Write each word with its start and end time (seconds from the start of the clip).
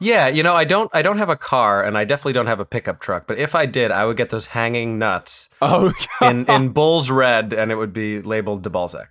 Yeah, 0.00 0.28
you 0.28 0.42
know, 0.42 0.54
I 0.54 0.64
don't 0.64 0.90
I 0.94 1.02
don't 1.02 1.18
have 1.18 1.28
a 1.28 1.36
car 1.36 1.82
and 1.82 1.98
I 1.98 2.04
definitely 2.04 2.34
don't 2.34 2.46
have 2.46 2.60
a 2.60 2.64
pickup 2.64 3.00
truck, 3.00 3.26
but 3.26 3.38
if 3.38 3.54
I 3.54 3.66
did, 3.66 3.90
I 3.90 4.04
would 4.04 4.16
get 4.16 4.30
those 4.30 4.46
hanging 4.46 4.98
nuts 4.98 5.48
Oh, 5.60 5.92
in 6.22 6.46
in 6.46 6.68
Bulls 6.70 7.10
red 7.10 7.52
and 7.52 7.72
it 7.72 7.76
would 7.76 7.92
be 7.92 8.22
labeled 8.22 8.62
DeBallZach. 8.62 9.08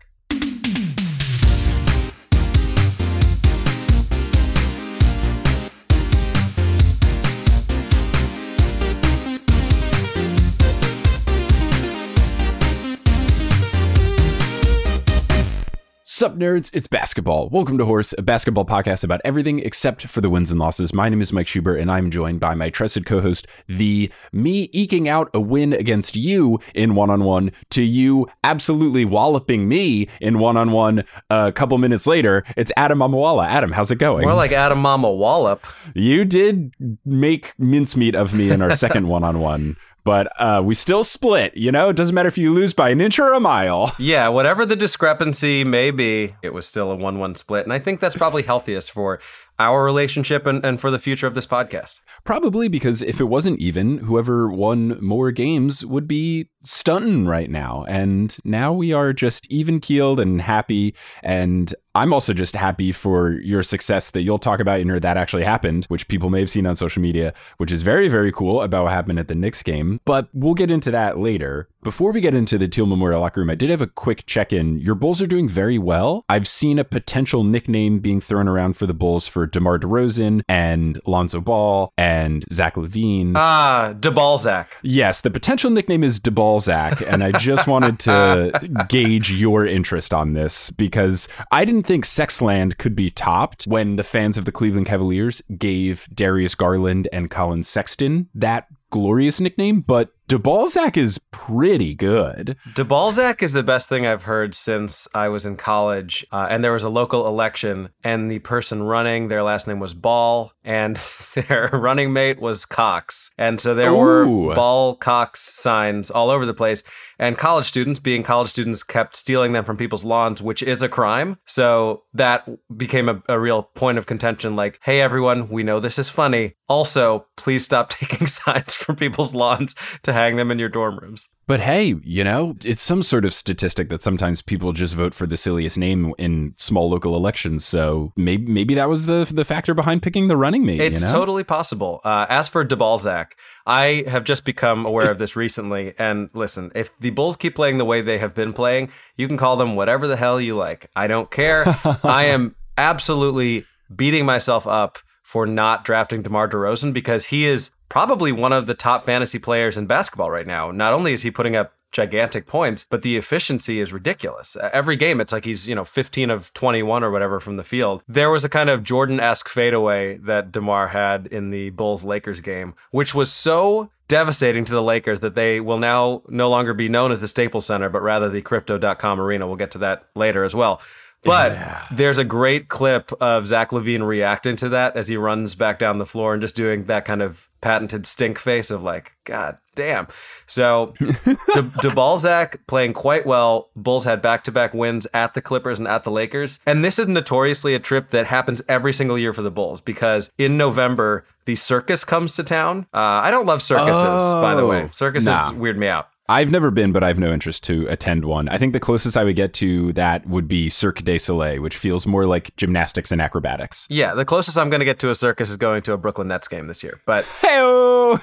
Sup, 16.18 16.36
nerds? 16.36 16.72
It's 16.74 16.88
basketball. 16.88 17.48
Welcome 17.50 17.78
to 17.78 17.86
Horse, 17.86 18.12
a 18.18 18.24
basketball 18.24 18.66
podcast 18.66 19.04
about 19.04 19.22
everything 19.24 19.60
except 19.60 20.08
for 20.08 20.20
the 20.20 20.32
wins 20.32 20.50
and 20.50 20.60
losses. 20.60 20.92
My 20.92 21.10
name 21.10 21.22
is 21.22 21.32
Mike 21.32 21.46
Schubert, 21.46 21.80
and 21.80 21.92
I'm 21.92 22.10
joined 22.10 22.40
by 22.40 22.56
my 22.56 22.72
trusted 22.72 23.06
co 23.06 23.22
host, 23.22 23.46
the 23.68 24.12
me 24.32 24.68
eking 24.74 25.08
out 25.08 25.30
a 25.36 25.40
win 25.40 25.74
against 25.74 26.16
you 26.16 26.60
in 26.74 26.96
one 26.96 27.12
on 27.12 27.24
one, 27.24 27.52
to 27.70 27.84
you 27.84 28.28
absolutely 28.44 29.06
walloping 29.06 29.70
me 29.70 30.08
in 30.20 30.40
one 30.40 30.58
on 30.58 30.72
one 30.72 31.04
a 31.30 31.52
couple 31.52 31.78
minutes 31.78 32.08
later. 32.08 32.44
It's 32.56 32.72
Adam 32.76 32.98
Mamawala. 32.98 33.46
Adam, 33.46 33.72
how's 33.72 33.92
it 33.92 34.00
going? 34.00 34.24
More 34.24 34.34
like 34.34 34.52
Adam 34.52 34.80
Mama 34.80 35.14
Wallop. 35.14 35.68
you 35.94 36.26
did 36.26 36.74
make 37.06 37.54
mincemeat 37.60 38.16
of 38.16 38.34
me 38.34 38.50
in 38.50 38.64
our 38.64 38.74
second 38.74 39.08
one 39.08 39.24
on 39.24 39.40
one. 39.40 39.78
But 40.08 40.32
uh, 40.40 40.62
we 40.64 40.74
still 40.74 41.04
split, 41.04 41.58
you 41.58 41.70
know? 41.70 41.90
It 41.90 41.98
doesn't 41.98 42.16
matter 42.16 42.30
if 42.30 42.38
you 42.38 42.54
lose 42.54 42.74
by 42.74 42.92
an 42.92 43.02
inch 43.02 43.20
or 43.20 43.34
a 43.34 43.42
mile. 43.42 43.94
Yeah, 44.08 44.30
whatever 44.30 44.66
the 44.66 44.78
discrepancy 44.78 45.66
may 45.66 45.92
be, 45.92 46.36
it 46.42 46.54
was 46.54 46.66
still 46.66 46.92
a 46.92 46.96
1 46.96 47.20
1 47.20 47.36
split. 47.36 47.66
And 47.66 47.74
I 47.74 47.80
think 47.80 48.00
that's 48.00 48.16
probably 48.16 48.44
healthiest 48.44 48.92
for 48.92 49.20
our 49.60 49.84
relationship 49.84 50.46
and, 50.46 50.64
and 50.64 50.80
for 50.80 50.90
the 50.90 51.00
future 51.00 51.28
of 51.28 51.34
this 51.34 51.48
podcast. 51.48 52.00
Probably 52.24 52.70
because 52.70 53.02
if 53.02 53.20
it 53.20 53.26
wasn't 53.26 53.60
even, 53.60 53.98
whoever 53.98 54.50
won 54.50 54.98
more 55.04 55.32
games 55.32 55.86
would 55.86 56.08
be 56.08 56.50
stunting 56.68 57.26
right 57.26 57.50
now. 57.50 57.86
And 57.88 58.36
now 58.44 58.74
we 58.74 58.94
are 58.94 59.14
just 59.14 59.48
even 59.52 59.80
keeled 59.80 60.20
and 60.20 60.42
happy. 60.42 60.96
And 61.24 61.74
I'm 61.96 62.14
also 62.14 62.34
just 62.34 62.56
happy 62.56 62.92
for 62.92 63.32
your 63.40 63.64
success 63.64 64.12
that 64.12 64.22
you'll 64.22 64.38
talk 64.38 64.60
about 64.60 64.80
in 64.80 64.88
your 64.88 65.00
That 65.00 65.18
Actually 65.18 65.44
Happened, 65.44 65.86
which 65.86 66.08
people 66.08 66.30
may 66.30 66.40
have 66.40 66.50
seen 66.50 66.68
on 66.68 66.76
social 66.76 67.02
media, 67.02 67.34
which 67.58 67.72
is 67.72 67.82
very, 67.82 68.08
very 68.08 68.32
cool 68.32 68.62
about 68.62 68.84
what 68.84 68.94
happened 68.94 69.18
at 69.18 69.28
the 69.28 69.36
Knicks 69.36 69.64
game. 69.64 70.00
But 70.06 70.30
we'll 70.32 70.54
get 70.54 70.70
into 70.70 70.92
that 70.92 71.18
later. 71.18 71.70
Before 71.84 72.12
we 72.12 72.22
get 72.22 72.36
into 72.36 72.58
the 72.58 72.68
Teal 72.68 72.86
Memorial 72.86 73.22
locker 73.22 73.40
room, 73.40 73.50
I 73.50 73.56
did 73.56 73.70
have 73.70 73.82
a 73.82 73.88
quick 73.88 74.26
check 74.26 74.52
in. 74.54 74.78
Your 74.78 74.94
Bulls 74.94 75.22
are 75.22 75.28
doing 75.28 75.48
very 75.48 75.80
well. 75.80 76.26
I've 76.28 76.48
seen 76.48 76.78
a 76.78 76.84
potential 76.84 77.44
nickname 77.44 78.00
being 78.00 78.20
thrown 78.20 78.48
around 78.48 78.74
for 78.74 78.86
the 78.86 78.94
Bulls 78.94 79.26
for 79.28 79.48
DeMar 79.48 79.80
DeRozan 79.80 80.42
and 80.50 81.00
Lonzo 81.08 81.40
Ball 81.40 81.94
and 81.98 82.46
Zach 82.52 82.76
LaVine. 82.76 83.34
Ah, 83.36 83.94
DeBallZach. 83.98 84.68
Yes, 84.84 85.22
the 85.22 85.32
potential 85.32 85.72
nickname 85.72 86.04
is 86.04 86.20
DeBallZach, 86.20 86.57
and 87.02 87.24
I 87.24 87.32
just 87.32 87.68
wanted 87.68 88.00
to 88.00 88.86
gauge 88.90 89.32
your 89.32 89.66
interest 89.66 90.14
on 90.14 90.34
this 90.34 90.72
because 90.72 91.28
I 91.52 91.66
didn't 91.66 91.84
think 91.84 92.06
Sexland 92.06 92.78
could 92.78 92.96
be 92.96 93.12
topped 93.12 93.66
when 93.66 93.96
the 93.96 94.04
fans 94.04 94.38
of 94.38 94.46
the 94.46 94.52
Cleveland 94.52 94.88
Cavaliers 94.88 95.42
gave 95.58 96.08
Darius 96.14 96.56
Garland 96.56 97.08
and 97.12 97.30
Colin 97.30 97.64
Sexton 97.64 98.30
that 98.36 98.68
glorious 98.90 99.40
nickname, 99.40 99.82
but 99.82 100.12
DeBallZach 100.30 100.98
is 100.98 101.20
pretty 101.32 101.96
good. 101.96 102.58
DeBallZach 102.74 103.42
is 103.42 103.54
the 103.54 103.64
best 103.64 103.88
thing 103.88 104.06
I've 104.06 104.24
heard 104.24 104.54
since 104.54 105.08
I 105.16 105.30
was 105.30 105.46
in 105.46 105.56
college. 105.56 106.26
Uh, 106.34 106.48
and 106.50 106.62
there 106.62 106.74
was 106.74 106.84
a 106.84 106.90
local 106.90 107.26
election, 107.28 107.90
and 108.04 108.30
the 108.30 108.40
person 108.40 108.84
running, 108.84 109.30
their 109.30 109.42
last 109.42 109.68
name 109.68 109.80
was 109.80 109.94
Ball, 109.94 110.52
and 110.66 110.98
their 111.34 111.70
running 111.72 112.12
mate 112.12 112.42
was 112.42 112.66
Cox. 112.66 113.32
And 113.38 113.62
so 113.62 113.74
there 113.74 113.92
Ooh. 113.92 114.48
were 114.48 114.54
Ball 114.54 114.96
Cox 114.96 115.40
signs 115.40 116.12
all 116.12 116.30
over 116.30 116.46
the 116.46 116.54
place. 116.54 116.84
And 117.18 117.38
college 117.38 117.66
students, 117.66 118.02
being 118.02 118.22
college 118.22 118.50
students, 118.50 118.84
kept 118.84 119.16
stealing 119.16 119.54
them 119.54 119.64
from 119.64 119.78
people's 119.78 120.04
lawns, 120.04 120.42
which 120.42 120.62
is 120.62 120.82
a 120.82 120.90
crime. 120.90 121.38
So 121.46 122.04
that 122.14 122.48
became 122.76 123.08
a, 123.08 123.24
a 123.30 123.40
real 123.40 123.64
point 123.64 123.98
of 123.98 124.06
contention 124.06 124.58
like, 124.58 124.80
hey, 124.84 125.00
everyone, 125.00 125.48
we 125.48 125.64
know 125.64 125.80
this 125.80 125.98
is 125.98 126.10
funny. 126.10 126.56
Also, 126.68 127.28
please 127.38 127.64
stop 127.64 127.90
taking 127.90 128.28
signs 128.28 128.74
from 128.74 128.98
people's 128.98 129.34
lawns 129.34 129.74
to 130.04 130.17
hang 130.18 130.36
them 130.36 130.52
in 130.52 130.60
your 130.60 130.70
dorm 130.70 130.98
rooms. 130.98 131.30
But 131.46 131.62
hey, 131.62 131.96
you 132.04 132.24
know, 132.24 132.56
it's 132.66 132.82
some 132.82 133.04
sort 133.04 133.24
of 133.24 133.34
statistic 133.34 133.90
that 133.90 134.02
sometimes 134.02 134.42
people 134.42 134.74
just 134.74 134.96
vote 134.96 135.14
for 135.14 135.26
the 135.26 135.38
silliest 135.38 135.78
name 135.78 136.14
in 136.18 136.54
small 136.58 136.90
local 136.90 137.16
elections. 137.16 137.64
So 137.64 138.12
maybe 138.18 138.52
maybe 138.52 138.76
that 138.76 138.90
was 138.90 139.06
the 139.06 139.30
the 139.32 139.46
factor 139.46 139.74
behind 139.74 140.02
picking 140.02 140.28
the 140.28 140.36
running 140.36 140.66
mate. 140.66 140.82
It's 140.82 141.02
you 141.02 141.08
know? 141.08 141.14
totally 141.14 141.44
possible. 141.46 142.02
Uh, 142.04 142.26
as 142.28 142.50
for 142.50 142.66
DeBallZach, 142.66 143.28
I 143.66 144.04
have 144.08 144.26
just 144.26 144.44
become 144.44 144.86
aware 144.86 145.10
of 145.10 145.18
this 145.24 145.36
recently. 145.36 145.94
And 145.98 146.30
listen, 146.34 146.72
if 146.76 146.98
the 147.00 147.12
Bulls 147.12 147.38
keep 147.38 147.56
playing 147.56 147.78
the 147.78 147.86
way 147.86 148.02
they 148.02 148.18
have 148.18 148.36
been 148.36 148.52
playing, 148.52 148.92
you 149.16 149.28
can 149.28 149.38
call 149.38 149.56
them 149.56 149.76
whatever 149.76 150.08
the 150.08 150.18
hell 150.18 150.42
you 150.42 150.56
like. 150.56 150.90
I 150.96 151.08
don't 151.08 151.32
care. 151.32 151.64
I 152.04 152.26
am 152.26 152.56
absolutely 152.78 153.66
beating 153.96 154.26
myself 154.26 154.68
up 154.68 155.00
for 155.28 155.46
not 155.46 155.84
drafting 155.84 156.22
DeMar 156.22 156.48
DeRozan 156.48 156.94
because 156.94 157.26
he 157.26 157.46
is 157.46 157.72
probably 157.90 158.32
one 158.32 158.54
of 158.54 158.66
the 158.66 158.74
top 158.74 159.04
fantasy 159.04 159.38
players 159.38 159.78
in 159.78 159.86
basketball 159.86 160.32
right 160.32 160.48
now. 160.48 160.72
Not 160.72 160.94
only 160.94 161.12
is 161.12 161.24
he 161.24 161.32
putting 161.32 161.54
up 161.54 161.74
gigantic 161.92 162.48
points, 162.48 162.86
but 162.90 163.02
the 163.02 163.18
efficiency 163.18 163.82
is 163.82 163.92
ridiculous. 163.92 164.56
Every 164.72 164.96
game, 164.96 165.20
it's 165.20 165.34
like 165.34 165.44
he's, 165.44 165.68
you 165.68 165.76
know, 165.76 165.84
15 165.84 166.30
of 166.30 166.54
21 166.54 167.04
or 167.04 167.12
whatever 167.12 167.42
from 167.42 167.58
the 167.58 167.66
field. 167.66 168.04
There 168.08 168.30
was 168.30 168.46
a 168.46 168.50
kind 168.50 168.70
of 168.70 168.84
Jordan 168.84 169.20
esque 169.20 169.50
fadeaway 169.50 170.18
that 170.20 170.54
DeMar 170.54 170.88
had 170.88 171.28
in 171.28 171.50
the 171.50 171.72
Bulls 171.72 172.06
Lakers 172.06 172.40
game, 172.40 172.74
which 172.92 173.14
was 173.14 173.30
so 173.30 173.92
devastating 174.08 174.64
to 174.64 174.74
the 174.74 174.82
Lakers 174.82 175.20
that 175.20 175.36
they 175.36 175.60
will 175.60 175.78
now 175.78 176.22
no 176.30 176.50
longer 176.50 176.74
be 176.74 176.88
known 176.88 177.12
as 177.12 177.20
the 177.20 177.28
Staples 177.28 177.66
Center, 177.66 177.90
but 177.90 178.02
rather 178.02 178.30
the 178.30 178.42
Crypto.com 178.42 179.20
Arena. 179.20 179.46
We'll 179.46 179.58
get 179.58 179.72
to 179.72 179.80
that 179.80 180.06
later 180.16 180.46
as 180.46 180.56
well. 180.56 180.82
But 181.24 181.54
Yeah. 181.54 181.82
there's 181.92 182.18
a 182.20 182.24
great 182.24 182.70
clip 182.70 183.12
of 183.22 183.48
Zach 183.48 183.72
LaVine 183.72 184.06
reacting 184.08 184.56
to 184.58 184.70
that 184.70 184.96
as 184.96 185.08
he 185.08 185.18
runs 185.18 185.56
back 185.56 185.80
down 185.80 185.98
the 185.98 186.06
floor 186.06 186.34
and 186.34 186.42
just 186.42 186.56
doing 186.56 186.84
that 186.84 187.06
kind 187.06 187.22
of 187.22 187.50
patented 187.60 188.06
stink 188.06 188.38
face 188.40 188.70
of 188.72 188.82
like, 188.84 189.18
God 189.26 189.58
damn. 189.76 190.08
So 190.46 190.94
De, 191.00 191.64
DeBallZach 191.82 192.60
playing 192.68 192.94
quite 192.94 193.26
well. 193.26 193.70
Bulls 193.76 194.06
had 194.06 194.22
back 194.22 194.44
to 194.46 194.52
back 194.52 194.74
wins 194.74 195.08
at 195.14 195.34
the 195.34 195.42
Clippers 195.42 195.80
and 195.80 195.88
at 195.88 196.04
the 196.04 196.12
Lakers. 196.12 196.60
And 196.66 196.86
this 196.86 197.00
is 197.00 197.08
notoriously 197.08 197.74
a 197.74 197.80
trip 197.80 198.12
that 198.12 198.28
happens 198.28 198.62
every 198.70 198.94
single 198.94 199.18
year 199.18 199.34
for 199.34 199.42
the 199.42 199.52
Bulls 199.52 199.82
because 199.82 200.32
in 200.38 200.56
November, 200.56 201.26
the 201.46 201.56
circus 201.56 202.04
comes 202.04 202.36
to 202.36 202.44
town. 202.44 202.88
Uh, 202.94 203.00
I 203.00 203.32
don't 203.32 203.46
love 203.46 203.62
circuses, 203.62 204.04
by 204.34 204.54
the 204.56 204.66
way. 204.66 204.84
Oh, 204.84 204.90
Circuses 204.92 205.28
nah. 205.28 205.52
weird 205.54 205.78
me 205.78 205.88
out. 205.88 206.10
I've 206.30 206.52
never 206.52 206.72
been, 206.72 206.92
but 206.92 207.04
I 207.04 207.08
have 207.08 207.20
no 207.20 207.32
interest 207.32 207.64
to 207.66 207.88
attend 207.88 208.26
one. 208.26 208.50
I 208.50 208.58
think 208.58 208.74
the 208.74 208.82
closest 208.82 209.16
I 209.16 209.24
would 209.24 209.38
get 209.38 209.54
to 209.56 209.94
that 209.94 210.28
would 210.28 210.48
be 210.48 210.68
Cirque 210.68 211.02
du 211.04 211.18
Soleil, 211.18 211.62
which 211.62 211.78
feels 211.78 212.06
more 212.06 212.26
like 212.26 212.54
gymnastics 212.58 213.14
and 213.14 213.22
acrobatics. 213.22 213.88
Yeah, 213.90 214.14
the 214.14 214.26
closest 214.26 214.58
I'm 214.58 214.70
going 214.70 214.82
to 214.82 214.86
get 214.86 215.00
to 215.00 215.10
a 215.10 215.16
circus 215.16 215.50
is 215.50 215.56
going 215.56 215.84
to 215.84 215.94
a 215.94 215.98
Brooklyn 215.98 216.28
Nets 216.28 216.50
game 216.50 216.68
this 216.68 216.84
year. 216.84 217.00
But 217.06 217.24
Hey, 217.42 217.58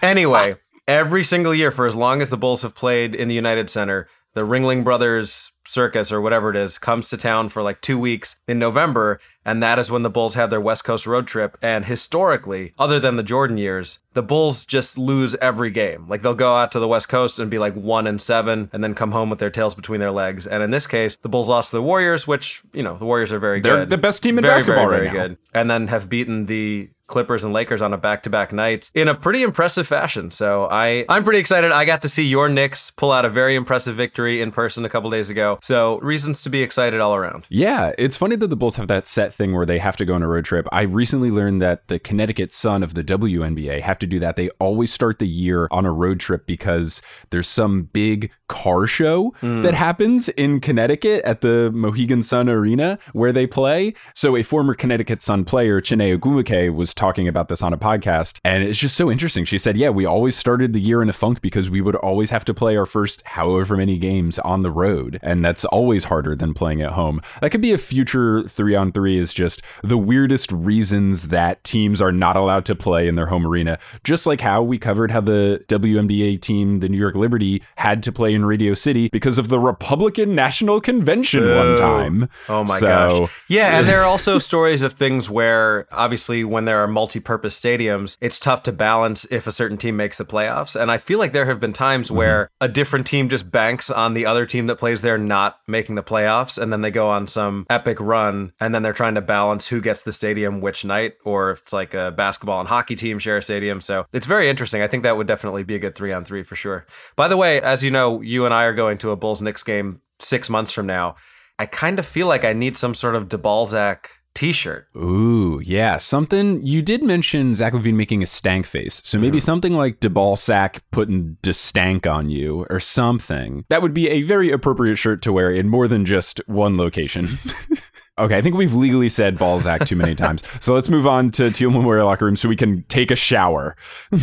Anyway, 0.02 0.56
every 0.86 1.24
single 1.24 1.54
year 1.54 1.70
for 1.70 1.86
as 1.86 1.96
long 1.96 2.20
as 2.20 2.28
the 2.28 2.36
Bulls 2.36 2.62
have 2.62 2.74
played 2.74 3.14
in 3.14 3.28
the 3.28 3.34
United 3.34 3.70
Center, 3.70 4.06
the 4.34 4.42
Ringling 4.42 4.84
Brothers 4.84 5.52
Circus 5.66 6.12
or 6.12 6.20
whatever 6.20 6.50
it 6.50 6.56
is 6.56 6.76
comes 6.76 7.08
to 7.08 7.16
town 7.16 7.48
for 7.48 7.62
like 7.62 7.80
two 7.80 7.98
weeks 7.98 8.36
in 8.46 8.58
November, 8.58 9.18
and 9.44 9.62
that 9.62 9.78
is 9.78 9.90
when 9.90 10.02
the 10.02 10.10
Bulls 10.10 10.34
have 10.34 10.50
their 10.50 10.60
West 10.60 10.84
Coast 10.84 11.06
road 11.06 11.26
trip. 11.26 11.56
And 11.60 11.84
historically, 11.84 12.72
other 12.78 12.98
than 12.98 13.16
the 13.16 13.22
Jordan 13.22 13.58
years, 13.58 14.00
the 14.14 14.22
Bulls 14.22 14.64
just 14.64 14.96
lose 14.96 15.34
every 15.36 15.70
game. 15.70 16.06
Like 16.08 16.22
they'll 16.22 16.34
go 16.34 16.56
out 16.56 16.72
to 16.72 16.78
the 16.78 16.88
West 16.88 17.08
Coast 17.08 17.38
and 17.38 17.50
be 17.50 17.58
like 17.58 17.74
one 17.74 18.06
and 18.06 18.20
seven, 18.20 18.70
and 18.72 18.82
then 18.82 18.94
come 18.94 19.12
home 19.12 19.30
with 19.30 19.38
their 19.38 19.50
tails 19.50 19.74
between 19.74 20.00
their 20.00 20.12
legs. 20.12 20.46
And 20.46 20.62
in 20.62 20.70
this 20.70 20.86
case, 20.86 21.16
the 21.16 21.28
Bulls 21.28 21.48
lost 21.48 21.70
to 21.70 21.76
the 21.76 21.82
Warriors, 21.82 22.26
which 22.26 22.62
you 22.72 22.82
know 22.82 22.96
the 22.96 23.04
Warriors 23.04 23.32
are 23.32 23.38
very 23.38 23.60
good. 23.60 23.70
They're 23.70 23.86
the 23.86 23.98
best 23.98 24.22
team 24.22 24.38
in 24.38 24.42
very, 24.42 24.54
basketball 24.54 24.88
very, 24.88 25.06
right 25.06 25.12
very 25.12 25.18
now. 25.18 25.28
good, 25.28 25.38
and 25.52 25.70
then 25.70 25.88
have 25.88 26.08
beaten 26.08 26.46
the 26.46 26.90
Clippers 27.06 27.44
and 27.44 27.52
Lakers 27.52 27.82
on 27.82 27.92
a 27.92 27.98
back-to-back 27.98 28.52
night 28.52 28.90
in 28.94 29.08
a 29.08 29.14
pretty 29.14 29.42
impressive 29.42 29.86
fashion. 29.86 30.30
So 30.30 30.68
I 30.70 31.04
I'm 31.08 31.24
pretty 31.24 31.38
excited. 31.38 31.72
I 31.72 31.84
got 31.84 32.02
to 32.02 32.08
see 32.08 32.24
your 32.24 32.48
Knicks 32.48 32.90
pull 32.90 33.12
out 33.12 33.24
a 33.24 33.28
very 33.28 33.54
impressive 33.54 33.94
victory 33.94 34.40
in 34.40 34.52
person 34.52 34.84
a 34.84 34.88
couple 34.88 35.10
days 35.10 35.30
ago. 35.30 35.58
So 35.62 35.98
reasons 35.98 36.42
to 36.42 36.50
be 36.50 36.62
excited 36.62 37.00
all 37.00 37.14
around. 37.14 37.46
Yeah, 37.48 37.92
it's 37.98 38.16
funny 38.16 38.36
that 38.36 38.48
the 38.48 38.56
Bulls 38.56 38.76
have 38.76 38.88
that 38.88 39.06
set 39.06 39.34
thing 39.34 39.54
where 39.54 39.66
they 39.66 39.78
have 39.78 39.96
to 39.96 40.04
go 40.04 40.14
on 40.14 40.22
a 40.22 40.28
road 40.28 40.44
trip. 40.44 40.66
I 40.72 40.82
recently 40.82 41.30
learned 41.30 41.60
that 41.62 41.88
the 41.88 41.98
Connecticut 41.98 42.52
Sun 42.52 42.82
of 42.82 42.94
the 42.94 43.04
WNBA 43.04 43.82
have 43.82 43.98
to 43.98 44.06
do 44.06 44.18
that. 44.20 44.36
They 44.36 44.50
always 44.58 44.92
start 44.92 45.18
the 45.18 45.28
year 45.28 45.68
on 45.70 45.84
a 45.84 45.92
road 45.92 46.20
trip 46.20 46.46
because 46.46 47.02
there's 47.30 47.48
some 47.48 47.84
big 47.84 48.30
car 48.54 48.86
show 48.86 49.34
mm. 49.42 49.64
that 49.64 49.74
happens 49.74 50.28
in 50.30 50.60
Connecticut 50.60 51.24
at 51.24 51.40
the 51.40 51.72
Mohegan 51.74 52.22
Sun 52.22 52.48
Arena 52.48 53.00
where 53.12 53.32
they 53.32 53.48
play. 53.48 53.94
So 54.14 54.36
a 54.36 54.44
former 54.44 54.74
Connecticut 54.74 55.20
Sun 55.20 55.44
player, 55.44 55.80
Chiney 55.80 56.16
Ogwumike, 56.16 56.72
was 56.72 56.94
talking 56.94 57.26
about 57.26 57.48
this 57.48 57.62
on 57.62 57.72
a 57.72 57.76
podcast. 57.76 58.38
And 58.44 58.62
it's 58.62 58.78
just 58.78 58.94
so 58.94 59.10
interesting. 59.10 59.44
She 59.44 59.58
said, 59.58 59.76
Yeah, 59.76 59.90
we 59.90 60.06
always 60.06 60.36
started 60.36 60.72
the 60.72 60.80
year 60.80 61.02
in 61.02 61.08
a 61.08 61.12
funk 61.12 61.40
because 61.40 61.68
we 61.68 61.80
would 61.80 61.96
always 61.96 62.30
have 62.30 62.44
to 62.44 62.54
play 62.54 62.76
our 62.76 62.86
first 62.86 63.22
however 63.26 63.76
many 63.76 63.98
games 63.98 64.38
on 64.38 64.62
the 64.62 64.70
road. 64.70 65.18
And 65.20 65.44
that's 65.44 65.64
always 65.64 66.04
harder 66.04 66.36
than 66.36 66.54
playing 66.54 66.80
at 66.80 66.92
home. 66.92 67.20
That 67.40 67.50
could 67.50 67.60
be 67.60 67.72
a 67.72 67.78
future 67.78 68.44
three 68.44 68.76
on 68.76 68.92
three, 68.92 69.18
is 69.18 69.34
just 69.34 69.62
the 69.82 69.98
weirdest 69.98 70.52
reasons 70.52 71.28
that 71.28 71.64
teams 71.64 72.00
are 72.00 72.12
not 72.12 72.36
allowed 72.36 72.66
to 72.66 72.76
play 72.76 73.08
in 73.08 73.16
their 73.16 73.26
home 73.26 73.44
arena. 73.44 73.80
Just 74.04 74.26
like 74.26 74.40
how 74.40 74.62
we 74.62 74.78
covered 74.78 75.10
how 75.10 75.22
the 75.22 75.64
WNBA 75.66 76.40
team, 76.40 76.78
the 76.78 76.88
New 76.88 76.98
York 76.98 77.16
Liberty, 77.16 77.62
had 77.76 78.00
to 78.04 78.12
play 78.12 78.32
in 78.32 78.43
Radio 78.46 78.74
City 78.74 79.08
because 79.10 79.38
of 79.38 79.48
the 79.48 79.58
Republican 79.58 80.34
National 80.34 80.80
Convention 80.80 81.54
one 81.54 81.76
time. 81.76 82.28
Oh 82.48 82.64
my 82.64 82.78
so, 82.78 82.86
gosh. 82.86 83.44
Yeah. 83.48 83.78
And 83.78 83.88
there 83.88 84.00
are 84.02 84.06
also 84.06 84.38
stories 84.50 84.82
of 84.82 84.92
things 84.92 85.30
where 85.30 85.86
obviously 85.92 86.44
when 86.44 86.64
there 86.64 86.80
are 86.80 86.86
multi 86.86 87.20
purpose 87.20 87.58
stadiums, 87.58 88.16
it's 88.20 88.38
tough 88.38 88.62
to 88.64 88.72
balance 88.72 89.26
if 89.30 89.46
a 89.46 89.52
certain 89.52 89.76
team 89.76 89.96
makes 89.96 90.18
the 90.18 90.24
playoffs. 90.24 90.80
And 90.80 90.90
I 90.90 90.98
feel 90.98 91.18
like 91.18 91.32
there 91.32 91.46
have 91.46 91.60
been 91.60 91.72
times 91.72 92.08
mm-hmm. 92.08 92.16
where 92.16 92.50
a 92.60 92.68
different 92.68 93.06
team 93.06 93.28
just 93.28 93.50
banks 93.50 93.90
on 93.90 94.14
the 94.14 94.26
other 94.26 94.46
team 94.46 94.66
that 94.66 94.76
plays 94.76 95.02
there 95.02 95.18
not 95.18 95.58
making 95.66 95.94
the 95.94 96.02
playoffs. 96.02 96.60
And 96.60 96.72
then 96.72 96.82
they 96.82 96.90
go 96.90 97.08
on 97.08 97.26
some 97.26 97.66
epic 97.70 97.98
run. 98.00 98.52
And 98.60 98.74
then 98.74 98.82
they're 98.82 98.92
trying 98.92 99.14
to 99.14 99.20
balance 99.20 99.68
who 99.68 99.80
gets 99.80 100.02
the 100.02 100.12
stadium 100.12 100.60
which 100.60 100.84
night, 100.84 101.14
or 101.24 101.50
if 101.50 101.60
it's 101.60 101.72
like 101.72 101.94
a 101.94 102.10
basketball 102.10 102.60
and 102.60 102.68
hockey 102.68 102.94
team 102.94 103.18
share 103.18 103.36
a 103.36 103.42
stadium. 103.42 103.80
So 103.80 104.06
it's 104.12 104.26
very 104.26 104.48
interesting. 104.48 104.82
I 104.82 104.88
think 104.88 105.02
that 105.02 105.16
would 105.16 105.26
definitely 105.26 105.64
be 105.64 105.74
a 105.74 105.78
good 105.78 105.94
three 105.94 106.12
on 106.12 106.24
three 106.24 106.42
for 106.42 106.56
sure. 106.56 106.86
By 107.16 107.28
the 107.28 107.36
way, 107.36 107.60
as 107.60 107.82
you 107.82 107.90
know, 107.90 108.20
you 108.24 108.44
and 108.44 108.54
I 108.54 108.64
are 108.64 108.74
going 108.74 108.98
to 108.98 109.10
a 109.10 109.16
Bulls 109.16 109.40
Knicks 109.40 109.62
game 109.62 110.00
six 110.18 110.48
months 110.50 110.70
from 110.70 110.86
now. 110.86 111.16
I 111.58 111.66
kind 111.66 111.98
of 111.98 112.06
feel 112.06 112.26
like 112.26 112.44
I 112.44 112.52
need 112.52 112.76
some 112.76 112.94
sort 112.94 113.14
of 113.14 113.28
DeBallZach 113.28 114.06
t-shirt. 114.34 114.88
Ooh, 114.96 115.60
yeah. 115.64 115.96
Something 115.96 116.64
you 116.66 116.82
did 116.82 117.02
mention 117.02 117.54
Zach 117.54 117.72
LaVine 117.72 117.94
making 117.94 118.22
a 118.22 118.26
stank 118.26 118.66
face. 118.66 119.00
So 119.04 119.18
maybe 119.18 119.38
mm-hmm. 119.38 119.44
something 119.44 119.74
like 119.74 120.00
DeBalsack 120.00 120.80
putting 120.90 121.36
the 121.42 121.54
stank 121.54 122.06
on 122.06 122.30
you 122.30 122.66
or 122.68 122.80
something. 122.80 123.64
That 123.68 123.82
would 123.82 123.94
be 123.94 124.08
a 124.08 124.22
very 124.22 124.50
appropriate 124.50 124.96
shirt 124.96 125.22
to 125.22 125.32
wear 125.32 125.52
in 125.52 125.68
more 125.68 125.86
than 125.86 126.04
just 126.04 126.40
one 126.48 126.76
location. 126.76 127.38
Okay, 128.16 128.36
I 128.38 128.42
think 128.42 128.54
we've 128.54 128.74
legally 128.74 129.08
said 129.08 129.38
Balzac 129.38 129.86
too 129.86 129.96
many 129.96 130.14
times. 130.14 130.42
So 130.60 130.72
let's 130.72 130.88
move 130.88 131.06
on 131.06 131.30
to 131.32 131.50
Teal 131.50 131.70
Memorial 131.70 132.06
Locker 132.06 132.24
Room 132.24 132.36
so 132.36 132.48
we 132.48 132.56
can 132.56 132.84
take 132.84 133.10
a 133.10 133.16
shower. 133.16 133.76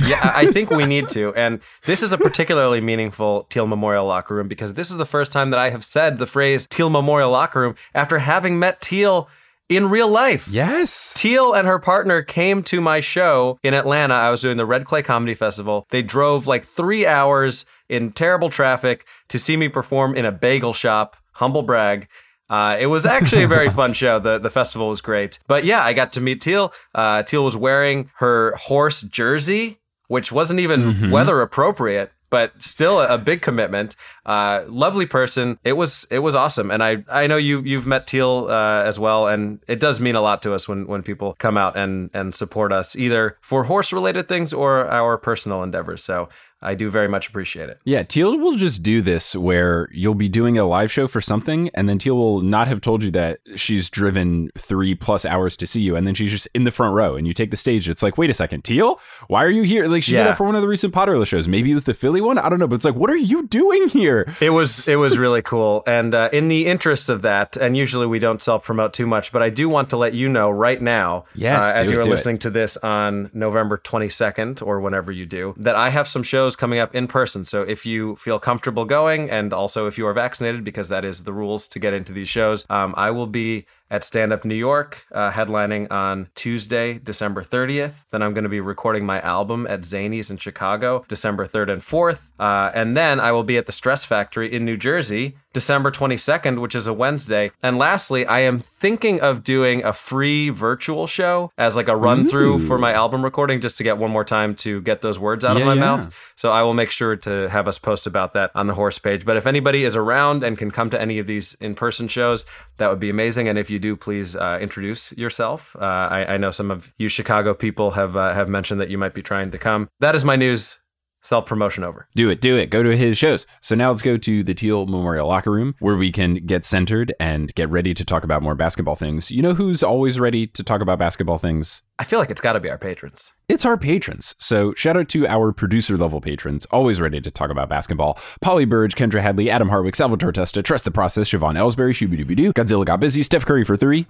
yeah, 0.05 0.31
I 0.33 0.47
think 0.47 0.71
we 0.71 0.85
need 0.85 1.09
to. 1.17 1.33
And 1.35 1.61
this 1.85 2.01
is 2.01 2.13
a 2.13 2.17
particularly 2.17 2.79
meaningful 2.81 3.43
Teal 3.49 3.67
Memorial 3.67 4.05
Locker 4.05 4.35
Room 4.35 4.47
because 4.47 4.73
this 4.73 4.89
is 4.89 4.97
the 4.97 5.05
first 5.05 5.31
time 5.31 5.49
that 5.51 5.59
I 5.59 5.69
have 5.69 5.83
said 5.83 6.17
the 6.17 6.25
phrase 6.25 6.65
Teal 6.67 6.89
Memorial 6.89 7.31
Locker 7.31 7.59
Room 7.61 7.75
after 7.93 8.19
having 8.19 8.57
met 8.57 8.81
Teal 8.81 9.29
in 9.69 9.89
real 9.89 10.07
life. 10.09 10.47
Yes. 10.47 11.13
Teal 11.15 11.53
and 11.53 11.67
her 11.67 11.79
partner 11.79 12.21
came 12.21 12.63
to 12.63 12.81
my 12.81 12.99
show 13.01 13.59
in 13.61 13.73
Atlanta. 13.73 14.13
I 14.13 14.29
was 14.31 14.41
doing 14.41 14.57
the 14.57 14.65
Red 14.65 14.85
Clay 14.85 15.01
Comedy 15.03 15.33
Festival. 15.33 15.85
They 15.91 16.01
drove 16.01 16.47
like 16.47 16.65
three 16.65 17.05
hours 17.05 17.65
in 17.87 18.11
terrible 18.11 18.49
traffic 18.49 19.05
to 19.29 19.37
see 19.37 19.57
me 19.57 19.67
perform 19.69 20.15
in 20.15 20.25
a 20.25 20.31
bagel 20.31 20.73
shop. 20.73 21.17
Humble 21.35 21.63
brag. 21.63 22.07
Uh, 22.51 22.75
it 22.77 22.88
was 22.88 23.06
actually 23.06 23.44
a 23.44 23.48
very 23.48 23.69
fun 23.80 23.94
show. 23.94 24.19
The 24.19 24.38
the 24.38 24.50
festival 24.50 24.89
was 24.89 25.01
great. 25.01 25.39
But 25.48 25.63
yeah, 25.63 25.81
I 25.83 25.94
got 25.94 26.12
to 26.13 26.21
meet 26.21 26.42
Teal. 26.42 26.74
Uh, 26.94 27.24
Teal 27.24 27.45
was 27.45 27.56
wearing 27.56 28.12
her 28.15 28.53
horse 28.57 29.01
jersey, 29.01 29.80
which 30.07 30.31
wasn't 30.31 30.59
even 30.59 30.81
mm-hmm. 30.81 31.12
weather 31.12 31.42
appropriate 31.42 32.12
but 32.31 32.59
still 32.59 33.01
a, 33.01 33.18
big 33.18 33.42
commitment. 33.42 33.95
Uh, 34.25 34.63
lovely 34.68 35.06
person. 35.06 35.59
It 35.63 35.74
was 35.74 36.07
it 36.09 36.19
was 36.19 36.33
awesome, 36.33 36.71
and 36.71 36.81
I 36.81 37.03
I 37.12 37.27
know 37.27 37.38
you 37.38 37.62
you've 37.62 37.86
met 37.86 38.07
Teal 38.07 38.48
uh, 38.50 38.83
as 38.83 38.97
well, 38.97 39.27
and 39.27 39.59
it 39.68 39.80
does 39.80 40.00
mean 40.00 40.15
a 40.15 40.21
lot 40.21 40.42
to 40.44 40.54
us 40.56 40.68
when 40.68 40.88
when 40.88 41.04
people 41.04 41.36
come 41.38 41.57
out 41.57 41.77
and 41.77 42.09
and 42.13 42.33
support 42.33 42.71
us 42.71 42.95
either 42.95 43.38
for 43.42 43.65
horse 43.65 43.94
related 43.94 44.27
things 44.27 44.54
or 44.54 44.88
our 44.88 45.18
personal 45.18 45.62
endeavors. 45.62 46.04
So 46.04 46.30
I 46.61 46.75
do 46.75 46.89
very 46.89 47.07
much 47.07 47.27
appreciate 47.27 47.69
it. 47.69 47.79
Yeah, 47.83 48.03
Teal 48.03 48.37
will 48.37 48.55
just 48.55 48.83
do 48.83 49.01
this 49.01 49.35
where 49.35 49.89
you'll 49.91 50.15
be 50.15 50.29
doing 50.29 50.57
a 50.57 50.65
live 50.65 50.91
show 50.91 51.07
for 51.07 51.21
something, 51.21 51.69
and 51.73 51.89
then 51.89 51.97
Teal 51.97 52.15
will 52.15 52.41
not 52.41 52.67
have 52.67 52.81
told 52.81 53.01
you 53.03 53.11
that 53.11 53.39
she's 53.55 53.89
driven 53.89 54.51
three 54.57 54.93
plus 54.93 55.25
hours 55.25 55.57
to 55.57 55.67
see 55.67 55.81
you, 55.81 55.95
and 55.95 56.05
then 56.05 56.13
she's 56.13 56.31
just 56.31 56.47
in 56.53 56.63
the 56.63 56.71
front 56.71 56.93
row, 56.93 57.15
and 57.15 57.27
you 57.27 57.33
take 57.33 57.51
the 57.51 57.57
stage. 57.57 57.89
It's 57.89 58.03
like, 58.03 58.17
wait 58.17 58.29
a 58.29 58.33
second, 58.33 58.63
Teal, 58.63 58.99
why 59.27 59.43
are 59.43 59.49
you 59.49 59.63
here? 59.63 59.87
Like 59.87 60.03
she 60.03 60.13
yeah. 60.13 60.23
did 60.23 60.29
that 60.29 60.37
for 60.37 60.45
one 60.45 60.55
of 60.55 60.61
the 60.61 60.67
recent 60.67 60.93
Potterless 60.93 61.27
shows. 61.27 61.47
Maybe 61.47 61.71
it 61.71 61.73
was 61.73 61.85
the 61.85 61.93
Philly 61.93 62.21
one. 62.21 62.37
I 62.37 62.49
don't 62.49 62.59
know, 62.59 62.67
but 62.67 62.75
it's 62.75 62.85
like, 62.85 62.95
what 62.95 63.09
are 63.09 63.15
you 63.15 63.47
doing 63.47 63.87
here? 63.87 64.33
It 64.39 64.51
was 64.51 64.87
it 64.87 64.97
was 64.97 65.17
really 65.17 65.41
cool, 65.41 65.83
and 65.87 66.13
uh, 66.13 66.29
in 66.31 66.47
the 66.47 66.67
interest 66.67 67.09
of 67.09 67.23
that, 67.23 67.57
and 67.57 67.75
usually 67.75 68.05
we 68.05 68.19
don't 68.19 68.41
self 68.41 68.65
promote 68.65 68.93
too 68.93 69.07
much, 69.07 69.31
but 69.31 69.41
I 69.41 69.49
do 69.49 69.67
want 69.67 69.89
to 69.91 69.97
let 69.97 70.13
you 70.13 70.29
know 70.29 70.49
right 70.49 70.81
now, 70.81 71.25
yes, 71.33 71.63
uh, 71.63 71.75
as 71.75 71.89
you 71.89 71.99
are 71.99 72.05
listening 72.05 72.35
it. 72.35 72.41
to 72.41 72.49
this 72.49 72.77
on 72.77 73.31
November 73.33 73.77
twenty 73.77 74.09
second 74.09 74.61
or 74.61 74.79
whenever 74.79 75.11
you 75.11 75.25
do, 75.25 75.55
that 75.57 75.75
I 75.75 75.89
have 75.89 76.07
some 76.07 76.23
shows 76.23 76.50
coming 76.56 76.80
up 76.80 76.94
in 76.94 77.07
person 77.07 77.21
person. 77.21 77.45
So 77.45 77.62
if 77.62 77.86
you 77.86 78.15
feel 78.15 78.39
comfortable 78.39 78.86
going, 78.86 79.30
and 79.30 79.53
also 79.53 79.88
if 79.88 79.98
you 79.98 80.07
are 80.07 80.13
vaccinated, 80.13 80.63
because 80.63 80.89
that 80.89 81.06
is 81.06 81.24
the 81.24 81.33
rules 81.33 81.68
to 81.68 81.80
get 81.80 81.94
into 81.94 82.13
these 82.13 82.30
shows, 82.30 82.65
um, 82.69 82.94
I 82.98 83.12
will 83.12 83.27
be 83.27 83.65
at 83.91 84.05
Stand 84.05 84.31
Up 84.31 84.45
New 84.45 84.55
York, 84.55 85.05
uh, 85.11 85.29
headlining 85.31 85.91
on 85.91 86.29
Tuesday, 86.33 86.97
December 86.97 87.43
30th. 87.43 88.05
Then 88.09 88.23
I'm 88.23 88.33
going 88.33 88.45
to 88.45 88.49
be 88.49 88.61
recording 88.61 89.05
my 89.05 89.19
album 89.19 89.67
at 89.67 89.81
Zanies 89.81 90.31
in 90.31 90.38
Chicago, 90.38 91.03
December 91.09 91.45
3rd 91.45 91.73
and 91.73 91.81
4th. 91.81 92.31
Uh, 92.39 92.71
and 92.73 92.95
then 92.95 93.19
I 93.19 93.33
will 93.33 93.43
be 93.43 93.57
at 93.57 93.65
the 93.65 93.73
Stress 93.73 94.05
Factory 94.05 94.51
in 94.51 94.63
New 94.63 94.77
Jersey, 94.77 95.35
December 95.53 95.91
22nd, 95.91 96.61
which 96.61 96.73
is 96.73 96.88
a 96.88 96.93
Wednesday. 96.93 97.51
And 97.61 97.77
lastly, 97.77 98.25
I 98.25 98.39
am 98.39 98.59
thinking 98.59 99.19
of 99.19 99.43
doing 99.43 99.83
a 99.83 99.91
free 99.91 100.49
virtual 100.49 101.05
show 101.05 101.51
as 101.57 101.75
like 101.75 101.89
a 101.89 101.95
run 101.95 102.29
through 102.29 102.59
for 102.59 102.77
my 102.77 102.94
album 102.94 103.25
recording 103.25 103.59
just 103.59 103.75
to 103.77 103.83
get 103.83 103.97
one 103.97 104.11
more 104.11 104.23
time 104.23 104.55
to 104.55 104.81
get 104.81 105.01
those 105.01 105.19
words 105.19 105.44
out 105.44 105.57
yeah, 105.57 105.63
of 105.63 105.65
my 105.65 105.73
yeah. 105.73 105.79
mouth. 105.79 106.33
So 106.37 106.51
I 106.51 106.63
will 106.63 106.73
make 106.73 106.91
sure 106.91 107.17
to 107.17 107.49
have 107.49 107.67
us 107.67 107.77
post 107.77 108.07
about 108.07 108.31
that 108.33 108.51
on 108.55 108.67
the 108.67 108.73
horse 108.73 108.97
page. 108.99 109.25
But 109.25 109.35
if 109.35 109.45
anybody 109.45 109.83
is 109.83 109.97
around 109.97 110.45
and 110.45 110.57
can 110.57 110.71
come 110.71 110.89
to 110.91 111.01
any 111.01 111.19
of 111.19 111.27
these 111.27 111.55
in 111.55 111.75
person 111.75 112.07
shows, 112.07 112.45
that 112.77 112.89
would 112.89 112.99
be 112.99 113.09
amazing. 113.09 113.49
And 113.49 113.59
if 113.59 113.69
you 113.69 113.81
do, 113.81 113.95
please 113.95 114.36
uh, 114.36 114.60
introduce 114.62 115.12
yourself. 115.18 115.75
Uh, 115.75 115.86
I, 115.86 116.33
I, 116.36 116.38
know 116.38 116.51
some 116.51 116.72
of 116.72 116.94
you 116.98 117.07
Chicago 117.07 117.54
people 117.54 117.92
have 117.92 118.16
uh, 118.16 118.33
have 118.33 118.48
mentioned 118.48 118.80
that 118.80 118.89
you 118.89 118.98
might 118.98 119.13
be 119.13 119.22
trying 119.22 119.51
to 119.51 119.57
come. 119.57 119.89
That 120.00 120.16
is 120.16 120.23
my 120.23 120.35
news. 120.35 120.81
Self 121.21 121.45
promotion 121.45 121.83
over. 121.83 122.07
Do 122.16 122.30
it, 122.30 122.42
do 122.42 122.56
it. 122.57 122.71
Go 122.71 122.81
to 122.83 122.97
his 122.97 123.18
shows. 123.18 123.45
So 123.61 123.75
now 123.75 123.90
let's 123.90 124.01
go 124.01 124.18
to 124.18 124.44
the 124.44 124.54
Teal 124.54 124.87
Memorial 124.87 125.28
Locker 125.28 125.51
Room 125.51 125.75
where 125.80 125.95
we 125.95 126.11
can 126.11 126.35
get 126.45 126.66
centered 126.66 127.13
and 127.19 127.54
get 127.54 127.69
ready 127.69 127.94
to 127.94 128.04
talk 128.04 128.23
about 128.23 128.42
more 128.42 128.56
basketball 128.56 128.95
things. 128.95 129.30
You 129.30 129.42
know 129.42 129.54
who's 129.54 129.83
always 129.83 130.19
ready 130.19 130.47
to 130.47 130.63
talk 130.63 130.81
about 130.81 130.99
basketball 130.99 131.37
things? 131.37 131.83
I 131.99 132.04
feel 132.04 132.18
like 132.18 132.31
it's 132.31 132.42
got 132.42 132.54
to 132.54 132.59
be 132.59 132.69
our 132.69 132.80
patrons. 132.80 133.33
It's 133.47 133.66
our 133.66 133.78
patrons. 133.78 134.33
So 134.40 134.73
shout 134.75 134.97
out 134.97 135.09
to 135.09 135.28
our 135.28 135.51
producer 135.51 135.95
level 135.97 136.19
patrons, 136.21 136.66
always 136.71 136.99
ready 136.99 137.21
to 137.21 137.30
talk 137.30 137.51
about 137.51 137.69
basketball. 137.69 138.18
Polly 138.42 138.66
Burge, 138.66 138.95
Kendra 138.95 139.21
Hadley, 139.21 139.51
Adam 139.51 139.69
Harwick, 139.69 139.95
Salvatore 139.95 140.31
Testa, 140.31 140.63
Trust 140.63 140.85
the 140.85 140.92
Process, 140.92 141.30
Siobhan 141.30 141.56
Ellsbury, 141.56 141.94
Shooby 141.94 142.54
Godzilla 142.54 142.85
got 142.85 142.99
busy, 142.99 143.21
Steph 143.21 143.45
Curry 143.45 143.63
for 143.63 143.78
three. 143.78 144.07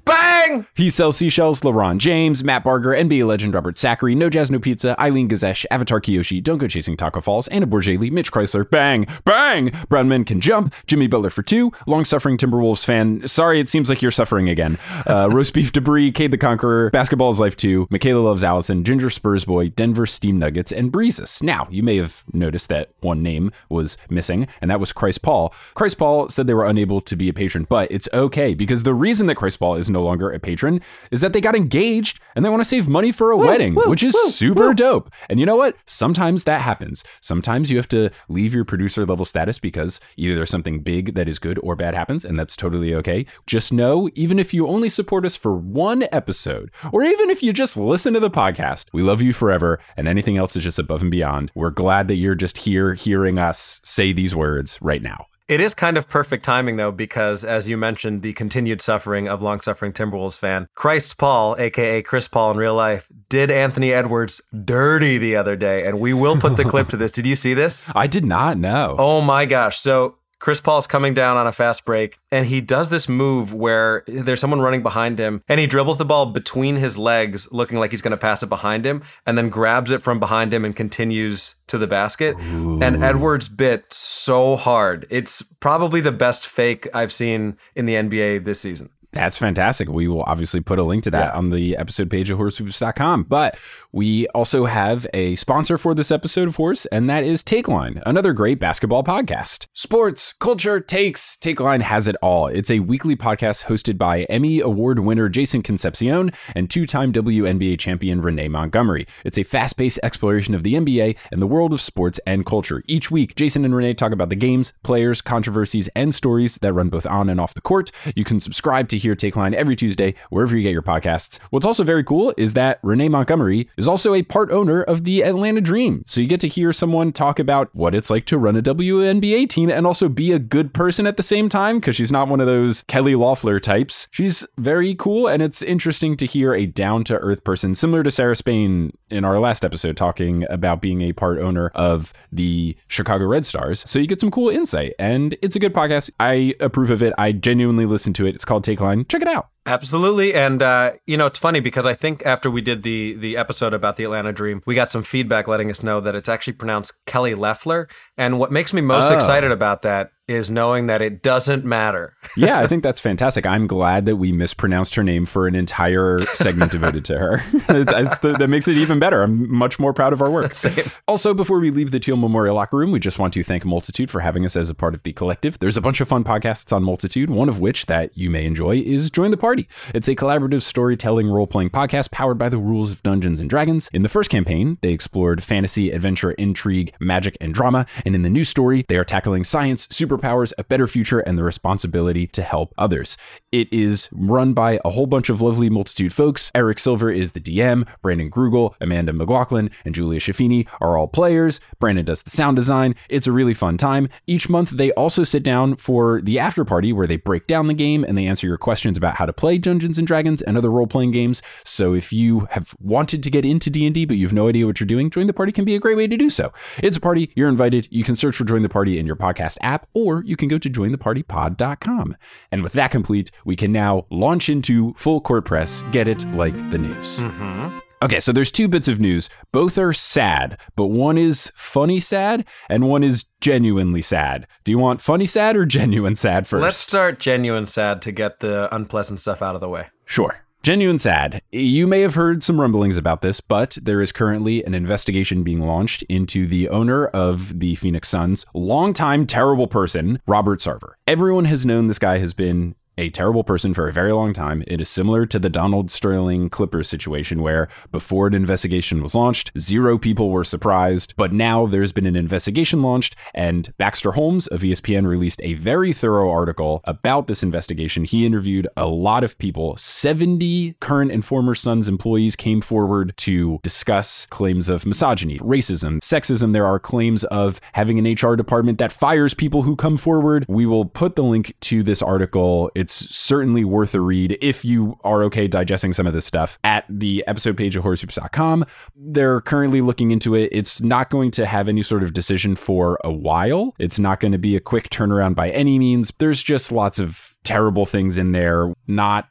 Bang! 0.47 0.65
He 0.75 0.89
sells 0.89 1.17
seashells, 1.17 1.61
LeBron 1.61 1.97
James, 1.97 2.43
Matt 2.43 2.63
Barger, 2.63 2.89
NBA 2.89 3.27
legend 3.27 3.53
Robert 3.53 3.77
Sacre, 3.77 4.15
No 4.15 4.29
Jazz 4.29 4.49
No 4.49 4.59
Pizza, 4.59 4.99
Eileen 4.99 5.29
Gazesh, 5.29 5.65
Avatar 5.69 6.01
Kiyoshi, 6.01 6.41
Don't 6.41 6.57
Go 6.57 6.67
Chasing 6.67 6.97
Taco 6.97 7.21
Falls, 7.21 7.47
Anna 7.49 7.67
Borgeli, 7.67 8.11
Mitch 8.11 8.31
Chrysler, 8.31 8.67
Bang! 8.67 9.05
Bang! 9.23 9.71
Brown 9.89 10.07
Men 10.07 10.23
Can 10.25 10.41
Jump, 10.41 10.73
Jimmy 10.87 11.07
Butler 11.07 11.29
for 11.29 11.43
two, 11.43 11.71
long 11.85 12.05
suffering 12.05 12.37
Timberwolves 12.37 12.83
fan. 12.83 13.27
Sorry, 13.27 13.59
it 13.59 13.69
seems 13.69 13.89
like 13.89 14.01
you're 14.01 14.11
suffering 14.11 14.49
again. 14.49 14.77
Uh, 15.05 15.29
Roast 15.31 15.53
Beef 15.53 15.71
Debris, 15.71 16.11
Cade 16.11 16.31
the 16.31 16.37
Conqueror, 16.37 16.89
Basketball 16.89 17.29
is 17.29 17.39
Life 17.39 17.55
2, 17.57 17.87
Michaela 17.89 18.21
Loves 18.21 18.43
Allison, 18.43 18.83
Ginger 18.83 19.09
Spurs 19.09 19.45
Boy, 19.45 19.69
Denver 19.69 20.05
Steam 20.05 20.39
Nuggets, 20.39 20.71
and 20.71 20.91
Breezes. 20.91 21.43
Now, 21.43 21.67
you 21.69 21.83
may 21.83 21.97
have 21.97 22.23
noticed 22.33 22.69
that 22.69 22.89
one 23.01 23.21
name 23.21 23.51
was 23.69 23.97
missing, 24.09 24.47
and 24.61 24.71
that 24.71 24.79
was 24.79 24.91
Christ 24.91 25.21
Paul. 25.21 25.53
Christ 25.75 25.97
Paul 25.97 26.29
said 26.29 26.47
they 26.47 26.53
were 26.53 26.65
unable 26.65 27.01
to 27.01 27.15
be 27.15 27.29
a 27.29 27.33
patron, 27.33 27.67
but 27.69 27.91
it's 27.91 28.09
okay 28.13 28.53
because 28.53 28.83
the 28.83 28.93
reason 28.93 29.27
that 29.27 29.35
Christ 29.35 29.59
Paul 29.59 29.75
is 29.75 29.89
no 29.89 30.01
longer 30.01 30.30
a 30.31 30.39
patron 30.39 30.81
is 31.11 31.21
that 31.21 31.33
they 31.33 31.41
got 31.41 31.55
engaged 31.55 32.19
and 32.35 32.43
they 32.43 32.49
want 32.49 32.61
to 32.61 32.65
save 32.65 32.87
money 32.87 33.11
for 33.11 33.31
a 33.31 33.37
Woo, 33.37 33.47
wedding, 33.47 33.75
woo, 33.75 33.89
which 33.89 34.03
is 34.03 34.13
woo, 34.13 34.31
super 34.31 34.73
dope. 34.73 35.11
And 35.29 35.39
you 35.39 35.45
know 35.45 35.55
what? 35.55 35.75
Sometimes 35.85 36.43
that 36.45 36.61
happens. 36.61 37.03
Sometimes 37.21 37.69
you 37.69 37.77
have 37.77 37.87
to 37.89 38.09
leave 38.29 38.53
your 38.53 38.65
producer 38.65 39.05
level 39.05 39.25
status 39.25 39.59
because 39.59 39.99
either 40.17 40.35
there's 40.35 40.49
something 40.49 40.81
big 40.81 41.15
that 41.15 41.27
is 41.27 41.39
good 41.39 41.59
or 41.63 41.75
bad 41.75 41.95
happens, 41.95 42.25
and 42.25 42.37
that's 42.37 42.55
totally 42.55 42.93
okay. 42.95 43.25
Just 43.47 43.73
know, 43.73 44.09
even 44.15 44.39
if 44.39 44.53
you 44.53 44.67
only 44.67 44.89
support 44.89 45.25
us 45.25 45.35
for 45.35 45.55
one 45.55 46.05
episode, 46.11 46.71
or 46.91 47.03
even 47.03 47.29
if 47.29 47.43
you 47.43 47.53
just 47.53 47.77
listen 47.77 48.13
to 48.13 48.19
the 48.19 48.29
podcast, 48.29 48.85
we 48.93 49.01
love 49.01 49.21
you 49.21 49.33
forever, 49.33 49.79
and 49.97 50.07
anything 50.07 50.37
else 50.37 50.55
is 50.55 50.63
just 50.63 50.79
above 50.79 51.01
and 51.01 51.11
beyond. 51.11 51.51
We're 51.55 51.69
glad 51.69 52.07
that 52.07 52.15
you're 52.15 52.35
just 52.35 52.57
here 52.57 52.93
hearing 52.93 53.37
us 53.37 53.81
say 53.83 54.13
these 54.13 54.35
words 54.35 54.77
right 54.81 55.01
now. 55.01 55.27
It 55.51 55.59
is 55.59 55.73
kind 55.73 55.97
of 55.97 56.07
perfect 56.07 56.45
timing, 56.45 56.77
though, 56.77 56.93
because 56.93 57.43
as 57.43 57.67
you 57.67 57.75
mentioned, 57.75 58.21
the 58.21 58.31
continued 58.31 58.79
suffering 58.79 59.27
of 59.27 59.41
long 59.41 59.59
suffering 59.59 59.91
Timberwolves 59.91 60.39
fan, 60.39 60.69
Christ 60.75 61.17
Paul, 61.17 61.57
aka 61.59 62.01
Chris 62.03 62.29
Paul 62.29 62.51
in 62.51 62.57
real 62.57 62.73
life, 62.73 63.09
did 63.27 63.51
Anthony 63.51 63.91
Edwards 63.91 64.39
dirty 64.63 65.17
the 65.17 65.35
other 65.35 65.57
day. 65.57 65.85
And 65.85 65.99
we 65.99 66.13
will 66.13 66.37
put 66.37 66.55
the 66.55 66.63
clip 66.63 66.87
to 66.87 66.95
this. 66.95 67.11
Did 67.11 67.27
you 67.27 67.35
see 67.35 67.53
this? 67.53 67.85
I 67.95 68.07
did 68.07 68.23
not 68.23 68.57
know. 68.57 68.95
Oh 68.97 69.19
my 69.19 69.45
gosh. 69.45 69.77
So 69.77 70.15
Chris 70.41 70.59
Paul's 70.59 70.87
coming 70.87 71.13
down 71.13 71.37
on 71.37 71.45
a 71.45 71.51
fast 71.51 71.85
break, 71.85 72.17
and 72.31 72.47
he 72.47 72.61
does 72.61 72.89
this 72.89 73.07
move 73.07 73.53
where 73.53 74.03
there's 74.07 74.39
someone 74.39 74.59
running 74.59 74.81
behind 74.81 75.19
him, 75.19 75.43
and 75.47 75.59
he 75.59 75.67
dribbles 75.67 75.97
the 75.97 76.05
ball 76.05 76.25
between 76.25 76.77
his 76.77 76.97
legs, 76.97 77.47
looking 77.51 77.77
like 77.77 77.91
he's 77.91 78.01
going 78.01 78.11
to 78.11 78.17
pass 78.17 78.41
it 78.41 78.49
behind 78.49 78.83
him, 78.83 79.03
and 79.27 79.37
then 79.37 79.49
grabs 79.49 79.91
it 79.91 80.01
from 80.01 80.19
behind 80.19 80.51
him 80.51 80.65
and 80.65 80.75
continues 80.75 81.55
to 81.67 81.77
the 81.77 81.85
basket. 81.85 82.35
And 82.39 83.03
Edwards 83.03 83.49
bit 83.49 83.93
so 83.93 84.55
hard. 84.55 85.05
It's 85.11 85.43
probably 85.59 86.01
the 86.01 86.11
best 86.11 86.47
fake 86.47 86.87
I've 86.91 87.11
seen 87.11 87.57
in 87.75 87.85
the 87.85 87.93
NBA 87.93 88.43
this 88.43 88.59
season. 88.59 88.89
That's 89.13 89.37
fantastic. 89.37 89.89
We 89.89 90.07
will 90.07 90.23
obviously 90.23 90.61
put 90.61 90.79
a 90.79 90.83
link 90.83 91.03
to 91.03 91.11
that 91.11 91.33
Yeah. 91.33 91.37
on 91.37 91.49
the 91.49 91.75
episode 91.75 92.09
page 92.09 92.29
of 92.29 92.39
horsehoops.com. 92.39 93.23
But 93.23 93.57
we 93.91 94.25
also 94.27 94.65
have 94.65 95.05
a 95.13 95.35
sponsor 95.35 95.77
for 95.77 95.93
this 95.93 96.11
episode, 96.11 96.47
of 96.47 96.55
course, 96.55 96.85
and 96.87 97.09
that 97.09 97.25
is 97.25 97.43
Takeline, 97.43 98.01
another 98.05 98.31
great 98.31 98.57
basketball 98.57 99.03
podcast. 99.03 99.67
Sports, 99.73 100.33
culture, 100.39 100.79
takes. 100.79 101.35
Takeline 101.41 101.81
has 101.81 102.07
it 102.07 102.15
all. 102.21 102.47
It's 102.47 102.71
a 102.71 102.79
weekly 102.79 103.17
podcast 103.17 103.65
hosted 103.65 103.97
by 103.97 104.23
Emmy 104.23 104.61
Award 104.61 104.99
winner 104.99 105.27
Jason 105.27 105.61
Concepcion 105.61 106.31
and 106.55 106.69
two 106.69 106.85
time 106.87 107.11
WNBA 107.11 107.77
champion 107.77 108.21
Renee 108.21 108.47
Montgomery. 108.47 109.05
It's 109.25 109.37
a 109.37 109.43
fast 109.43 109.75
paced 109.77 109.99
exploration 110.03 110.55
of 110.55 110.63
the 110.63 110.75
NBA 110.75 111.17
and 111.33 111.41
the 111.41 111.47
world 111.47 111.73
of 111.73 111.81
sports 111.81 112.19
and 112.25 112.45
culture. 112.45 112.81
Each 112.87 113.11
week, 113.11 113.35
Jason 113.35 113.65
and 113.65 113.75
Renee 113.75 113.93
talk 113.93 114.13
about 114.13 114.29
the 114.29 114.35
games, 114.35 114.71
players, 114.83 115.19
controversies, 115.21 115.89
and 115.97 116.15
stories 116.15 116.55
that 116.61 116.71
run 116.71 116.87
both 116.87 117.05
on 117.05 117.29
and 117.29 117.41
off 117.41 117.53
the 117.53 117.59
court. 117.61 117.91
You 118.15 118.23
can 118.23 118.39
subscribe 118.39 118.87
to 118.89 119.00
hear 119.01 119.15
Takeline 119.15 119.53
every 119.53 119.75
Tuesday, 119.75 120.13
wherever 120.29 120.55
you 120.55 120.63
get 120.63 120.71
your 120.71 120.81
podcasts. 120.81 121.39
What's 121.49 121.65
also 121.65 121.83
very 121.83 122.03
cool 122.03 122.33
is 122.37 122.53
that 122.53 122.79
Renee 122.83 123.09
Montgomery 123.09 123.69
is 123.77 123.87
also 123.87 124.13
a 124.13 124.23
part 124.23 124.51
owner 124.51 124.81
of 124.81 125.03
the 125.03 125.23
Atlanta 125.23 125.61
Dream. 125.61 126.03
So 126.07 126.21
you 126.21 126.27
get 126.27 126.39
to 126.41 126.47
hear 126.47 126.71
someone 126.73 127.11
talk 127.11 127.39
about 127.39 127.69
what 127.73 127.95
it's 127.95 128.09
like 128.09 128.25
to 128.25 128.37
run 128.37 128.55
a 128.55 128.61
WNBA 128.61 129.49
team 129.49 129.69
and 129.69 129.85
also 129.85 130.09
be 130.09 130.31
a 130.31 130.39
good 130.39 130.73
person 130.73 131.07
at 131.07 131.17
the 131.17 131.23
same 131.23 131.49
time 131.49 131.79
because 131.79 131.95
she's 131.95 132.11
not 132.11 132.27
one 132.27 132.39
of 132.39 132.47
those 132.47 132.83
Kelly 132.83 133.15
Loeffler 133.15 133.59
types. 133.59 134.07
She's 134.11 134.45
very 134.57 134.95
cool 134.95 135.27
and 135.27 135.41
it's 135.41 135.61
interesting 135.61 136.17
to 136.17 136.25
hear 136.25 136.53
a 136.53 136.65
down 136.65 137.03
to 137.05 137.17
earth 137.17 137.43
person 137.43 137.75
similar 137.75 138.03
to 138.03 138.11
Sarah 138.11 138.35
Spain 138.35 138.91
in 139.09 139.25
our 139.25 139.39
last 139.39 139.65
episode 139.65 139.97
talking 139.97 140.45
about 140.49 140.81
being 140.81 141.01
a 141.01 141.13
part 141.13 141.39
owner 141.39 141.69
of 141.75 142.13
the 142.31 142.75
Chicago 142.87 143.25
Red 143.25 143.45
Stars. 143.45 143.83
So 143.89 143.99
you 143.99 144.07
get 144.07 144.19
some 144.19 144.31
cool 144.31 144.49
insight 144.49 144.93
and 144.99 145.37
it's 145.41 145.55
a 145.55 145.59
good 145.59 145.73
podcast. 145.73 146.09
I 146.19 146.55
approve 146.59 146.89
of 146.89 147.01
it. 147.01 147.13
I 147.17 147.31
genuinely 147.31 147.85
listen 147.85 148.13
to 148.13 148.25
it. 148.25 148.35
It's 148.35 148.45
called 148.45 148.63
Take 148.63 148.81
Line. 148.81 148.90
Check 149.07 149.21
it 149.21 149.27
out. 149.27 149.49
Absolutely, 149.65 150.33
and 150.33 150.61
uh, 150.63 150.93
you 151.05 151.17
know 151.17 151.27
it's 151.27 151.37
funny 151.39 151.59
because 151.59 151.85
I 151.85 151.93
think 151.93 152.25
after 152.25 152.49
we 152.49 152.61
did 152.61 152.83
the 152.83 153.13
the 153.13 153.37
episode 153.37 153.73
about 153.73 153.95
the 153.95 154.03
Atlanta 154.03 154.33
Dream, 154.33 154.61
we 154.65 154.73
got 154.75 154.91
some 154.91 155.03
feedback 155.03 155.47
letting 155.47 155.69
us 155.69 155.83
know 155.83 155.99
that 156.01 156.15
it's 156.15 156.29
actually 156.29 156.53
pronounced 156.53 156.93
Kelly 157.05 157.35
Leffler. 157.35 157.87
And 158.17 158.39
what 158.39 158.51
makes 158.51 158.73
me 158.73 158.81
most 158.81 159.11
Oh. 159.11 159.15
excited 159.15 159.51
about 159.51 159.81
that 159.83 160.11
is 160.27 160.49
knowing 160.49 160.87
that 160.87 161.01
it 161.01 161.21
doesn't 161.21 161.65
matter. 161.65 162.13
yeah, 162.37 162.59
I 162.59 162.67
think 162.67 162.83
that's 162.83 163.01
fantastic. 163.01 163.45
I'm 163.45 163.67
glad 163.67 164.05
that 164.05 164.15
we 164.15 164.31
mispronounced 164.31 164.95
her 164.95 165.03
name 165.03 165.25
for 165.25 165.45
an 165.45 165.55
entire 165.55 166.19
segment 166.35 166.71
devoted 166.71 167.03
to 167.05 167.17
her. 167.19 167.43
The, 167.71 168.35
that 168.37 168.47
makes 168.47 168.67
it 168.67 168.77
even 168.77 168.99
better. 168.99 169.23
I'm 169.23 169.51
much 169.53 169.79
more 169.79 169.93
proud 169.93 170.13
of 170.13 170.21
our 170.21 170.29
work. 170.29 170.55
Same. 170.55 170.89
Also, 171.07 171.33
before 171.33 171.59
we 171.59 171.69
leave 171.71 171.91
the 171.91 171.99
Teal 171.99 172.15
Memorial 172.17 172.55
Locker 172.55 172.77
Room, 172.77 172.91
we 172.91 172.99
just 172.99 173.17
want 173.19 173.33
to 173.33 173.43
thank 173.43 173.65
Multitude 173.65 174.09
for 174.09 174.19
having 174.21 174.45
us 174.45 174.55
as 174.55 174.69
a 174.69 174.73
part 174.75 174.93
of 174.93 175.03
the 175.03 175.11
collective. 175.13 175.57
There's 175.59 175.77
a 175.77 175.81
bunch 175.81 175.99
of 176.01 176.07
fun 176.07 176.23
podcasts 176.23 176.71
on 176.73 176.83
Multitude, 176.83 177.29
one 177.29 177.49
of 177.49 177.59
which 177.59 177.87
that 177.87 178.15
you 178.17 178.29
may 178.29 178.45
enjoy 178.45 178.77
is 178.85 179.09
Join 179.09 179.31
the 179.31 179.37
Party. 179.37 179.50
It's 179.59 180.07
a 180.07 180.15
collaborative 180.15 180.61
storytelling 180.61 181.27
role 181.27 181.47
playing 181.47 181.71
podcast 181.71 182.11
powered 182.11 182.37
by 182.37 182.47
the 182.47 182.57
rules 182.57 182.91
of 182.91 183.03
Dungeons 183.03 183.39
and 183.39 183.49
Dragons. 183.49 183.89
In 183.93 184.03
the 184.03 184.09
first 184.09 184.29
campaign, 184.29 184.77
they 184.81 184.89
explored 184.89 185.43
fantasy, 185.43 185.91
adventure, 185.91 186.31
intrigue, 186.31 186.93
magic, 186.99 187.35
and 187.41 187.53
drama. 187.53 187.85
And 188.05 188.15
in 188.15 188.21
the 188.21 188.29
new 188.29 188.45
story, 188.45 188.85
they 188.87 188.95
are 188.95 189.03
tackling 189.03 189.43
science, 189.43 189.87
superpowers, 189.87 190.53
a 190.57 190.63
better 190.63 190.87
future, 190.87 191.19
and 191.19 191.37
the 191.37 191.43
responsibility 191.43 192.27
to 192.27 192.43
help 192.43 192.73
others. 192.77 193.17
It 193.51 193.67
is 193.73 194.07
run 194.11 194.53
by 194.53 194.79
a 194.85 194.91
whole 194.91 195.07
bunch 195.07 195.29
of 195.29 195.41
lovely 195.41 195.69
multitude 195.69 196.13
folks. 196.13 196.51
Eric 196.55 196.79
Silver 196.79 197.11
is 197.11 197.33
the 197.33 197.41
DM, 197.41 197.85
Brandon 198.01 198.31
Grugel, 198.31 198.75
Amanda 198.79 199.11
McLaughlin, 199.11 199.69
and 199.83 199.93
Julia 199.93 200.19
Schifini 200.21 200.67
are 200.79 200.97
all 200.97 201.07
players. 201.07 201.59
Brandon 201.79 202.05
does 202.05 202.23
the 202.23 202.29
sound 202.29 202.55
design. 202.55 202.95
It's 203.09 203.27
a 203.27 203.31
really 203.31 203.53
fun 203.53 203.77
time. 203.77 204.07
Each 204.27 204.47
month, 204.47 204.69
they 204.69 204.91
also 204.93 205.23
sit 205.23 205.43
down 205.43 205.75
for 205.75 206.21
the 206.21 206.39
after 206.39 206.63
party 206.63 206.93
where 206.93 207.07
they 207.07 207.17
break 207.17 207.47
down 207.47 207.67
the 207.67 207.73
game 207.73 208.03
and 208.03 208.17
they 208.17 208.25
answer 208.25 208.47
your 208.47 208.57
questions 208.57 208.97
about 208.97 209.15
how 209.15 209.25
to 209.25 209.33
play 209.33 209.40
Dungeons 209.41 209.97
and 209.97 210.07
Dragons 210.07 210.41
and 210.41 210.57
other 210.57 210.69
role-playing 210.69 211.11
games. 211.11 211.41
So 211.63 211.93
if 211.93 212.13
you 212.13 212.47
have 212.51 212.75
wanted 212.79 213.23
to 213.23 213.29
get 213.29 213.45
into 213.45 213.69
D&D 213.69 214.05
but 214.05 214.17
you 214.17 214.25
have 214.25 214.33
no 214.33 214.47
idea 214.47 214.65
what 214.65 214.79
you're 214.79 214.87
doing, 214.87 215.09
Join 215.09 215.27
the 215.27 215.33
Party 215.33 215.51
can 215.51 215.65
be 215.65 215.75
a 215.75 215.79
great 215.79 215.97
way 215.97 216.07
to 216.07 216.17
do 216.17 216.29
so. 216.29 216.53
It's 216.77 216.97
a 216.97 217.01
party, 217.01 217.31
you're 217.35 217.49
invited. 217.49 217.87
You 217.91 218.03
can 218.03 218.15
search 218.15 218.35
for 218.35 218.45
Join 218.45 218.61
the 218.61 218.69
Party 218.69 218.99
in 218.99 219.05
your 219.05 219.15
podcast 219.15 219.57
app 219.61 219.87
or 219.93 220.23
you 220.23 220.37
can 220.37 220.47
go 220.47 220.57
to 220.57 220.69
jointhepartypod.com. 220.69 222.15
And 222.51 222.63
with 222.63 222.73
that 222.73 222.91
complete, 222.91 223.31
we 223.45 223.55
can 223.55 223.71
now 223.71 224.05
launch 224.09 224.49
into 224.49 224.93
full 224.95 225.21
court 225.21 225.45
press, 225.45 225.83
get 225.91 226.07
it 226.07 226.27
like 226.33 226.55
the 226.71 226.77
news. 226.77 227.19
Mm-hmm. 227.19 227.79
Okay, 228.03 228.19
so 228.19 228.31
there's 228.31 228.51
two 228.51 228.67
bits 228.67 228.87
of 228.87 228.99
news. 228.99 229.29
Both 229.51 229.77
are 229.77 229.93
sad, 229.93 230.57
but 230.75 230.87
one 230.87 231.19
is 231.19 231.51
funny 231.53 231.99
sad 231.99 232.45
and 232.67 232.89
one 232.89 233.03
is 233.03 233.25
genuinely 233.41 234.01
sad. 234.01 234.47
Do 234.63 234.71
you 234.71 234.79
want 234.79 235.01
funny 235.01 235.27
sad 235.27 235.55
or 235.55 235.65
genuine 235.67 236.15
sad 236.15 236.47
first? 236.47 236.63
Let's 236.63 236.77
start 236.77 237.19
genuine 237.19 237.67
sad 237.67 238.01
to 238.01 238.11
get 238.11 238.39
the 238.39 238.73
unpleasant 238.73 239.19
stuff 239.19 239.43
out 239.43 239.53
of 239.53 239.61
the 239.61 239.69
way. 239.69 239.87
Sure. 240.05 240.43
Genuine 240.63 240.99
sad. 240.99 241.41
You 241.51 241.87
may 241.87 242.01
have 242.01 242.13
heard 242.13 242.43
some 242.43 242.61
rumblings 242.61 242.95
about 242.95 243.23
this, 243.23 243.41
but 243.41 243.79
there 243.81 243.99
is 243.99 244.11
currently 244.11 244.63
an 244.63 244.75
investigation 244.75 245.41
being 245.41 245.61
launched 245.61 246.03
into 246.03 246.45
the 246.45 246.69
owner 246.69 247.07
of 247.07 247.59
the 247.59 247.73
Phoenix 247.75 248.09
Suns, 248.09 248.45
longtime 248.53 249.25
terrible 249.25 249.65
person, 249.65 250.19
Robert 250.27 250.59
Sarver. 250.59 250.93
Everyone 251.07 251.45
has 251.45 251.65
known 251.65 251.87
this 251.87 251.97
guy 251.97 252.19
has 252.19 252.35
been 252.35 252.75
a 253.01 253.09
terrible 253.09 253.43
person 253.43 253.73
for 253.73 253.87
a 253.87 253.91
very 253.91 254.13
long 254.13 254.31
time. 254.31 254.63
It 254.67 254.79
is 254.79 254.87
similar 254.87 255.25
to 255.25 255.39
the 255.39 255.49
Donald 255.49 255.89
Sterling 255.89 256.51
Clippers 256.51 256.87
situation 256.87 257.41
where 257.41 257.67
before 257.91 258.27
an 258.27 258.35
investigation 258.35 259.01
was 259.01 259.15
launched, 259.15 259.51
zero 259.57 259.97
people 259.97 260.29
were 260.29 260.43
surprised, 260.43 261.15
but 261.17 261.33
now 261.33 261.65
there's 261.65 261.91
been 261.91 262.05
an 262.05 262.15
investigation 262.15 262.83
launched 262.83 263.15
and 263.33 263.73
Baxter 263.77 264.11
Holmes 264.11 264.45
of 264.47 264.61
ESPN 264.61 265.07
released 265.07 265.41
a 265.41 265.55
very 265.55 265.93
thorough 265.93 266.29
article 266.29 266.81
about 266.83 267.25
this 267.25 267.41
investigation. 267.41 268.03
He 268.03 268.23
interviewed 268.23 268.67
a 268.77 268.87
lot 268.87 269.23
of 269.23 269.35
people. 269.39 269.75
70 269.77 270.75
current 270.79 271.11
and 271.11 271.25
former 271.25 271.55
Suns 271.55 271.87
employees 271.87 272.35
came 272.35 272.61
forward 272.61 273.13
to 273.17 273.59
discuss 273.63 274.27
claims 274.27 274.69
of 274.69 274.85
misogyny, 274.85 275.39
racism, 275.39 275.99
sexism. 276.01 276.53
There 276.53 276.67
are 276.67 276.77
claims 276.77 277.23
of 277.25 277.59
having 277.73 277.97
an 277.97 278.13
HR 278.13 278.35
department 278.35 278.77
that 278.77 278.91
fires 278.91 279.33
people 279.33 279.63
who 279.63 279.75
come 279.75 279.97
forward. 279.97 280.45
We 280.47 280.67
will 280.67 280.85
put 280.85 281.15
the 281.15 281.23
link 281.23 281.55
to 281.61 281.81
this 281.81 282.03
article. 282.03 282.69
It's 282.75 282.90
certainly 282.93 283.63
worth 283.63 283.95
a 283.95 283.99
read 283.99 284.37
if 284.41 284.63
you 284.65 284.97
are 285.03 285.23
okay 285.23 285.47
digesting 285.47 285.93
some 285.93 286.07
of 286.07 286.13
this 286.13 286.25
stuff 286.25 286.59
at 286.63 286.85
the 286.89 287.23
episode 287.27 287.57
page 287.57 287.75
of 287.75 287.83
horsehoops.com. 287.83 288.65
They're 288.95 289.41
currently 289.41 289.81
looking 289.81 290.11
into 290.11 290.35
it. 290.35 290.49
It's 290.51 290.81
not 290.81 291.09
going 291.09 291.31
to 291.31 291.45
have 291.45 291.67
any 291.67 291.83
sort 291.83 292.03
of 292.03 292.13
decision 292.13 292.55
for 292.55 292.99
a 293.03 293.11
while. 293.11 293.75
It's 293.79 293.99
not 293.99 294.19
going 294.19 294.31
to 294.31 294.37
be 294.37 294.55
a 294.55 294.59
quick 294.59 294.89
turnaround 294.89 295.35
by 295.35 295.49
any 295.49 295.79
means. 295.79 296.11
There's 296.17 296.43
just 296.43 296.71
lots 296.71 296.99
of 296.99 297.35
terrible 297.43 297.85
things 297.85 298.17
in 298.17 298.31
there. 298.31 298.73
Not 298.87 299.27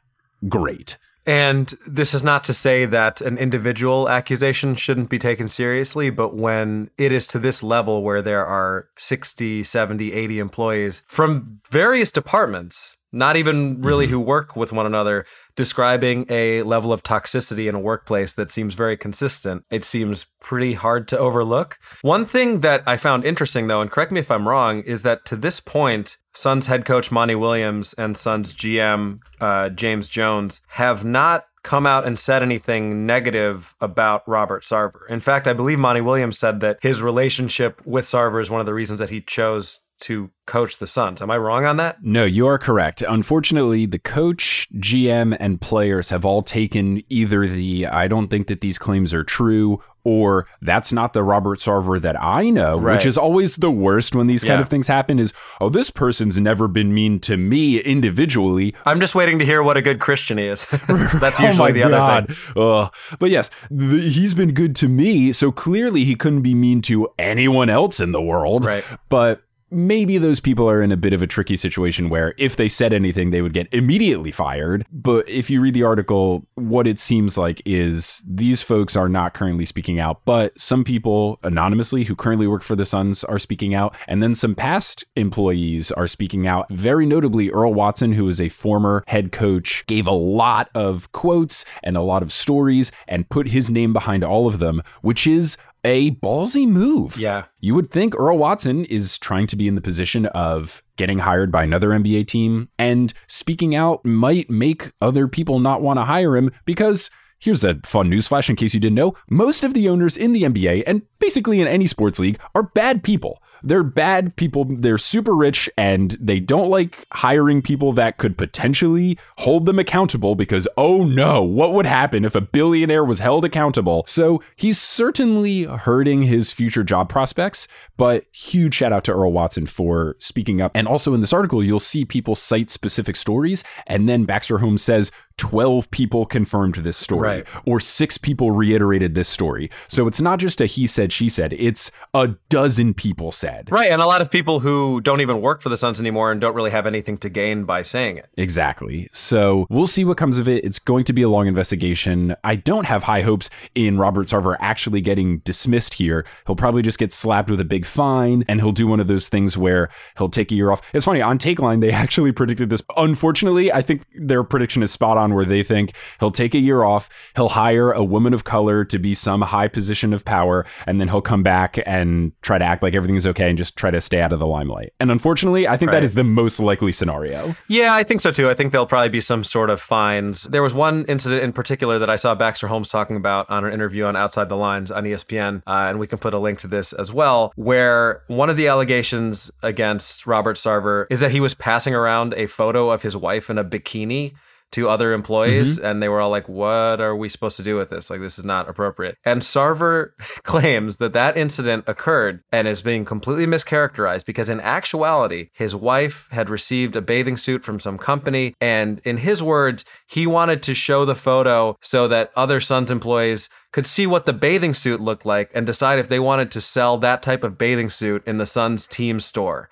great. 0.47 0.97
And 1.25 1.71
this 1.85 2.13
is 2.13 2.23
not 2.23 2.43
to 2.45 2.53
say 2.53 2.85
that 2.85 3.21
an 3.21 3.37
individual 3.37 4.09
accusation 4.09 4.73
shouldn't 4.73 5.09
be 5.09 5.19
taken 5.19 5.49
seriously, 5.49 6.09
but 6.09 6.35
when 6.35 6.89
it 6.97 7.11
is 7.11 7.27
to 7.27 7.39
this 7.39 7.61
level 7.61 8.01
where 8.01 8.23
there 8.23 8.45
are 8.45 8.87
60, 8.97 9.61
70, 9.61 10.13
80 10.13 10.39
employees 10.39 11.03
from 11.07 11.59
various 11.69 12.11
departments 12.11 12.97
not 13.11 13.35
even 13.35 13.81
really 13.81 14.05
mm-hmm. 14.05 14.13
who 14.13 14.19
work 14.19 14.55
with 14.55 14.71
one 14.71 14.85
another, 14.85 15.25
describing 15.55 16.25
a 16.29 16.63
level 16.63 16.93
of 16.93 17.03
toxicity 17.03 17.67
in 17.67 17.75
a 17.75 17.79
workplace 17.79 18.33
that 18.33 18.51
seems 18.51 18.73
very 18.73 18.97
consistent. 18.97 19.63
It 19.69 19.83
seems 19.83 20.25
pretty 20.39 20.73
hard 20.73 21.07
to 21.09 21.19
overlook. 21.19 21.77
One 22.01 22.25
thing 22.25 22.61
that 22.61 22.83
I 22.87 22.97
found 22.97 23.25
interesting, 23.25 23.67
though, 23.67 23.81
and 23.81 23.91
correct 23.91 24.11
me 24.11 24.19
if 24.19 24.31
I'm 24.31 24.47
wrong, 24.47 24.81
is 24.83 25.03
that 25.03 25.25
to 25.25 25.35
this 25.35 25.59
point, 25.59 26.17
Suns 26.33 26.67
head 26.67 26.85
coach 26.85 27.11
Monty 27.11 27.35
Williams 27.35 27.93
and 27.97 28.15
Suns 28.15 28.53
GM 28.53 29.19
uh, 29.41 29.69
James 29.69 30.07
Jones 30.07 30.61
have 30.69 31.03
not 31.03 31.45
come 31.63 31.85
out 31.85 32.05
and 32.05 32.17
said 32.17 32.41
anything 32.41 33.05
negative 33.05 33.75
about 33.81 34.27
Robert 34.27 34.63
Sarver. 34.63 35.07
In 35.09 35.19
fact, 35.19 35.47
I 35.47 35.53
believe 35.53 35.77
Monty 35.77 36.01
Williams 36.01 36.39
said 36.39 36.59
that 36.61 36.79
his 36.81 37.01
relationship 37.01 37.85
with 37.85 38.05
Sarver 38.05 38.41
is 38.41 38.49
one 38.49 38.59
of 38.59 38.65
the 38.65 38.73
reasons 38.73 38.99
that 38.99 39.09
he 39.09 39.21
chose 39.21 39.79
to 40.01 40.31
coach 40.45 40.77
the 40.77 40.87
Suns. 40.87 41.21
Am 41.21 41.31
I 41.31 41.37
wrong 41.37 41.65
on 41.65 41.77
that? 41.77 42.03
No, 42.03 42.25
you 42.25 42.47
are 42.47 42.57
correct. 42.57 43.01
Unfortunately, 43.01 43.85
the 43.85 43.99
coach, 43.99 44.67
GM, 44.75 45.37
and 45.39 45.61
players 45.61 46.09
have 46.09 46.25
all 46.25 46.41
taken 46.41 47.03
either 47.09 47.47
the 47.47 47.87
I 47.87 48.07
don't 48.07 48.27
think 48.27 48.47
that 48.47 48.61
these 48.61 48.77
claims 48.77 49.13
are 49.13 49.23
true 49.23 49.81
or 50.03 50.47
that's 50.61 50.91
not 50.91 51.13
the 51.13 51.23
Robert 51.23 51.59
Sarver 51.59 52.01
that 52.01 52.21
I 52.21 52.49
know, 52.49 52.77
right. 52.77 52.95
which 52.95 53.05
is 53.05 53.17
always 53.17 53.57
the 53.57 53.71
worst 53.71 54.15
when 54.15 54.27
these 54.27 54.43
yeah. 54.43 54.49
kind 54.49 54.61
of 54.61 54.69
things 54.69 54.87
happen 54.87 55.19
is, 55.19 55.33
oh, 55.59 55.69
this 55.69 55.89
person's 55.89 56.39
never 56.39 56.67
been 56.67 56.93
mean 56.93 57.19
to 57.21 57.37
me 57.37 57.79
individually. 57.79 58.73
I'm 58.85 58.99
just 58.99 59.15
waiting 59.15 59.39
to 59.39 59.45
hear 59.45 59.61
what 59.61 59.77
a 59.77 59.81
good 59.81 59.99
Christian 59.99 60.39
is. 60.39 60.65
that's 60.87 61.39
oh 61.39 61.45
usually 61.45 61.69
oh 61.69 61.73
the 61.73 61.79
God. 61.81 62.23
other 62.23 62.33
thing. 62.33 62.63
Uh, 62.63 62.89
but 63.19 63.29
yes, 63.29 63.49
the, 63.69 64.01
he's 64.01 64.33
been 64.33 64.53
good 64.53 64.75
to 64.77 64.87
me, 64.87 65.31
so 65.31 65.51
clearly 65.51 66.03
he 66.03 66.15
couldn't 66.15 66.41
be 66.41 66.55
mean 66.55 66.81
to 66.83 67.09
anyone 67.19 67.69
else 67.69 67.99
in 67.99 68.11
the 68.11 68.21
world. 68.21 68.65
Right. 68.65 68.83
But 69.09 69.43
maybe 69.71 70.17
those 70.17 70.39
people 70.39 70.69
are 70.69 70.81
in 70.81 70.91
a 70.91 70.97
bit 70.97 71.13
of 71.13 71.21
a 71.21 71.27
tricky 71.27 71.55
situation 71.55 72.09
where 72.09 72.33
if 72.37 72.57
they 72.57 72.67
said 72.67 72.93
anything, 72.93 73.31
they 73.31 73.41
would 73.41 73.53
get 73.53 73.67
immediately 73.73 74.31
fired. 74.31 74.85
But 74.91 75.27
if 75.27 75.49
you 75.49 75.61
read 75.61 75.73
the 75.73 75.83
article, 75.83 76.45
what 76.55 76.87
it 76.87 76.99
seems 76.99 77.37
like 77.37 77.61
is 77.65 78.21
these 78.27 78.61
folks 78.61 78.95
are 78.95 79.09
not 79.09 79.33
currently 79.33 79.65
speaking 79.65 79.99
out, 79.99 80.21
but 80.25 80.59
some 80.59 80.83
people 80.83 81.39
anonymously 81.43 82.03
who 82.03 82.15
currently 82.15 82.47
work 82.47 82.63
for 82.63 82.75
the 82.75 82.85
Suns 82.85 83.23
are 83.23 83.39
speaking 83.39 83.73
out. 83.73 83.95
And 84.07 84.21
then 84.21 84.35
some 84.35 84.55
past 84.55 85.05
employees 85.15 85.91
are 85.91 86.07
speaking 86.07 86.47
out. 86.47 86.67
Very 86.69 87.05
notably, 87.05 87.49
Earl 87.49 87.73
Watson, 87.73 88.13
who 88.13 88.27
is 88.27 88.41
a 88.41 88.49
former 88.49 89.03
head 89.07 89.31
coach, 89.31 89.85
gave 89.87 90.05
a 90.05 90.11
lot 90.11 90.69
of 90.75 91.11
quotes 91.13 91.63
and 91.83 91.95
a 91.95 92.01
lot 92.01 92.21
of 92.21 92.33
stories 92.33 92.91
and 93.07 93.29
put 93.29 93.47
his 93.49 93.69
name 93.69 93.93
behind 93.93 94.23
all 94.23 94.47
of 94.47 94.59
them, 94.59 94.83
which 95.01 95.25
is 95.25 95.57
a 95.83 96.11
ballsy 96.11 96.67
move. 96.67 97.17
Yeah. 97.17 97.45
You 97.59 97.75
would 97.75 97.91
think 97.91 98.15
Earl 98.15 98.37
Watson 98.37 98.85
is 98.85 99.17
trying 99.17 99.47
to 99.47 99.55
be 99.55 99.67
in 99.67 99.75
the 99.75 99.81
position 99.81 100.25
of 100.27 100.83
getting 100.97 101.19
hired 101.19 101.51
by 101.51 101.63
another 101.63 101.89
NBA 101.89 102.27
team, 102.27 102.69
and 102.77 103.13
speaking 103.27 103.75
out 103.75 104.05
might 104.05 104.49
make 104.49 104.91
other 105.01 105.27
people 105.27 105.59
not 105.59 105.81
want 105.81 105.97
to 105.97 106.05
hire 106.05 106.35
him 106.37 106.51
because. 106.65 107.09
Here's 107.43 107.63
a 107.63 107.79
fun 107.83 108.07
newsflash 108.07 108.51
in 108.51 108.55
case 108.55 108.75
you 108.75 108.79
didn't 108.79 108.93
know. 108.93 109.15
Most 109.27 109.63
of 109.63 109.73
the 109.73 109.89
owners 109.89 110.15
in 110.15 110.31
the 110.31 110.43
NBA 110.43 110.83
and 110.85 111.01
basically 111.17 111.59
in 111.59 111.67
any 111.67 111.87
sports 111.87 112.19
league 112.19 112.39
are 112.53 112.61
bad 112.61 113.03
people. 113.03 113.40
They're 113.63 113.83
bad 113.83 114.35
people. 114.35 114.65
They're 114.67 114.97
super 114.97 115.35
rich 115.35 115.69
and 115.77 116.11
they 116.19 116.39
don't 116.39 116.69
like 116.69 117.05
hiring 117.11 117.61
people 117.61 117.93
that 117.93 118.17
could 118.17 118.37
potentially 118.37 119.17
hold 119.37 119.65
them 119.65 119.79
accountable 119.79 120.35
because, 120.35 120.67
oh 120.77 121.03
no, 121.03 121.43
what 121.43 121.73
would 121.73 121.85
happen 121.85 122.25
if 122.25 122.35
a 122.35 122.41
billionaire 122.41 123.05
was 123.05 123.19
held 123.19 123.45
accountable? 123.45 124.03
So 124.07 124.41
he's 124.55 124.79
certainly 124.79 125.63
hurting 125.63 126.23
his 126.23 126.51
future 126.51 126.83
job 126.83 127.09
prospects, 127.09 127.67
but 127.97 128.25
huge 128.31 128.75
shout 128.75 128.93
out 128.93 129.03
to 129.05 129.11
Earl 129.11 129.31
Watson 129.31 129.65
for 129.65 130.15
speaking 130.19 130.61
up. 130.61 130.71
And 130.75 130.87
also 130.87 131.13
in 131.13 131.21
this 131.21 131.33
article, 131.33 131.63
you'll 131.63 131.79
see 131.79 132.05
people 132.05 132.35
cite 132.35 132.69
specific 132.69 133.15
stories. 133.15 133.63
And 133.87 134.07
then 134.07 134.25
Baxter 134.25 134.59
Holmes 134.59 134.81
says, 134.81 135.11
12 135.41 135.89
people 135.89 136.23
confirmed 136.23 136.75
this 136.75 136.95
story 136.95 137.27
right. 137.27 137.47
or 137.65 137.79
six 137.79 138.15
people 138.15 138.51
reiterated 138.51 139.15
this 139.15 139.27
story. 139.27 139.71
So 139.87 140.05
it's 140.05 140.21
not 140.21 140.37
just 140.37 140.61
a 140.61 140.67
he 140.67 140.85
said, 140.85 141.11
she 141.11 141.29
said, 141.29 141.53
it's 141.53 141.91
a 142.13 142.27
dozen 142.49 142.93
people 142.93 143.31
said. 143.31 143.67
Right. 143.71 143.91
And 143.91 144.03
a 144.03 144.05
lot 144.05 144.21
of 144.21 144.29
people 144.29 144.59
who 144.59 145.01
don't 145.01 145.19
even 145.19 145.41
work 145.41 145.63
for 145.63 145.69
the 145.69 145.77
Suns 145.77 145.99
anymore 145.99 146.31
and 146.31 146.39
don't 146.39 146.53
really 146.53 146.69
have 146.69 146.85
anything 146.85 147.17
to 147.17 147.29
gain 147.29 147.63
by 147.63 147.81
saying 147.81 148.17
it. 148.17 148.29
Exactly. 148.37 149.09
So 149.13 149.65
we'll 149.71 149.87
see 149.87 150.05
what 150.05 150.15
comes 150.15 150.37
of 150.37 150.47
it. 150.47 150.63
It's 150.63 150.77
going 150.77 151.05
to 151.05 151.13
be 151.13 151.23
a 151.23 151.29
long 151.29 151.47
investigation. 151.47 152.35
I 152.43 152.53
don't 152.53 152.85
have 152.85 153.01
high 153.01 153.23
hopes 153.23 153.49
in 153.73 153.97
Robert 153.97 154.27
Sarver 154.27 154.57
actually 154.59 155.01
getting 155.01 155.39
dismissed 155.39 155.95
here. 155.95 156.23
He'll 156.45 156.55
probably 156.55 156.83
just 156.83 156.99
get 156.99 157.11
slapped 157.11 157.49
with 157.49 157.59
a 157.59 157.65
big 157.65 157.87
fine 157.87 158.45
and 158.47 158.61
he'll 158.61 158.73
do 158.73 158.85
one 158.85 158.99
of 158.99 159.07
those 159.07 159.27
things 159.27 159.57
where 159.57 159.89
he'll 160.19 160.29
take 160.29 160.51
a 160.51 160.55
year 160.55 160.69
off. 160.69 160.83
It's 160.93 161.05
funny, 161.05 161.19
on 161.23 161.39
Take 161.39 161.57
Line, 161.57 161.79
they 161.79 161.91
actually 162.03 162.31
predicted 162.31 162.69
this. 162.69 162.83
Unfortunately, 162.95 163.73
I 163.73 163.81
think 163.81 164.03
their 164.13 164.43
prediction 164.43 164.83
is 164.83 164.91
spot 164.91 165.17
on 165.17 165.30
where 165.33 165.45
they 165.45 165.63
think 165.63 165.93
he'll 166.19 166.31
take 166.31 166.53
a 166.53 166.59
year 166.59 166.83
off, 166.83 167.09
he'll 167.35 167.49
hire 167.49 167.91
a 167.91 168.03
woman 168.03 168.33
of 168.33 168.43
color 168.43 168.83
to 168.85 168.99
be 168.99 169.13
some 169.13 169.41
high 169.41 169.67
position 169.67 170.13
of 170.13 170.25
power, 170.25 170.65
and 170.85 170.99
then 170.99 171.07
he'll 171.07 171.21
come 171.21 171.43
back 171.43 171.79
and 171.85 172.31
try 172.41 172.57
to 172.57 172.65
act 172.65 172.83
like 172.83 172.93
everything's 172.93 173.27
okay 173.27 173.49
and 173.49 173.57
just 173.57 173.75
try 173.75 173.91
to 173.91 174.01
stay 174.01 174.21
out 174.21 174.33
of 174.33 174.39
the 174.39 174.47
limelight. 174.47 174.93
And 174.99 175.11
unfortunately, 175.11 175.67
I 175.67 175.77
think 175.77 175.91
right. 175.91 175.97
that 175.97 176.03
is 176.03 176.13
the 176.13 176.23
most 176.23 176.59
likely 176.59 176.91
scenario. 176.91 177.55
Yeah, 177.67 177.93
I 177.93 178.03
think 178.03 178.21
so 178.21 178.31
too. 178.31 178.49
I 178.49 178.53
think 178.53 178.71
there'll 178.71 178.85
probably 178.85 179.09
be 179.09 179.21
some 179.21 179.43
sort 179.43 179.69
of 179.69 179.81
fines. 179.81 180.43
There 180.43 180.63
was 180.63 180.73
one 180.73 181.05
incident 181.05 181.43
in 181.43 181.53
particular 181.53 181.99
that 181.99 182.09
I 182.09 182.15
saw 182.15 182.35
Baxter 182.35 182.67
Holmes 182.67 182.87
talking 182.87 183.15
about 183.15 183.49
on 183.49 183.65
an 183.65 183.73
interview 183.73 184.05
on 184.05 184.15
Outside 184.15 184.49
the 184.49 184.55
Lines 184.55 184.91
on 184.91 185.03
ESPN, 185.03 185.63
uh, 185.67 185.87
and 185.89 185.99
we 185.99 186.07
can 186.07 186.19
put 186.19 186.33
a 186.33 186.39
link 186.39 186.59
to 186.59 186.67
this 186.67 186.93
as 186.93 187.13
well, 187.13 187.53
where 187.55 188.23
one 188.27 188.49
of 188.49 188.57
the 188.57 188.67
allegations 188.67 189.51
against 189.63 190.27
Robert 190.27 190.57
Sarver 190.57 191.05
is 191.09 191.19
that 191.19 191.31
he 191.31 191.39
was 191.39 191.53
passing 191.53 191.93
around 191.93 192.33
a 192.35 192.47
photo 192.47 192.89
of 192.89 193.03
his 193.03 193.15
wife 193.15 193.49
in 193.49 193.57
a 193.57 193.63
bikini 193.63 194.33
to 194.71 194.89
other 194.89 195.13
employees 195.13 195.77
mm-hmm. 195.77 195.85
and 195.85 196.01
they 196.01 196.09
were 196.09 196.21
all 196.21 196.29
like 196.29 196.47
what 196.49 197.01
are 197.01 197.15
we 197.15 197.29
supposed 197.29 197.57
to 197.57 197.63
do 197.63 197.75
with 197.75 197.89
this? 197.89 198.09
Like 198.09 198.21
this 198.21 198.39
is 198.39 198.45
not 198.45 198.69
appropriate. 198.69 199.17
And 199.25 199.41
sarver 199.41 200.11
claims 200.43 200.97
that 200.97 201.13
that 201.13 201.37
incident 201.37 201.85
occurred 201.87 202.43
and 202.51 202.67
is 202.67 202.81
being 202.81 203.05
completely 203.05 203.45
mischaracterized 203.45 204.25
because 204.25 204.49
in 204.49 204.59
actuality 204.61 205.49
his 205.53 205.75
wife 205.75 206.27
had 206.31 206.49
received 206.49 206.95
a 206.95 207.01
bathing 207.01 207.37
suit 207.37 207.63
from 207.63 207.79
some 207.79 207.97
company 207.97 208.55
and 208.59 208.99
in 209.03 209.17
his 209.17 209.43
words 209.43 209.85
he 210.07 210.25
wanted 210.25 210.63
to 210.63 210.73
show 210.73 211.05
the 211.05 211.15
photo 211.15 211.77
so 211.81 212.07
that 212.07 212.31
other 212.35 212.59
Suns 212.59 212.91
employees 212.91 213.49
could 213.71 213.85
see 213.85 214.05
what 214.05 214.25
the 214.25 214.33
bathing 214.33 214.73
suit 214.73 214.99
looked 214.99 215.25
like 215.25 215.49
and 215.53 215.65
decide 215.65 215.99
if 215.99 216.07
they 216.07 216.19
wanted 216.19 216.51
to 216.51 216.61
sell 216.61 216.97
that 216.97 217.21
type 217.21 217.43
of 217.43 217.57
bathing 217.57 217.89
suit 217.89 218.23
in 218.27 218.37
the 218.37 218.45
Suns 218.45 218.85
team 218.87 219.19
store 219.19 219.69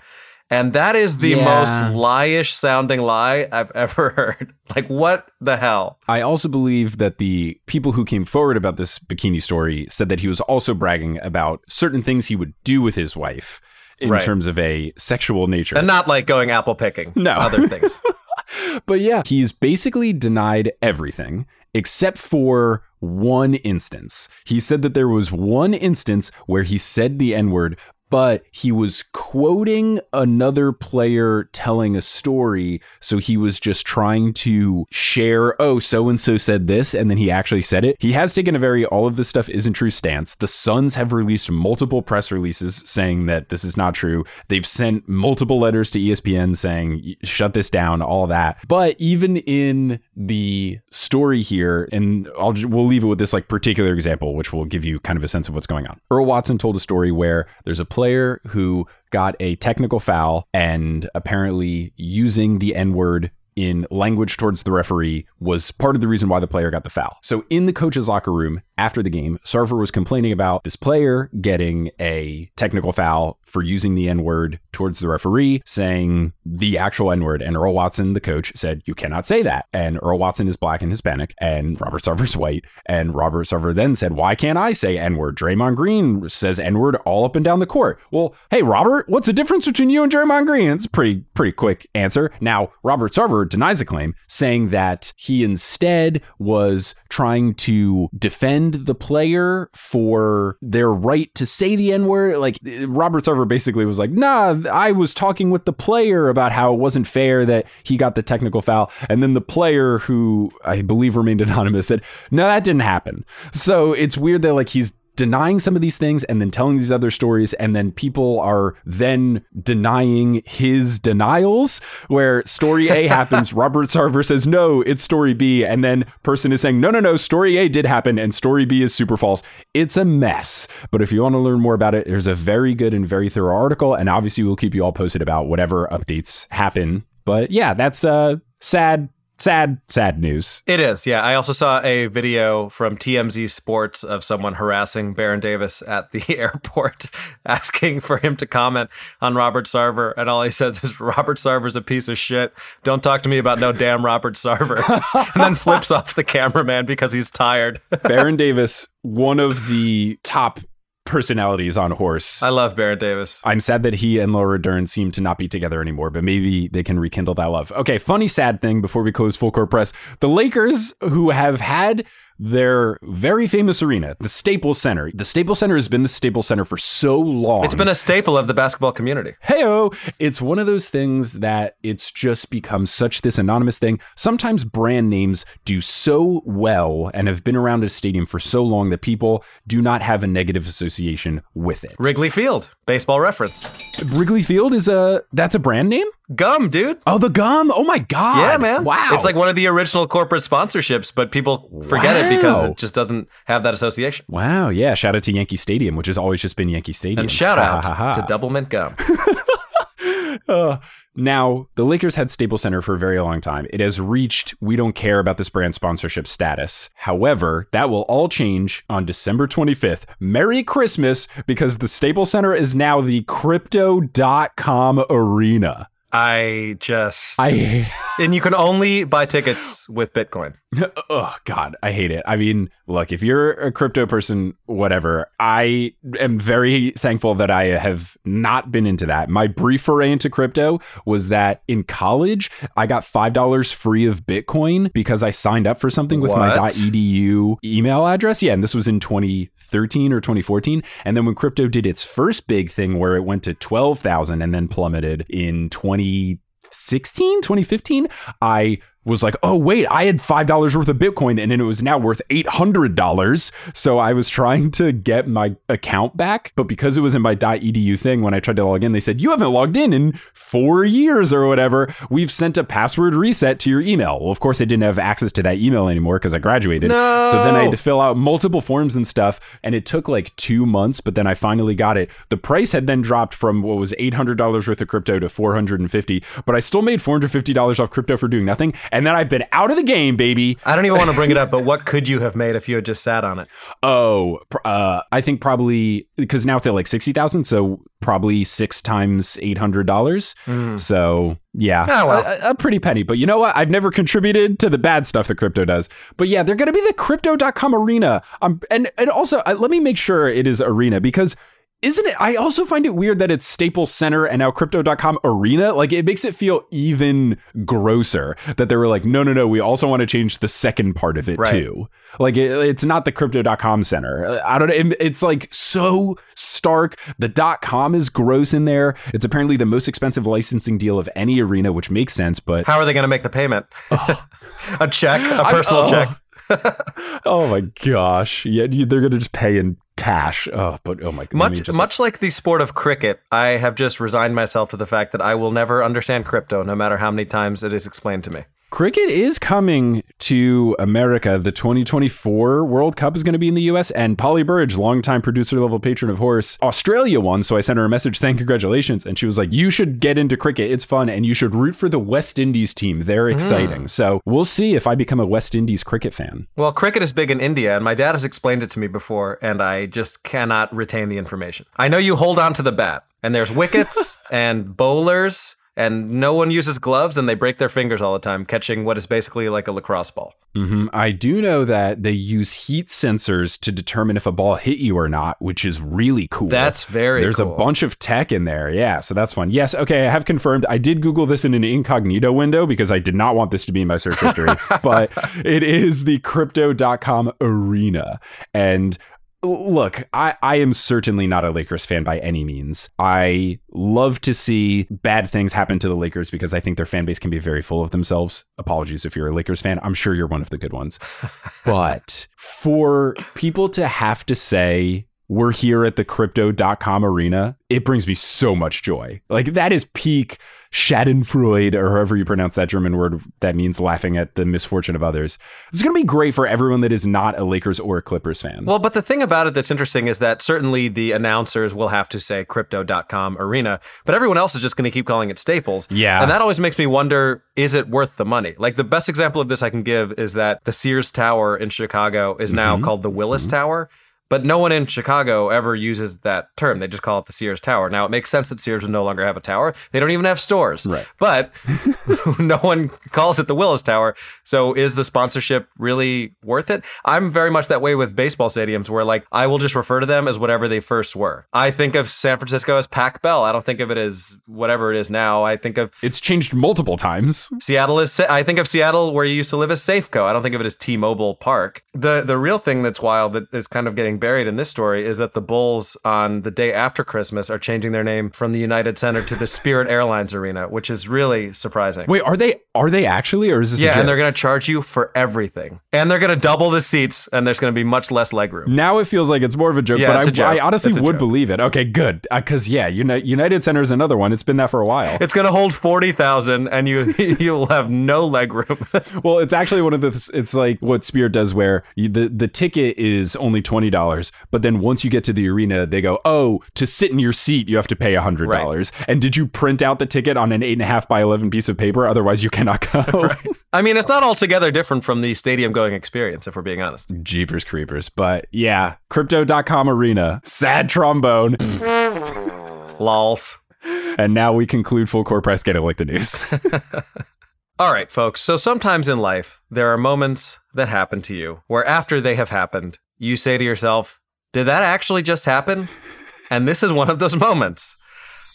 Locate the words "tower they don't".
449.41-450.11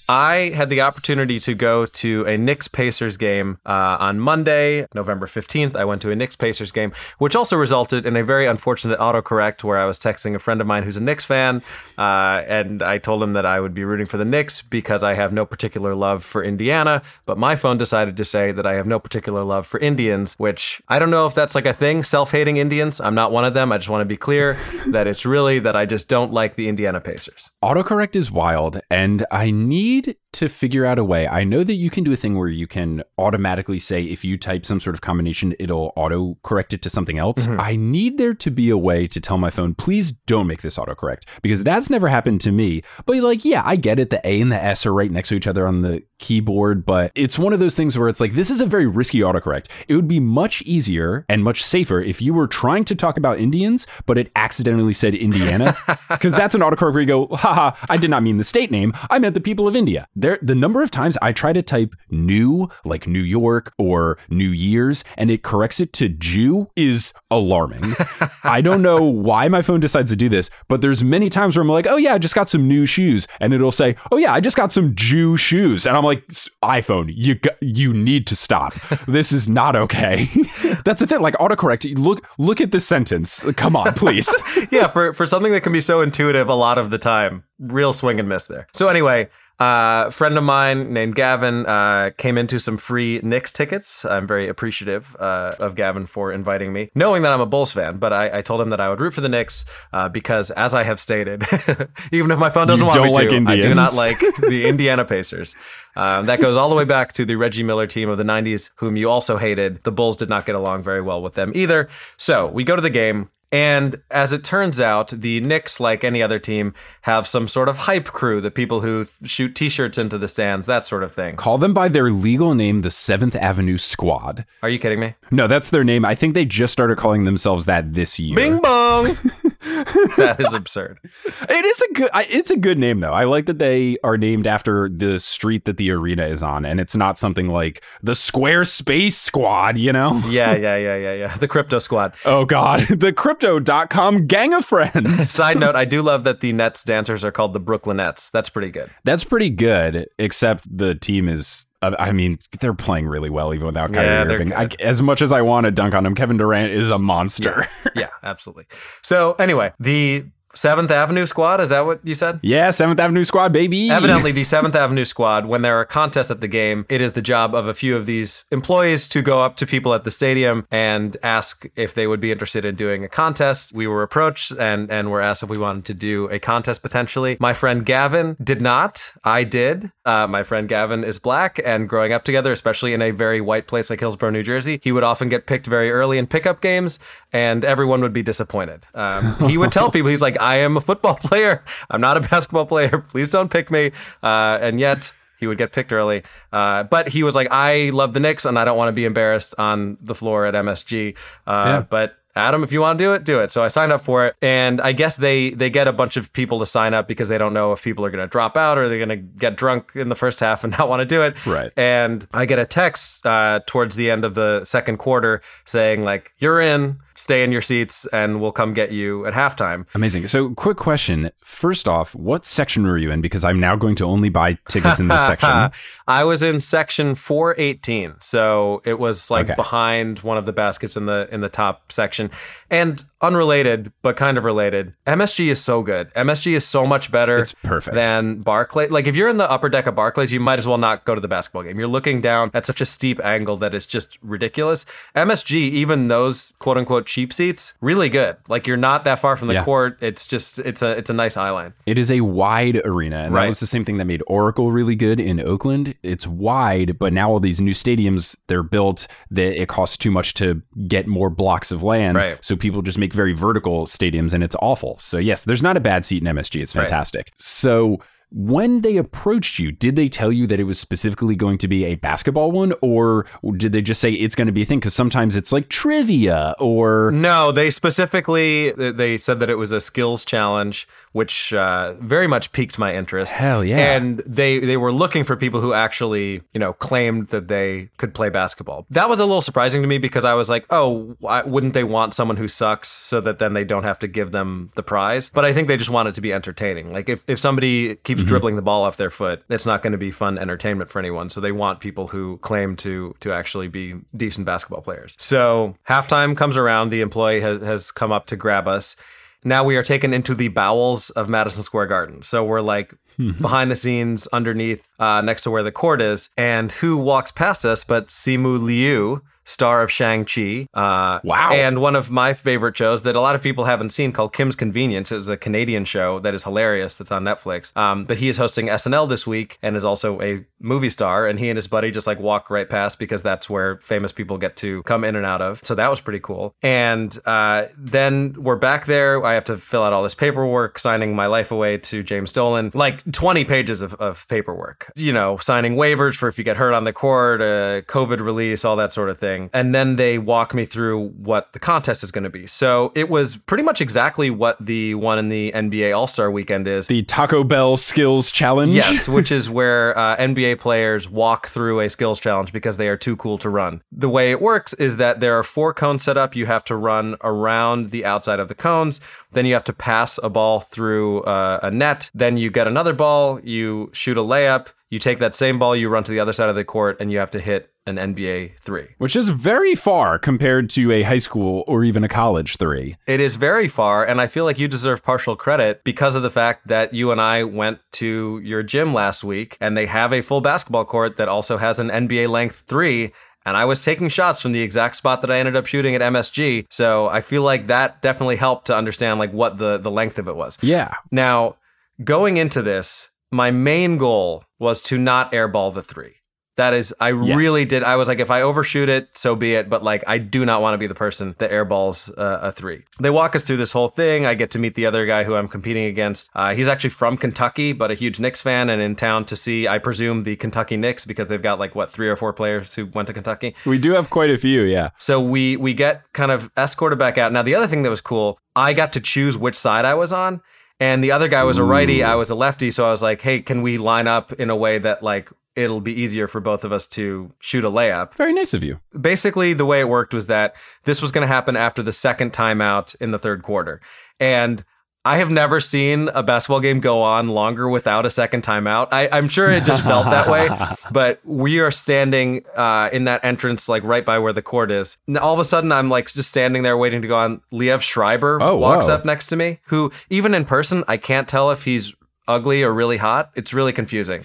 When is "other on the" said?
45.47-46.03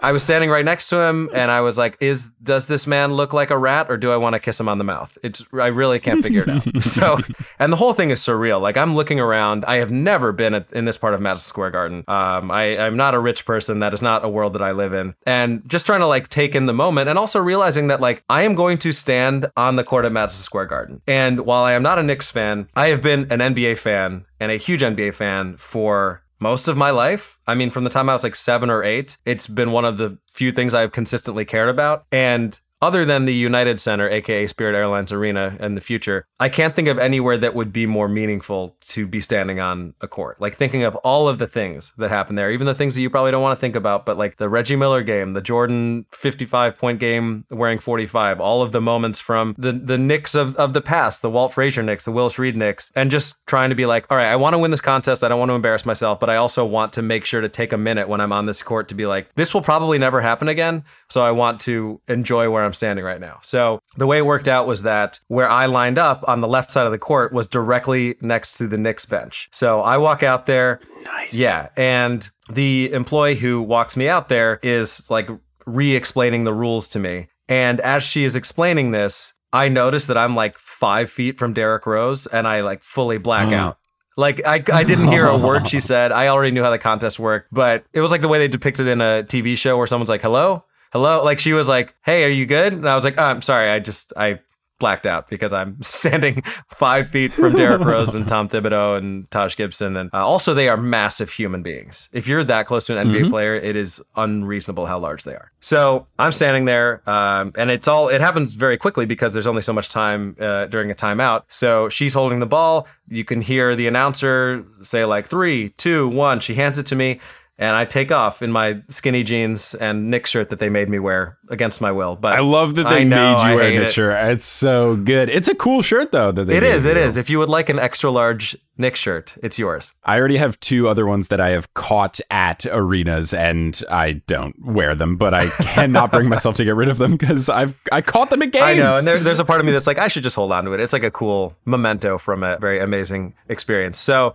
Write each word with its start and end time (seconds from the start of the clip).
I 0.00 0.12
was 0.12 0.22
standing 0.22 0.50
right 0.50 0.64
next 0.64 0.88
to 0.88 0.96
him, 0.96 1.28
and 1.34 1.50
I 1.50 1.60
was 1.60 1.76
like, 1.76 1.96
"Is 2.00 2.30
does 2.42 2.66
this 2.66 2.86
man 2.86 3.12
look 3.14 3.32
like 3.32 3.50
a 3.50 3.58
rat, 3.58 3.86
or 3.90 3.96
do 3.96 4.10
I 4.10 4.16
want 4.16 4.34
to 4.34 4.40
kiss 4.40 4.58
him 4.58 4.68
on 4.68 4.78
the 4.78 4.84
mouth?" 4.84 5.16
It's 5.22 5.44
I 5.52 5.66
really 5.66 5.98
can't 5.98 6.22
figure 6.22 6.42
it 6.42 6.48
out. 6.48 6.66
So, 6.80 7.18
and 7.58 7.72
the 7.72 7.76
whole 7.76 7.92
thing 7.92 8.10
is 8.10 8.20
surreal. 8.20 8.60
Like 8.60 8.76
I'm 8.76 8.94
looking 8.94 9.20
around. 9.20 9.64
I 9.66 9.76
have 9.76 9.90
never 9.90 10.32
been 10.32 10.54
at, 10.54 10.72
in 10.72 10.86
this 10.86 10.96
part 10.96 11.14
of 11.14 11.20
Madison 11.20 11.46
Square 11.48 11.70
Garden. 11.70 12.04
Um, 12.08 12.50
I 12.50 12.78
I'm 12.78 12.96
not 12.96 13.14
a 13.14 13.18
rich 13.18 13.44
person. 13.44 13.80
That 13.80 13.92
is 13.92 14.02
not 14.02 14.24
a 14.24 14.28
world 14.28 14.54
that 14.54 14.62
I 14.62 14.72
live 14.72 14.92
in. 14.92 15.14
And 15.26 15.68
just 15.68 15.86
trying 15.86 16.00
to 16.00 16.06
like 16.06 16.28
take 16.28 16.54
in 16.54 16.66
the 16.66 16.72
moment, 16.72 17.08
and 17.08 17.18
also 17.18 17.38
realizing 17.38 17.88
that 17.88 18.00
like 18.00 18.24
I 18.28 18.42
am 18.42 18.54
going 18.54 18.78
to 18.78 18.92
stand 18.92 19.50
on 19.56 19.76
the 19.76 19.84
court 19.84 20.04
at 20.04 20.12
Madison 20.12 20.42
Square 20.42 20.66
Garden. 20.66 21.02
And 21.06 21.40
while 21.40 21.64
I 21.64 21.72
am 21.72 21.82
not 21.82 21.98
a 21.98 22.02
Knicks 22.02 22.30
fan, 22.30 22.68
I 22.74 22.88
have 22.88 23.02
been 23.02 23.30
an 23.30 23.40
NBA 23.40 23.78
fan 23.78 24.24
and 24.40 24.50
a 24.50 24.56
huge 24.56 24.80
NBA 24.80 25.14
fan 25.14 25.56
for 25.56 26.22
most 26.40 26.68
of 26.68 26.76
my 26.76 26.90
life. 26.90 27.38
I 27.46 27.54
mean, 27.54 27.70
from 27.70 27.84
the 27.84 27.90
time 27.90 28.08
I 28.08 28.14
was 28.14 28.24
like 28.24 28.34
seven 28.34 28.70
or 28.70 28.82
eight, 28.82 29.18
it's 29.24 29.46
been 29.46 29.72
one 29.72 29.84
of 29.84 29.98
the 29.98 30.18
few 30.32 30.50
things 30.50 30.74
I've 30.74 30.92
consistently 30.92 31.44
cared 31.44 31.68
about. 31.68 32.06
And 32.10 32.58
other 32.82 33.04
than 33.04 33.24
the 33.24 33.34
United 33.34 33.78
Center, 33.78 34.08
aka 34.08 34.46
Spirit 34.46 34.74
Airlines 34.74 35.12
Arena, 35.12 35.56
in 35.60 35.74
the 35.74 35.80
future, 35.80 36.26
I 36.38 36.48
can't 36.48 36.74
think 36.74 36.88
of 36.88 36.98
anywhere 36.98 37.36
that 37.36 37.54
would 37.54 37.72
be 37.72 37.86
more 37.86 38.08
meaningful 38.08 38.76
to 38.80 39.06
be 39.06 39.20
standing 39.20 39.60
on 39.60 39.94
a 40.00 40.08
court. 40.08 40.40
Like 40.40 40.56
thinking 40.56 40.82
of 40.82 40.96
all 40.96 41.28
of 41.28 41.38
the 41.38 41.46
things 41.46 41.92
that 41.98 42.10
happen 42.10 42.36
there, 42.36 42.50
even 42.50 42.66
the 42.66 42.74
things 42.74 42.94
that 42.94 43.02
you 43.02 43.10
probably 43.10 43.30
don't 43.30 43.42
want 43.42 43.56
to 43.56 43.60
think 43.60 43.76
about, 43.76 44.06
but 44.06 44.16
like 44.16 44.38
the 44.38 44.48
Reggie 44.48 44.76
Miller 44.76 45.02
game, 45.02 45.34
the 45.34 45.40
Jordan 45.40 46.06
55 46.10 46.78
point 46.78 46.98
game 46.98 47.44
wearing 47.50 47.78
45, 47.78 48.40
all 48.40 48.62
of 48.62 48.72
the 48.72 48.80
moments 48.80 49.20
from 49.20 49.54
the, 49.58 49.72
the 49.72 49.98
Knicks 49.98 50.34
of, 50.34 50.56
of 50.56 50.72
the 50.72 50.80
past, 50.80 51.22
the 51.22 51.30
Walt 51.30 51.52
Frazier 51.52 51.82
Knicks, 51.82 52.04
the 52.04 52.12
Willis 52.12 52.38
Reed 52.38 52.56
Knicks, 52.56 52.90
and 52.94 53.10
just 53.10 53.34
trying 53.46 53.68
to 53.70 53.76
be 53.76 53.86
like, 53.86 54.06
all 54.10 54.16
right, 54.16 54.28
I 54.28 54.36
want 54.36 54.54
to 54.54 54.58
win 54.58 54.70
this 54.70 54.80
contest. 54.80 55.22
I 55.22 55.28
don't 55.28 55.38
want 55.38 55.50
to 55.50 55.54
embarrass 55.54 55.84
myself, 55.84 56.18
but 56.18 56.30
I 56.30 56.36
also 56.36 56.64
want 56.64 56.92
to 56.94 57.02
make 57.02 57.24
sure 57.24 57.40
to 57.40 57.48
take 57.48 57.72
a 57.72 57.78
minute 57.78 58.08
when 58.08 58.20
I'm 58.20 58.32
on 58.32 58.46
this 58.46 58.62
court 58.62 58.88
to 58.88 58.94
be 58.94 59.06
like, 59.06 59.34
this 59.34 59.52
will 59.52 59.62
probably 59.62 59.98
never 59.98 60.20
happen 60.20 60.48
again. 60.48 60.84
So 61.08 61.22
I 61.22 61.30
want 61.30 61.60
to 61.60 62.00
enjoy 62.08 62.48
where 62.50 62.64
I'm 62.64 62.69
standing 62.72 63.04
right 63.04 63.20
now. 63.20 63.38
So 63.42 63.80
the 63.96 64.06
way 64.06 64.18
it 64.18 64.26
worked 64.26 64.48
out 64.48 64.66
was 64.66 64.82
that 64.82 65.20
where 65.28 65.48
I 65.48 65.66
lined 65.66 65.98
up 65.98 66.24
on 66.28 66.40
the 66.40 66.48
left 66.48 66.72
side 66.72 66.86
of 66.86 66.92
the 66.92 66.98
court 66.98 67.32
was 67.32 67.46
directly 67.46 68.16
next 68.20 68.54
to 68.54 68.66
the 68.66 68.78
Knicks 68.78 69.04
bench. 69.04 69.48
So 69.52 69.80
I 69.80 69.96
walk 69.96 70.22
out 70.22 70.46
there. 70.46 70.80
Nice. 71.04 71.34
Yeah. 71.34 71.68
And 71.76 72.28
the 72.50 72.92
employee 72.92 73.36
who 73.36 73.62
walks 73.62 73.96
me 73.96 74.08
out 74.08 74.28
there 74.28 74.58
is 74.62 75.10
like 75.10 75.28
re 75.66 75.94
explaining 75.94 76.44
the 76.44 76.52
rules 76.52 76.88
to 76.88 76.98
me. 76.98 77.28
And 77.48 77.80
as 77.80 78.02
she 78.02 78.24
is 78.24 78.36
explaining 78.36 78.92
this, 78.92 79.32
I 79.52 79.68
notice 79.68 80.06
that 80.06 80.16
I'm 80.16 80.36
like 80.36 80.58
five 80.58 81.10
feet 81.10 81.38
from 81.38 81.52
Derrick 81.52 81.86
Rose 81.86 82.26
and 82.26 82.46
I 82.46 82.60
like 82.60 82.82
fully 82.82 83.18
black 83.18 83.52
out. 83.52 83.78
Like 84.16 84.46
I, 84.46 84.62
I 84.72 84.84
didn't 84.84 85.08
hear 85.08 85.26
a 85.26 85.38
word 85.38 85.68
she 85.68 85.80
said. 85.80 86.12
I 86.12 86.28
already 86.28 86.50
knew 86.50 86.62
how 86.62 86.70
the 86.70 86.78
contest 86.78 87.18
worked, 87.18 87.48
but 87.52 87.84
it 87.92 88.00
was 88.00 88.10
like 88.10 88.20
the 88.20 88.28
way 88.28 88.38
they 88.38 88.48
depicted 88.48 88.86
in 88.86 89.00
a 89.00 89.24
TV 89.26 89.56
show 89.56 89.78
where 89.78 89.86
someone's 89.86 90.10
like, 90.10 90.20
"Hello, 90.20 90.64
hello." 90.92 91.24
Like 91.24 91.40
she 91.40 91.52
was 91.52 91.68
like, 91.68 91.94
"Hey, 92.04 92.24
are 92.24 92.28
you 92.28 92.46
good?" 92.46 92.72
And 92.72 92.88
I 92.88 92.94
was 92.94 93.04
like, 93.04 93.14
oh, 93.18 93.24
"I'm 93.24 93.42
sorry, 93.42 93.70
I 93.70 93.78
just 93.78 94.12
I 94.16 94.40
blacked 94.80 95.06
out 95.06 95.28
because 95.28 95.52
I'm 95.52 95.80
standing 95.82 96.42
five 96.66 97.08
feet 97.08 97.32
from 97.32 97.54
Derrick 97.54 97.82
Rose 97.82 98.16
and 98.16 98.26
Tom 98.26 98.48
Thibodeau 98.48 98.98
and 98.98 99.30
Taj 99.30 99.54
Gibson, 99.54 99.96
and 99.96 100.10
uh, 100.12 100.26
also 100.26 100.54
they 100.54 100.68
are 100.68 100.76
massive 100.76 101.30
human 101.30 101.62
beings. 101.62 102.08
If 102.12 102.26
you're 102.26 102.42
that 102.42 102.66
close 102.66 102.86
to 102.86 102.98
an 102.98 103.08
NBA 103.08 103.30
player, 103.30 103.54
it 103.54 103.76
is 103.76 104.02
unreasonable 104.16 104.86
how 104.86 104.98
large 104.98 105.22
they 105.22 105.34
are. 105.34 105.52
So 105.60 106.08
I'm 106.18 106.32
standing 106.32 106.64
there, 106.64 107.08
um, 107.08 107.52
and 107.56 107.70
it's 107.70 107.86
all 107.86 108.08
it 108.08 108.20
happens 108.20 108.54
very 108.54 108.76
quickly 108.76 109.06
because 109.06 109.32
there's 109.32 109.46
only 109.46 109.62
so 109.62 109.72
much 109.72 109.90
time 109.90 110.34
uh, 110.40 110.66
during 110.66 110.90
a 110.90 110.94
timeout. 110.94 111.44
So 111.46 111.88
she's 111.88 112.14
holding 112.14 112.40
the 112.40 112.46
ball. 112.46 112.88
You 113.06 113.24
can 113.24 113.40
hear 113.40 113.76
the 113.76 113.86
announcer 113.86 114.64
say 114.82 115.04
like 115.04 115.26
three, 115.26 115.68
two, 115.70 116.08
one. 116.08 116.40
She 116.40 116.54
hands 116.54 116.78
it 116.78 116.86
to 116.86 116.96
me. 116.96 117.20
And 117.60 117.76
I 117.76 117.84
take 117.84 118.10
off 118.10 118.40
in 118.42 118.50
my 118.50 118.80
skinny 118.88 119.22
jeans 119.22 119.74
and 119.74 120.10
Knick 120.10 120.26
shirt 120.26 120.48
that 120.48 120.60
they 120.60 120.70
made 120.70 120.88
me 120.88 120.98
wear 120.98 121.36
against 121.50 121.82
my 121.82 121.92
will. 121.92 122.16
But 122.16 122.32
I 122.32 122.40
love 122.40 122.74
that 122.76 122.88
they 122.88 123.04
know, 123.04 123.34
made 123.34 123.36
I 123.38 123.50
you 123.50 123.56
wear 123.56 123.70
hate 123.70 123.80
a 123.80 123.82
it. 123.82 123.90
shirt. 123.90 124.30
It's 124.32 124.46
so 124.46 124.96
good. 124.96 125.28
It's 125.28 125.46
a 125.46 125.54
cool 125.54 125.82
shirt 125.82 126.10
though. 126.10 126.32
That 126.32 126.46
they 126.46 126.56
It 126.56 126.62
is. 126.62 126.86
It 126.86 126.96
is. 126.96 127.18
If 127.18 127.28
you 127.28 127.38
would 127.38 127.50
like 127.50 127.68
an 127.68 127.78
extra 127.78 128.10
large 128.10 128.56
Knick 128.78 128.96
shirt, 128.96 129.36
it's 129.42 129.58
yours. 129.58 129.92
I 130.04 130.18
already 130.18 130.38
have 130.38 130.58
two 130.60 130.88
other 130.88 131.04
ones 131.06 131.28
that 131.28 131.38
I 131.38 131.50
have 131.50 131.74
caught 131.74 132.18
at 132.30 132.64
arenas, 132.64 133.34
and 133.34 133.78
I 133.90 134.22
don't 134.26 134.56
wear 134.64 134.94
them, 134.94 135.18
but 135.18 135.34
I 135.34 135.50
cannot 135.50 136.12
bring 136.12 136.28
myself 136.30 136.54
to 136.56 136.64
get 136.64 136.76
rid 136.76 136.88
of 136.88 136.96
them 136.96 137.18
because 137.18 137.50
I've 137.50 137.78
I 137.92 138.00
caught 138.00 138.30
them 138.30 138.40
at 138.40 138.52
games. 138.52 138.64
I 138.64 138.74
know, 138.74 138.96
and 138.96 139.06
there, 139.06 139.20
there's 139.20 139.38
a 139.38 139.44
part 139.44 139.60
of 139.60 139.66
me 139.66 139.72
that's 139.76 139.86
like, 139.86 139.98
I 139.98 140.08
should 140.08 140.22
just 140.22 140.34
hold 140.34 140.50
on 140.50 140.64
to 140.64 140.72
it. 140.72 140.80
It's 140.80 140.94
like 140.94 141.02
a 141.02 141.10
cool 141.10 141.58
memento 141.66 142.16
from 142.16 142.42
a 142.42 142.56
very 142.56 142.80
amazing 142.80 143.34
experience. 143.50 143.98
So 143.98 144.34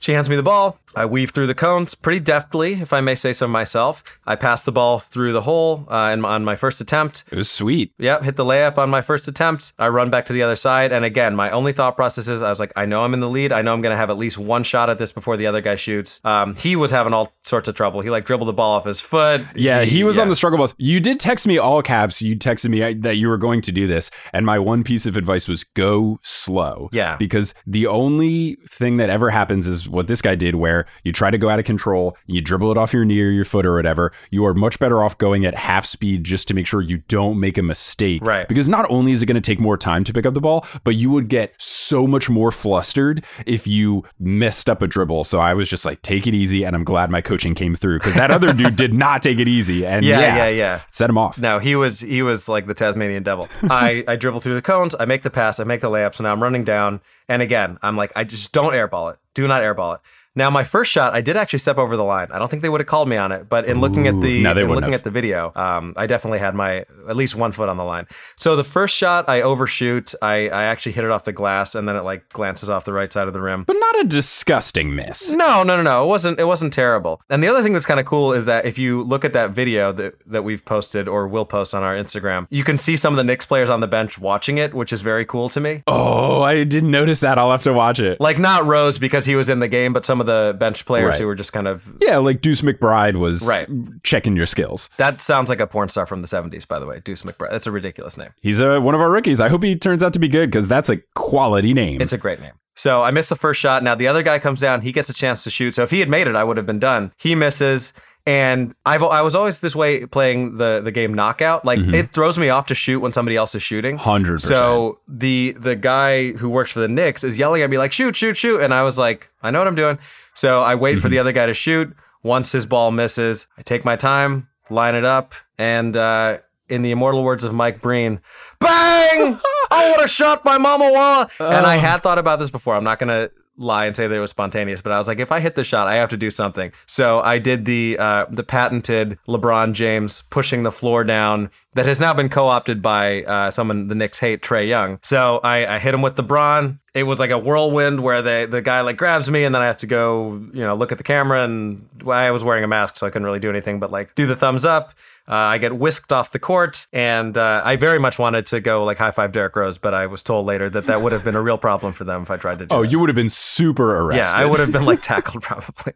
she 0.00 0.12
hands 0.12 0.28
me 0.28 0.36
the 0.36 0.42
ball. 0.42 0.78
I 0.96 1.06
weave 1.06 1.30
through 1.30 1.46
the 1.46 1.54
cones 1.54 1.94
pretty 1.94 2.20
deftly, 2.20 2.74
if 2.74 2.92
I 2.92 3.00
may 3.00 3.14
say 3.14 3.32
so 3.32 3.46
myself. 3.46 4.02
I 4.26 4.36
pass 4.36 4.62
the 4.62 4.72
ball 4.72 4.98
through 4.98 5.32
the 5.32 5.42
hole 5.42 5.86
uh, 5.90 6.10
in, 6.12 6.24
on 6.24 6.44
my 6.44 6.56
first 6.56 6.80
attempt. 6.80 7.24
it 7.30 7.36
was 7.36 7.50
sweet. 7.50 7.92
Yep, 7.98 8.22
hit 8.24 8.36
the 8.36 8.44
layup 8.44 8.78
on 8.78 8.90
my 8.90 9.02
first 9.02 9.28
attempt. 9.28 9.72
I 9.78 9.88
run 9.88 10.10
back 10.10 10.26
to 10.26 10.32
the 10.32 10.42
other 10.42 10.56
side. 10.56 10.92
And 10.92 11.04
again, 11.04 11.34
my 11.34 11.50
only 11.50 11.72
thought 11.72 11.96
process 11.96 12.28
is 12.28 12.42
I 12.42 12.48
was 12.48 12.60
like, 12.60 12.72
I 12.76 12.86
know 12.86 13.02
I'm 13.04 13.14
in 13.14 13.20
the 13.20 13.28
lead. 13.28 13.52
I 13.52 13.62
know 13.62 13.72
I'm 13.72 13.80
going 13.80 13.92
to 13.92 13.96
have 13.96 14.10
at 14.10 14.18
least 14.18 14.38
one 14.38 14.62
shot 14.62 14.90
at 14.90 14.98
this 14.98 15.12
before 15.12 15.36
the 15.36 15.46
other 15.46 15.60
guy 15.60 15.74
shoots. 15.74 16.20
Um, 16.24 16.54
he 16.56 16.76
was 16.76 16.90
having 16.90 17.12
all 17.12 17.32
sorts 17.42 17.68
of 17.68 17.74
trouble. 17.74 18.00
He 18.00 18.10
like 18.10 18.24
dribbled 18.24 18.48
the 18.48 18.52
ball 18.52 18.76
off 18.76 18.84
his 18.84 19.00
foot. 19.00 19.42
Yeah, 19.54 19.84
he 19.84 20.04
was 20.04 20.16
yeah. 20.16 20.22
on 20.22 20.28
the 20.28 20.36
struggle 20.36 20.58
bus. 20.58 20.74
You 20.78 21.00
did 21.00 21.18
text 21.18 21.46
me 21.46 21.58
all 21.58 21.82
caps. 21.82 22.20
You 22.22 22.36
texted 22.36 22.70
me 22.70 22.82
uh, 22.82 22.94
that 22.98 23.16
you 23.16 23.28
were 23.28 23.38
going 23.38 23.60
to 23.62 23.72
do 23.72 23.86
this, 23.86 24.10
and 24.32 24.44
my 24.44 24.58
one 24.58 24.84
piece 24.84 25.06
of 25.06 25.16
advice 25.16 25.48
was 25.48 25.64
go 25.64 26.20
slow. 26.22 26.88
Yeah. 26.92 27.16
because 27.16 27.54
the 27.66 27.86
only 27.86 28.58
thing 28.68 28.96
that 28.96 29.10
ever 29.10 29.30
happens 29.30 29.68
is 29.68 29.88
what 29.88 30.06
this 30.06 30.20
guy 30.20 30.34
did, 30.34 30.56
where 30.56 30.81
you 31.04 31.12
try 31.12 31.30
to 31.30 31.38
go 31.38 31.48
out 31.48 31.58
of 31.58 31.64
control, 31.64 32.16
you 32.26 32.40
dribble 32.40 32.70
it 32.70 32.78
off 32.78 32.92
your 32.92 33.04
knee 33.04 33.20
or 33.20 33.30
your 33.30 33.44
foot 33.44 33.66
or 33.66 33.74
whatever. 33.74 34.12
You 34.30 34.44
are 34.46 34.54
much 34.54 34.78
better 34.78 35.02
off 35.04 35.18
going 35.18 35.44
at 35.44 35.54
half 35.54 35.84
speed 35.86 36.24
just 36.24 36.48
to 36.48 36.54
make 36.54 36.66
sure 36.66 36.80
you 36.80 36.98
don't 37.08 37.38
make 37.38 37.58
a 37.58 37.62
mistake. 37.62 38.24
Right. 38.24 38.48
Because 38.48 38.68
not 38.68 38.90
only 38.90 39.12
is 39.12 39.22
it 39.22 39.26
going 39.26 39.40
to 39.40 39.40
take 39.40 39.60
more 39.60 39.76
time 39.76 40.04
to 40.04 40.12
pick 40.12 40.26
up 40.26 40.34
the 40.34 40.40
ball, 40.40 40.66
but 40.84 40.96
you 40.96 41.10
would 41.10 41.28
get 41.28 41.54
so 41.58 42.06
much 42.06 42.28
more 42.28 42.50
flustered 42.50 43.24
if 43.46 43.66
you 43.66 44.04
messed 44.18 44.68
up 44.70 44.82
a 44.82 44.86
dribble. 44.86 45.24
So 45.24 45.38
I 45.38 45.54
was 45.54 45.68
just 45.68 45.84
like, 45.84 46.02
take 46.02 46.26
it 46.26 46.34
easy, 46.34 46.64
and 46.64 46.74
I'm 46.76 46.84
glad 46.84 47.10
my 47.10 47.20
coaching 47.20 47.54
came 47.54 47.74
through 47.74 47.98
because 47.98 48.14
that 48.14 48.30
other 48.30 48.52
dude 48.52 48.76
did 48.76 48.92
not 48.94 49.22
take 49.22 49.38
it 49.38 49.48
easy, 49.48 49.84
and 49.86 50.04
Yeah, 50.04 50.20
yeah, 50.20 50.36
yeah, 50.36 50.48
yeah. 50.48 50.80
set 50.92 51.08
him 51.10 51.18
off. 51.18 51.38
No, 51.38 51.58
he 51.58 51.76
was 51.76 52.00
he 52.00 52.22
was 52.22 52.48
like 52.48 52.66
the 52.66 52.74
Tasmanian 52.74 53.22
devil. 53.22 53.48
I 53.64 54.04
I 54.08 54.16
dribble 54.16 54.40
through 54.40 54.54
the 54.54 54.62
cones, 54.62 54.94
I 54.98 55.04
make 55.04 55.22
the 55.22 55.30
pass, 55.30 55.60
I 55.60 55.64
make 55.64 55.80
the 55.80 55.90
layup. 55.90 56.14
So 56.14 56.24
now 56.24 56.32
I'm 56.32 56.42
running 56.42 56.64
down, 56.64 57.00
and 57.28 57.42
again, 57.42 57.78
I'm 57.82 57.96
like, 57.96 58.12
I 58.16 58.24
just 58.24 58.52
don't 58.52 58.72
airball 58.72 59.12
it. 59.12 59.18
Do 59.34 59.46
not 59.48 59.62
airball 59.62 59.96
it. 59.96 60.00
Now, 60.34 60.48
my 60.48 60.64
first 60.64 60.90
shot, 60.90 61.12
I 61.12 61.20
did 61.20 61.36
actually 61.36 61.58
step 61.58 61.76
over 61.76 61.94
the 61.94 62.04
line. 62.04 62.28
I 62.32 62.38
don't 62.38 62.48
think 62.48 62.62
they 62.62 62.70
would 62.70 62.80
have 62.80 62.86
called 62.86 63.06
me 63.06 63.16
on 63.18 63.32
it, 63.32 63.50
but 63.50 63.66
in 63.66 63.80
looking 63.80 64.06
at 64.06 64.18
the 64.20 64.42
no, 64.42 64.54
looking 64.54 64.92
have. 64.92 65.00
at 65.00 65.04
the 65.04 65.10
video, 65.10 65.52
um, 65.54 65.92
I 65.94 66.06
definitely 66.06 66.38
had 66.38 66.54
my 66.54 66.86
at 67.06 67.16
least 67.16 67.36
one 67.36 67.52
foot 67.52 67.68
on 67.68 67.76
the 67.76 67.84
line. 67.84 68.06
So 68.36 68.56
the 68.56 68.64
first 68.64 68.96
shot, 68.96 69.28
I 69.28 69.42
overshoot. 69.42 70.14
I, 70.22 70.48
I 70.48 70.64
actually 70.64 70.92
hit 70.92 71.04
it 71.04 71.10
off 71.10 71.24
the 71.24 71.32
glass, 71.32 71.74
and 71.74 71.86
then 71.86 71.96
it 71.96 72.02
like 72.02 72.30
glances 72.30 72.70
off 72.70 72.86
the 72.86 72.94
right 72.94 73.12
side 73.12 73.26
of 73.26 73.34
the 73.34 73.42
rim. 73.42 73.64
But 73.64 73.76
not 73.78 74.00
a 74.00 74.04
disgusting 74.04 74.94
miss. 74.94 75.34
No, 75.34 75.62
no, 75.62 75.76
no, 75.76 75.82
no. 75.82 76.04
It 76.04 76.08
wasn't. 76.08 76.40
It 76.40 76.44
wasn't 76.44 76.72
terrible. 76.72 77.20
And 77.28 77.44
the 77.44 77.48
other 77.48 77.62
thing 77.62 77.74
that's 77.74 77.86
kind 77.86 78.00
of 78.00 78.06
cool 78.06 78.32
is 78.32 78.46
that 78.46 78.64
if 78.64 78.78
you 78.78 79.02
look 79.02 79.26
at 79.26 79.34
that 79.34 79.50
video 79.50 79.92
that 79.92 80.14
that 80.26 80.44
we've 80.44 80.64
posted 80.64 81.08
or 81.08 81.28
will 81.28 81.44
post 81.44 81.74
on 81.74 81.82
our 81.82 81.94
Instagram, 81.94 82.46
you 82.48 82.64
can 82.64 82.78
see 82.78 82.96
some 82.96 83.12
of 83.12 83.18
the 83.18 83.24
Knicks 83.24 83.44
players 83.44 83.68
on 83.68 83.80
the 83.80 83.86
bench 83.86 84.18
watching 84.18 84.56
it, 84.56 84.72
which 84.72 84.94
is 84.94 85.02
very 85.02 85.26
cool 85.26 85.50
to 85.50 85.60
me. 85.60 85.82
Oh, 85.86 86.40
I 86.40 86.64
didn't 86.64 86.90
notice 86.90 87.20
that. 87.20 87.36
I'll 87.36 87.50
have 87.50 87.64
to 87.64 87.74
watch 87.74 87.98
it. 87.98 88.18
Like 88.18 88.38
not 88.38 88.64
Rose 88.64 88.98
because 88.98 89.26
he 89.26 89.36
was 89.36 89.50
in 89.50 89.58
the 89.58 89.68
game, 89.68 89.92
but 89.92 90.06
some 90.06 90.21
of 90.22 90.26
the 90.26 90.56
bench 90.58 90.86
players 90.86 91.12
Right. 91.14 91.20
who 91.20 91.26
were 91.26 91.34
just 91.34 91.52
kind 91.52 91.68
of. 91.68 91.92
Yeah, 92.00 92.16
like 92.16 92.40
Deuce 92.40 92.62
McBride 92.62 93.16
was 93.16 93.46
Right. 93.46 93.68
checking 94.02 94.34
your 94.36 94.46
skills. 94.46 94.88
That 94.96 95.20
sounds 95.20 95.50
like 95.50 95.60
a 95.60 95.66
porn 95.66 95.88
star 95.90 96.06
from 96.06 96.22
the 96.22 96.26
'70s, 96.28 96.66
by 96.66 96.78
the 96.78 96.86
way, 96.86 97.00
Deuce 97.04 97.22
McBride. 97.22 97.50
That's 97.50 97.66
a 97.66 97.70
ridiculous 97.70 98.16
name. 98.16 98.30
He's 98.40 98.60
uh, 98.60 98.78
one 98.80 98.94
of 98.94 99.00
our 99.02 99.10
rookies. 99.10 99.40
I 99.40 99.48
hope 99.48 99.62
he 99.62 99.76
turns 99.76 100.02
out 100.02 100.12
to 100.14 100.18
be 100.18 100.28
good 100.28 100.50
because 100.50 100.66
that's 100.68 100.88
a 100.88 100.96
quality 101.14 101.74
name. 101.74 102.00
It's 102.00 102.12
a 102.14 102.18
great 102.18 102.40
name. 102.40 102.52
So 102.74 103.02
I 103.02 103.10
missed 103.10 103.28
the 103.28 103.36
first 103.36 103.60
shot. 103.60 103.82
Now 103.82 103.94
the 103.94 104.08
other 104.08 104.22
guy 104.22 104.38
comes 104.38 104.60
down. 104.60 104.80
He 104.80 104.92
gets 104.92 105.10
a 105.10 105.14
chance 105.14 105.44
to 105.44 105.50
shoot. 105.50 105.74
So 105.74 105.82
if 105.82 105.90
he 105.90 106.00
had 106.00 106.08
made 106.08 106.26
it, 106.26 106.34
I 106.34 106.42
would 106.44 106.56
have 106.56 106.64
been 106.64 106.78
done. 106.78 107.12
He 107.18 107.34
misses. 107.34 107.92
And 108.24 108.74
I've 108.86 109.02
I 109.02 109.22
was 109.22 109.34
always 109.34 109.60
this 109.60 109.74
way 109.74 110.06
playing 110.06 110.56
the 110.58 110.80
the 110.82 110.92
game 110.92 111.12
knockout. 111.12 111.64
Like 111.64 111.80
it 111.80 112.10
throws 112.10 112.38
me 112.38 112.50
off 112.50 112.66
to 112.66 112.74
shoot 112.74 113.00
when 113.00 113.12
somebody 113.12 113.36
else 113.36 113.54
is 113.54 113.62
shooting. 113.62 113.98
100%. 113.98 114.38
So 114.40 115.00
the 115.08 115.56
the 115.58 115.74
guy 115.74 116.32
who 116.32 116.48
works 116.48 116.70
for 116.70 116.78
the 116.80 116.88
Knicks 116.88 117.24
is 117.24 117.38
yelling 117.38 117.62
at 117.62 117.70
me 117.70 117.78
like 117.78 117.92
shoot 117.92 118.14
shoot 118.14 118.36
shoot, 118.36 118.60
and 118.60 118.72
I 118.72 118.84
was 118.84 118.96
like 118.96 119.30
I 119.42 119.50
know 119.50 119.58
what 119.58 119.66
I'm 119.66 119.74
doing. 119.74 119.98
So 120.34 120.62
I 120.62 120.76
wait 120.76 121.00
for 121.00 121.08
the 121.08 121.18
other 121.18 121.32
guy 121.32 121.46
to 121.46 121.54
shoot. 121.54 121.94
Once 122.22 122.52
his 122.52 122.64
ball 122.66 122.92
misses, 122.92 123.48
I 123.58 123.62
take 123.62 123.84
my 123.84 123.96
time, 123.96 124.48
line 124.70 124.94
it 124.94 125.04
up, 125.04 125.34
and 125.58 125.96
uh, 125.96 126.38
in 126.68 126.82
the 126.82 126.92
immortal 126.92 127.24
words 127.24 127.42
of 127.42 127.52
Mike 127.52 127.82
Breen, 127.82 128.20
bang! 128.60 129.40
I 129.72 129.90
would 129.90 130.00
have 130.00 130.10
shot 130.10 130.44
my 130.44 130.58
mama 130.58 130.92
wall. 130.92 131.30
And 131.40 131.66
I 131.66 131.76
had 131.76 131.98
thought 131.98 132.18
about 132.18 132.38
this 132.38 132.50
before. 132.50 132.76
I'm 132.76 132.84
not 132.84 132.98
gonna 133.00 133.30
lie 133.56 133.86
and 133.86 133.94
say 133.94 134.06
that 134.06 134.14
it 134.14 134.20
was 134.20 134.30
spontaneous, 134.30 134.80
but 134.80 134.92
I 134.92 134.98
was 134.98 135.08
like, 135.08 135.18
if 135.18 135.30
I 135.30 135.40
hit 135.40 135.54
the 135.54 135.64
shot, 135.64 135.88
I 135.88 135.96
have 135.96 136.08
to 136.10 136.16
do 136.16 136.30
something. 136.30 136.72
So 136.86 137.20
I 137.20 137.38
did 137.38 137.64
the 137.64 137.98
uh, 137.98 138.26
the 138.30 138.42
patented 138.42 139.18
LeBron 139.28 139.72
James 139.74 140.22
pushing 140.22 140.62
the 140.62 140.72
floor 140.72 141.04
down 141.04 141.50
that 141.74 141.86
has 141.86 142.00
now 142.00 142.12
been 142.14 142.28
co-opted 142.28 142.82
by 142.82 143.22
uh, 143.24 143.50
someone 143.50 143.88
the 143.88 143.94
Knicks 143.94 144.18
hate, 144.18 144.42
Trae 144.42 144.66
Young. 144.66 144.98
So 145.02 145.40
I, 145.42 145.76
I 145.76 145.78
hit 145.78 145.94
him 145.94 146.02
with 146.02 146.16
the 146.16 146.22
Bron. 146.22 146.80
It 146.94 147.04
was 147.04 147.18
like 147.18 147.30
a 147.30 147.38
whirlwind 147.38 148.02
where 148.02 148.22
the 148.22 148.46
the 148.50 148.62
guy 148.62 148.80
like 148.82 148.96
grabs 148.96 149.30
me 149.30 149.44
and 149.44 149.54
then 149.54 149.62
I 149.62 149.66
have 149.66 149.78
to 149.78 149.86
go, 149.86 150.32
you 150.52 150.60
know, 150.60 150.74
look 150.74 150.92
at 150.92 150.98
the 150.98 151.04
camera 151.04 151.44
and 151.44 151.88
I 152.06 152.30
was 152.30 152.44
wearing 152.44 152.64
a 152.64 152.68
mask, 152.68 152.96
so 152.96 153.06
I 153.06 153.10
couldn't 153.10 153.24
really 153.24 153.38
do 153.38 153.50
anything 153.50 153.80
but 153.80 153.90
like 153.90 154.14
do 154.14 154.26
the 154.26 154.36
thumbs 154.36 154.64
up. 154.64 154.94
Uh, 155.28 155.34
I 155.34 155.58
get 155.58 155.76
whisked 155.76 156.12
off 156.12 156.32
the 156.32 156.40
court, 156.40 156.86
and 156.92 157.38
uh, 157.38 157.62
I 157.64 157.76
very 157.76 158.00
much 158.00 158.18
wanted 158.18 158.46
to 158.46 158.60
go 158.60 158.84
like 158.84 158.98
high 158.98 159.12
five 159.12 159.30
Derrick 159.30 159.54
Rose, 159.54 159.78
but 159.78 159.94
I 159.94 160.06
was 160.06 160.22
told 160.22 160.46
later 160.46 160.68
that 160.70 160.86
that 160.86 161.00
would 161.00 161.12
have 161.12 161.24
been 161.24 161.36
a 161.36 161.42
real 161.42 161.58
problem 161.58 161.92
for 161.92 162.02
them 162.04 162.22
if 162.22 162.30
I 162.30 162.36
tried 162.36 162.58
to 162.58 162.66
do. 162.66 162.74
oh, 162.74 162.82
that. 162.82 162.90
you 162.90 162.98
would 162.98 163.08
have 163.08 163.16
been 163.16 163.28
super 163.28 163.98
arrested. 163.98 164.36
Yeah, 164.36 164.42
I 164.42 164.46
would 164.46 164.58
have 164.58 164.72
been 164.72 164.84
like 164.84 165.00
tackled 165.02 165.42
probably. 165.42 165.92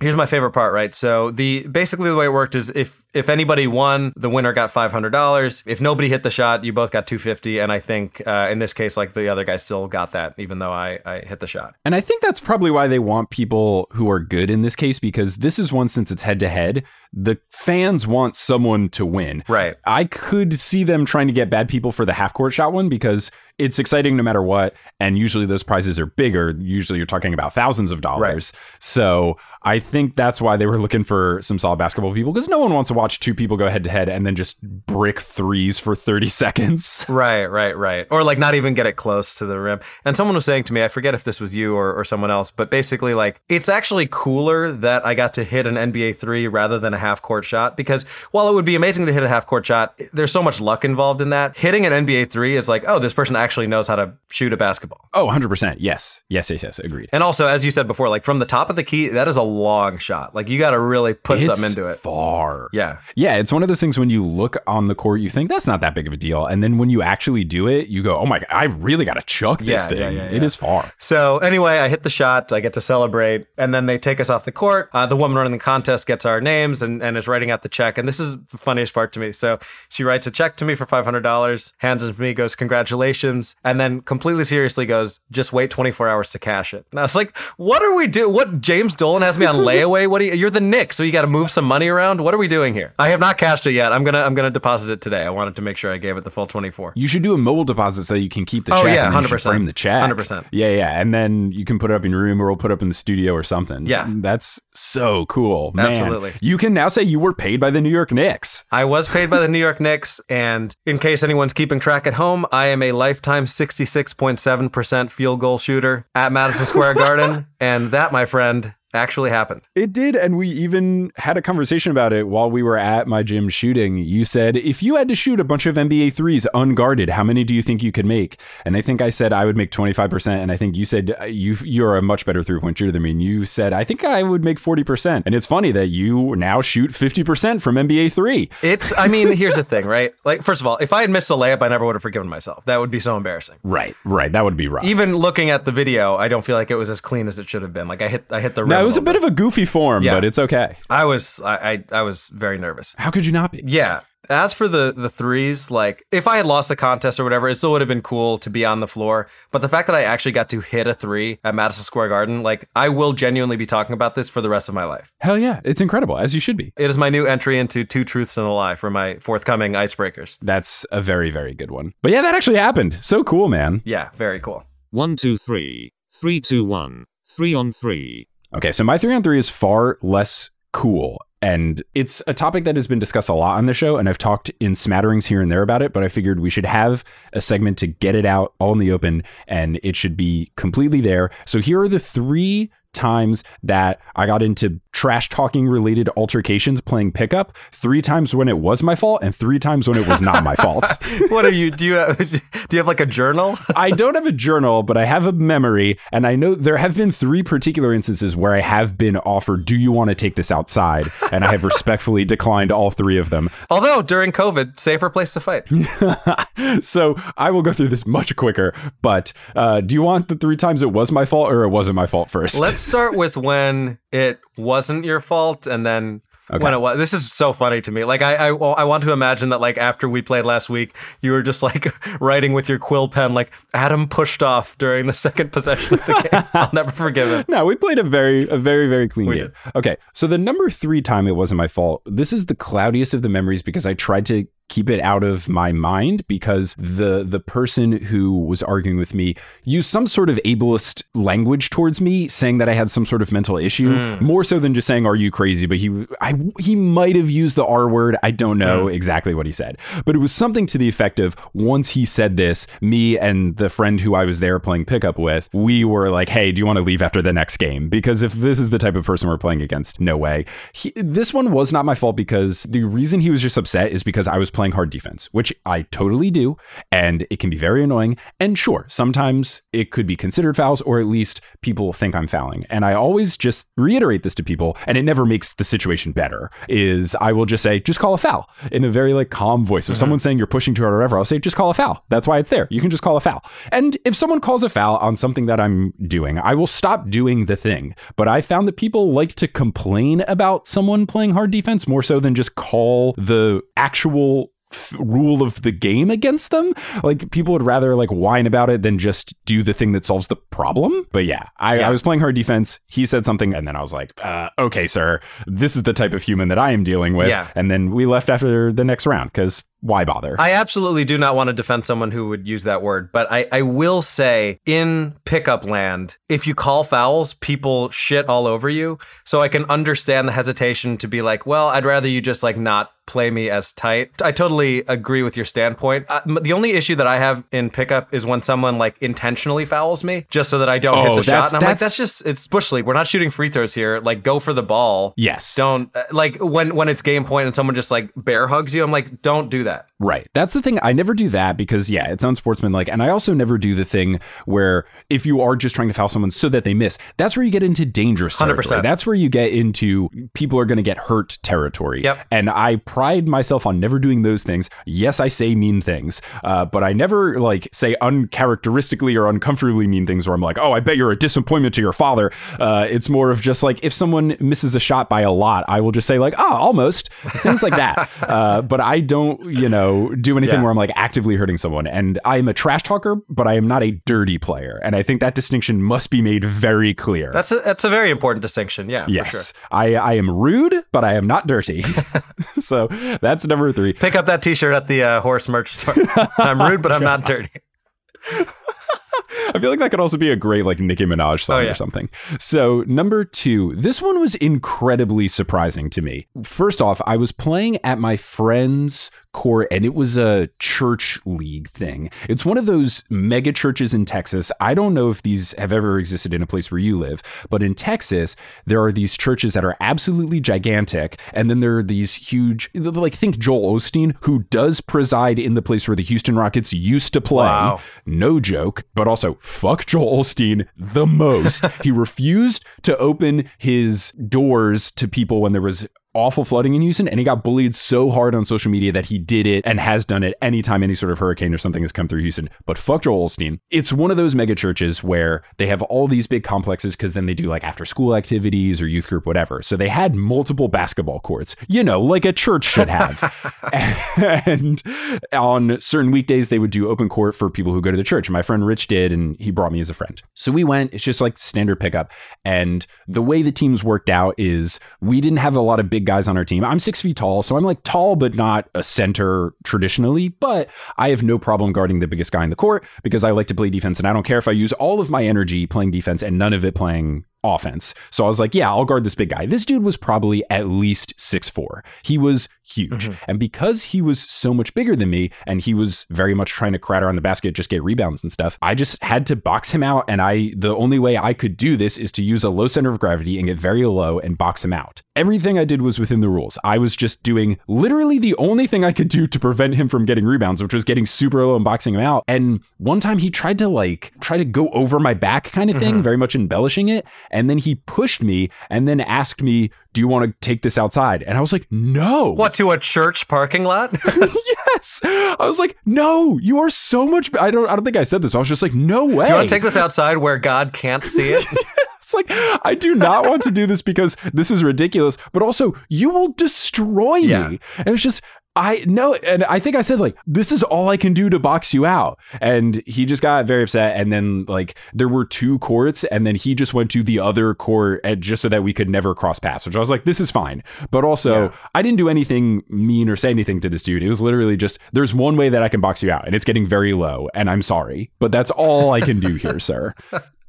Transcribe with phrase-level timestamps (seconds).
[0.00, 0.92] Here's my favorite part, right?
[0.92, 4.70] So the basically the way it worked is if if anybody won, the winner got
[4.70, 5.64] five hundred dollars.
[5.66, 7.58] If nobody hit the shot, you both got two fifty.
[7.58, 10.58] And I think uh, in this case, like the other guy still got that, even
[10.58, 11.76] though I I hit the shot.
[11.84, 14.98] And I think that's probably why they want people who are good in this case
[14.98, 16.84] because this is one since it's head to head.
[17.14, 19.44] The fans want someone to win.
[19.48, 19.76] Right.
[19.86, 22.90] I could see them trying to get bad people for the half court shot one
[22.90, 24.74] because it's exciting no matter what.
[25.00, 26.54] And usually those prizes are bigger.
[26.58, 28.52] Usually you're talking about thousands of dollars.
[28.78, 32.58] So I think that's why they were looking for some solid basketball people because no
[32.58, 35.78] one wants to watch two people go head to head and then just brick threes
[35.78, 37.06] for 30 seconds.
[37.08, 38.06] Right, right, right.
[38.10, 39.80] Or like not even get it close to the rim.
[40.04, 42.30] And someone was saying to me, I forget if this was you or, or someone
[42.30, 46.46] else, but basically like it's actually cooler that I got to hit an NBA three
[46.46, 48.02] rather than a half court shot because
[48.32, 50.84] while it would be amazing to hit a half court shot, there's so much luck
[50.84, 51.56] involved in that.
[51.56, 54.56] Hitting an NBA three is like, oh, this person actually knows how to shoot a
[54.56, 55.08] basketball.
[55.14, 55.76] Oh, 100%.
[55.78, 56.22] Yes.
[56.28, 56.78] Yes, yes, yes.
[56.78, 57.08] Agreed.
[57.12, 59.36] And also, as you said before, like from the top of the key, that is
[59.36, 60.34] a long shot.
[60.34, 61.98] Like you got to really put It's something into it.
[61.98, 62.68] Far.
[62.72, 62.98] Yeah.
[63.14, 65.66] Yeah, it's one of those things when you look on the court, you think that's
[65.66, 66.46] not that big of a deal.
[66.46, 69.14] And then when you actually do it, you go, oh my God, I really got
[69.14, 69.98] to chuck this Yeah, thing.
[69.98, 70.90] yeah, yeah, It is far.
[70.98, 72.52] So anyway, I hit the shot.
[72.52, 74.90] I get to celebrate, and then they take us off the court.
[74.92, 77.68] Uh, the woman running the contest gets our names and, and is writing out the
[77.68, 77.98] check.
[77.98, 79.32] And this is the funniest part to me.
[79.32, 82.32] So she writes a check to me for five hundred dollars, hands it to me,
[82.34, 86.86] goes congratulations, and then completely seriously goes, just wait twenty four hours to cash it.
[86.90, 88.32] And I was like, what are we doing?
[88.32, 90.08] What James Dolan has me on layaway?
[90.08, 90.32] What do you?
[90.34, 92.20] You're the Knicks, so you got to move some money around.
[92.20, 92.94] What are we doing here?
[92.98, 93.92] I have not cashed it yet.
[93.92, 95.22] I'm gonna I'm gonna deposit it today.
[95.22, 96.92] I wanted to make sure I gave it the full twenty four.
[96.96, 98.94] You should do a mobile deposit so you can keep the Oh, check.
[98.94, 99.42] yeah, and then you should 100%.
[99.50, 100.10] Frame the check.
[100.10, 100.44] 100%.
[100.52, 101.00] Yeah, yeah.
[101.00, 102.82] And then you can put it up in your room or we'll put it up
[102.82, 103.86] in the studio or something.
[103.86, 104.06] Yeah.
[104.08, 105.72] That's so cool.
[105.74, 106.34] Man, Absolutely.
[106.40, 108.64] You can now say you were paid by the New York Knicks.
[108.70, 112.14] I was paid by the New York Knicks, and in case anyone's keeping track at
[112.14, 118.12] home, I am a lifetime 66.7% field goal shooter at Madison Square Garden, and that,
[118.12, 119.62] my friend, actually happened.
[119.74, 123.22] It did, and we even had a conversation about it while we were at my
[123.22, 123.98] gym shooting.
[123.98, 127.44] You said, if you had to shoot a bunch of NBA threes unguarded, how many
[127.44, 128.38] do you think you could make?
[128.64, 131.24] And I think I said I would make 25%, and I think you said uh,
[131.24, 133.10] you, you're a much better three point shooter than me.
[133.10, 135.22] And you said, I think I would make 40%.
[135.26, 138.50] And it's funny that you now shoot 50% from NBA three.
[138.62, 140.14] It's, I mean, here's the thing, right?
[140.24, 142.28] Like, first of all, if I had missed a layup, I never would have forgiven
[142.28, 142.64] myself.
[142.64, 143.56] That would be so embarrassing.
[143.62, 144.30] Right, right.
[144.32, 144.84] That would be rough.
[144.84, 147.48] Even looking at the video, I don't feel like it was as clean as it
[147.48, 147.88] should have been.
[147.88, 148.80] Like I hit, I hit the rim.
[148.80, 150.14] it was a little bit of a goofy form, Yeah.
[150.14, 150.76] but it's okay.
[150.88, 152.94] I was, I, I, I was very nervous.
[152.98, 153.62] How could you not be?
[153.66, 154.00] Yeah.
[154.28, 157.54] As for the the threes, like if I had lost the contest or whatever, it
[157.58, 159.28] still would have been cool to be on the floor.
[159.52, 162.42] But the fact that I actually got to hit a three at Madison Square Garden,
[162.42, 165.12] like I will genuinely be talking about this for the rest of my life.
[165.20, 165.60] Hell yeah.
[165.64, 166.72] It's incredible, as you should be.
[166.76, 170.38] It is my new entry into two truths and a lie for my forthcoming icebreakers.
[170.42, 171.92] That's a very, very good one.
[172.02, 172.98] But yeah, that actually happened.
[173.02, 173.80] So cool, man.
[173.84, 174.64] Yeah, very cool.
[174.90, 175.92] One, two, three.
[176.12, 177.04] Three, two, one.
[177.28, 178.26] Three on three.
[178.54, 181.22] Okay, so my three on three is far less cool.
[181.42, 184.18] And it's a topic that has been discussed a lot on the show, and I've
[184.18, 187.40] talked in smatterings here and there about it, but I figured we should have a
[187.40, 191.30] segment to get it out all in the open, and it should be completely there.
[191.44, 197.12] So here are the three times that I got into trash talking related altercations playing
[197.12, 200.42] pickup, three times when it was my fault, and three times when it was not
[200.42, 200.86] my fault.
[201.28, 201.70] what are you?
[201.70, 202.40] Do you have, do
[202.70, 203.56] you have like a journal?
[203.76, 206.96] I don't have a journal, but I have a memory, and I know there have
[206.96, 210.50] been three particular instances where I have been offered, "Do you want to take this
[210.50, 213.50] outside?" and I have respectfully declined all three of them.
[213.70, 215.64] Although during COVID, safer place to fight.
[216.82, 218.72] so I will go through this much quicker.
[219.02, 221.96] But uh, do you want the three times it was my fault or it wasn't
[221.96, 222.60] my fault first?
[222.60, 226.62] Let's start with when it wasn't your fault, and then Okay.
[226.62, 228.04] When it was, this is so funny to me.
[228.04, 231.32] Like I, I, I want to imagine that like after we played last week, you
[231.32, 235.50] were just like writing with your quill pen, like Adam pushed off during the second
[235.50, 236.44] possession of the game.
[236.54, 237.48] I'll never forgive it.
[237.48, 239.46] No, we played a very, a very, very clean we game.
[239.46, 239.74] Did.
[239.74, 242.02] Okay, so the number three time it wasn't my fault.
[242.06, 245.48] This is the cloudiest of the memories because I tried to keep it out of
[245.48, 250.38] my mind because the the person who was arguing with me used some sort of
[250.44, 254.20] ableist language towards me saying that I had some sort of mental issue mm.
[254.20, 255.66] more so than just saying are you crazy?
[255.66, 258.16] But he I he might have used the R word.
[258.22, 258.94] I don't know mm.
[258.94, 259.78] exactly what he said.
[260.04, 263.68] But it was something to the effect of once he said this me and the
[263.68, 266.78] friend who I was there playing pickup with we were like hey do you want
[266.78, 267.88] to leave after the next game?
[267.88, 270.44] Because if this is the type of person we're playing against no way.
[270.72, 274.02] He, this one was not my fault because the reason he was just upset is
[274.02, 276.56] because I was playing hard defense, which I totally do.
[276.90, 278.16] And it can be very annoying.
[278.40, 282.64] And sure, sometimes it could be considered fouls, or at least people think I'm fouling.
[282.70, 286.50] And I always just reiterate this to people, and it never makes the situation better.
[286.68, 289.88] Is I will just say, just call a foul in a very like calm voice.
[289.88, 290.00] If mm-hmm.
[290.00, 292.02] someone's saying you're pushing too hard or whatever, I'll say, just call a foul.
[292.08, 292.66] That's why it's there.
[292.70, 293.44] You can just call a foul.
[293.70, 297.46] And if someone calls a foul on something that I'm doing, I will stop doing
[297.46, 297.94] the thing.
[298.16, 302.20] But I found that people like to complain about someone playing hard defense more so
[302.20, 304.45] than just call the actual
[304.98, 306.74] rule of the game against them.
[307.02, 310.28] Like people would rather like whine about it than just do the thing that solves
[310.28, 311.06] the problem.
[311.12, 311.88] But yeah, I, yeah.
[311.88, 312.80] I was playing hard defense.
[312.86, 316.12] He said something, and then I was like, uh, "Okay, sir, this is the type
[316.12, 317.48] of human that I am dealing with." Yeah.
[317.54, 320.36] And then we left after the next round because why bother?
[320.38, 323.46] I absolutely do not want to defend someone who would use that word, but I,
[323.52, 328.98] I will say in pickup land, if you call fouls, people shit all over you.
[329.24, 332.56] So I can understand the hesitation to be like, well, I'd rather you just like
[332.56, 334.10] not play me as tight.
[334.20, 336.06] I totally agree with your standpoint.
[336.08, 340.04] Uh, the only issue that I have in pickup is when someone like intentionally fouls
[340.04, 341.48] me just so that I don't oh, hit the shot.
[341.48, 342.84] And I'm like, that's just it's bush league.
[342.84, 344.00] We're not shooting free throws here.
[344.00, 345.14] Like, go for the ball.
[345.16, 345.54] Yes.
[345.54, 348.82] Don't uh, like when when it's game point and someone just like bear hugs you.
[348.82, 349.90] I'm like, don't do that that.
[349.98, 350.28] Right.
[350.34, 350.78] That's the thing.
[350.82, 352.88] I never do that because yeah, it's unsportsmanlike.
[352.88, 356.10] And I also never do the thing where if you are just trying to foul
[356.10, 358.80] someone so that they miss, that's where you get into dangerous territory.
[358.80, 358.82] 100%.
[358.82, 362.02] That's where you get into people are going to get hurt territory.
[362.02, 362.26] Yep.
[362.30, 364.68] And I pride myself on never doing those things.
[364.84, 370.06] Yes, I say mean things, uh, but I never like say uncharacteristically or uncomfortably mean
[370.06, 372.32] things where I'm like, oh, I bet you're a disappointment to your father.
[372.60, 375.80] Uh, it's more of just like if someone misses a shot by a lot, I
[375.80, 378.10] will just say like, oh, almost things like that.
[378.22, 379.85] uh, but I don't, you know,
[380.20, 380.62] do anything yeah.
[380.62, 381.86] where I'm like actively hurting someone.
[381.86, 384.80] And I'm a trash talker, but I am not a dirty player.
[384.82, 387.30] And I think that distinction must be made very clear.
[387.32, 388.88] That's a, that's a very important distinction.
[388.88, 389.06] Yeah.
[389.08, 389.52] Yes.
[389.52, 389.62] Sure.
[389.70, 391.82] I, I am rude, but I am not dirty.
[392.58, 392.88] so
[393.20, 393.92] that's number three.
[393.92, 395.94] Pick up that T-shirt at the uh, horse merch store.
[396.38, 397.50] I'm rude, but I'm not dirty.
[399.54, 401.70] I feel like that could also be a great like Nicki Minaj song oh, yeah.
[401.70, 402.08] or something.
[402.38, 406.26] So number two, this one was incredibly surprising to me.
[406.42, 411.68] First off, I was playing at my friend's court and it was a church league
[411.68, 412.10] thing.
[412.26, 414.50] It's one of those mega churches in Texas.
[414.60, 417.62] I don't know if these have ever existed in a place where you live, but
[417.62, 418.34] in Texas,
[418.64, 421.20] there are these churches that are absolutely gigantic.
[421.34, 425.60] And then there are these huge, like, think Joel Osteen, who does preside in the
[425.60, 427.44] place where the Houston Rockets used to play.
[427.44, 427.80] Wow.
[428.06, 431.66] No joke, but also fuck Joel Osteen the most.
[431.82, 437.06] he refused to open his doors to people when there was awful flooding in Houston,
[437.06, 440.04] and he got bullied so hard on social media that he did it and has
[440.06, 442.48] done it anytime any sort of hurricane or something has come through Houston.
[442.64, 443.60] But fuck Joel Osteen.
[443.70, 447.26] It's one of those mega churches where they have all these big complexes because then
[447.26, 449.60] they do like after school activities or youth group, whatever.
[449.60, 453.22] So they had multiple basketball courts, you know, like a church should have.
[454.46, 454.82] and
[455.34, 458.30] on certain weekdays, they would do open court for people who go to the church.
[458.30, 460.22] My friend Rich did, and he brought me as a friend.
[460.32, 462.10] So we went, it's just like standard pickup.
[462.42, 466.05] And the way the teams worked out is we didn't have a lot of big
[466.06, 466.64] guys on our team.
[466.64, 470.28] I'm six feet tall, so I'm like tall, but not a center traditionally.
[470.28, 473.48] But I have no problem guarding the biggest guy in the court because I like
[473.48, 475.90] to play defense, and I don't care if I use all of my energy playing
[475.90, 477.24] defense and none of it playing
[477.54, 477.94] offense.
[478.10, 479.46] So I was like, yeah, I'll guard this big guy.
[479.46, 481.84] This dude was probably at least six four.
[482.02, 483.08] He was huge.
[483.08, 483.24] Mm-hmm.
[483.28, 486.72] And because he was so much bigger than me and he was very much trying
[486.72, 489.70] to crowd around the basket, just get rebounds and stuff, I just had to box
[489.70, 490.04] him out.
[490.08, 492.90] And I, the only way I could do this is to use a low center
[492.90, 495.02] of gravity and get very low and box him out.
[495.14, 496.58] Everything I did was within the rules.
[496.64, 500.04] I was just doing literally the only thing I could do to prevent him from
[500.04, 502.24] getting rebounds, which was getting super low and boxing him out.
[502.26, 505.78] And one time he tried to like try to go over my back kind of
[505.78, 506.02] thing, mm-hmm.
[506.02, 507.06] very much embellishing it.
[507.36, 510.78] And then he pushed me and then asked me, Do you want to take this
[510.78, 511.22] outside?
[511.24, 512.30] And I was like, No.
[512.32, 513.94] What to a church parking lot?
[514.06, 515.00] yes.
[515.04, 517.30] I was like, no, you are so much.
[517.38, 517.68] I don't.
[517.68, 518.32] I don't think I said this.
[518.32, 519.24] But I was just like, no way.
[519.26, 521.44] Do you want to take this outside where God can't see it?
[522.06, 522.26] It's like
[522.64, 525.18] I do not want to do this because this is ridiculous.
[525.32, 527.48] But also, you will destroy Yeah.
[527.48, 527.60] me.
[527.78, 528.22] And it's just.
[528.56, 531.38] I know, and I think I said like, "This is all I can do to
[531.38, 533.96] box you out," and he just got very upset.
[534.00, 537.54] And then like, there were two courts, and then he just went to the other
[537.54, 539.66] court, and just so that we could never cross paths.
[539.66, 541.50] Which I was like, "This is fine," but also Yeah.
[541.74, 544.02] I didn't do anything mean or say anything to this dude.
[544.02, 546.44] It was literally just, "There's one way that I can box you out, and it's
[546.44, 549.94] getting very low, and I'm sorry, but that's all I can do here, sir."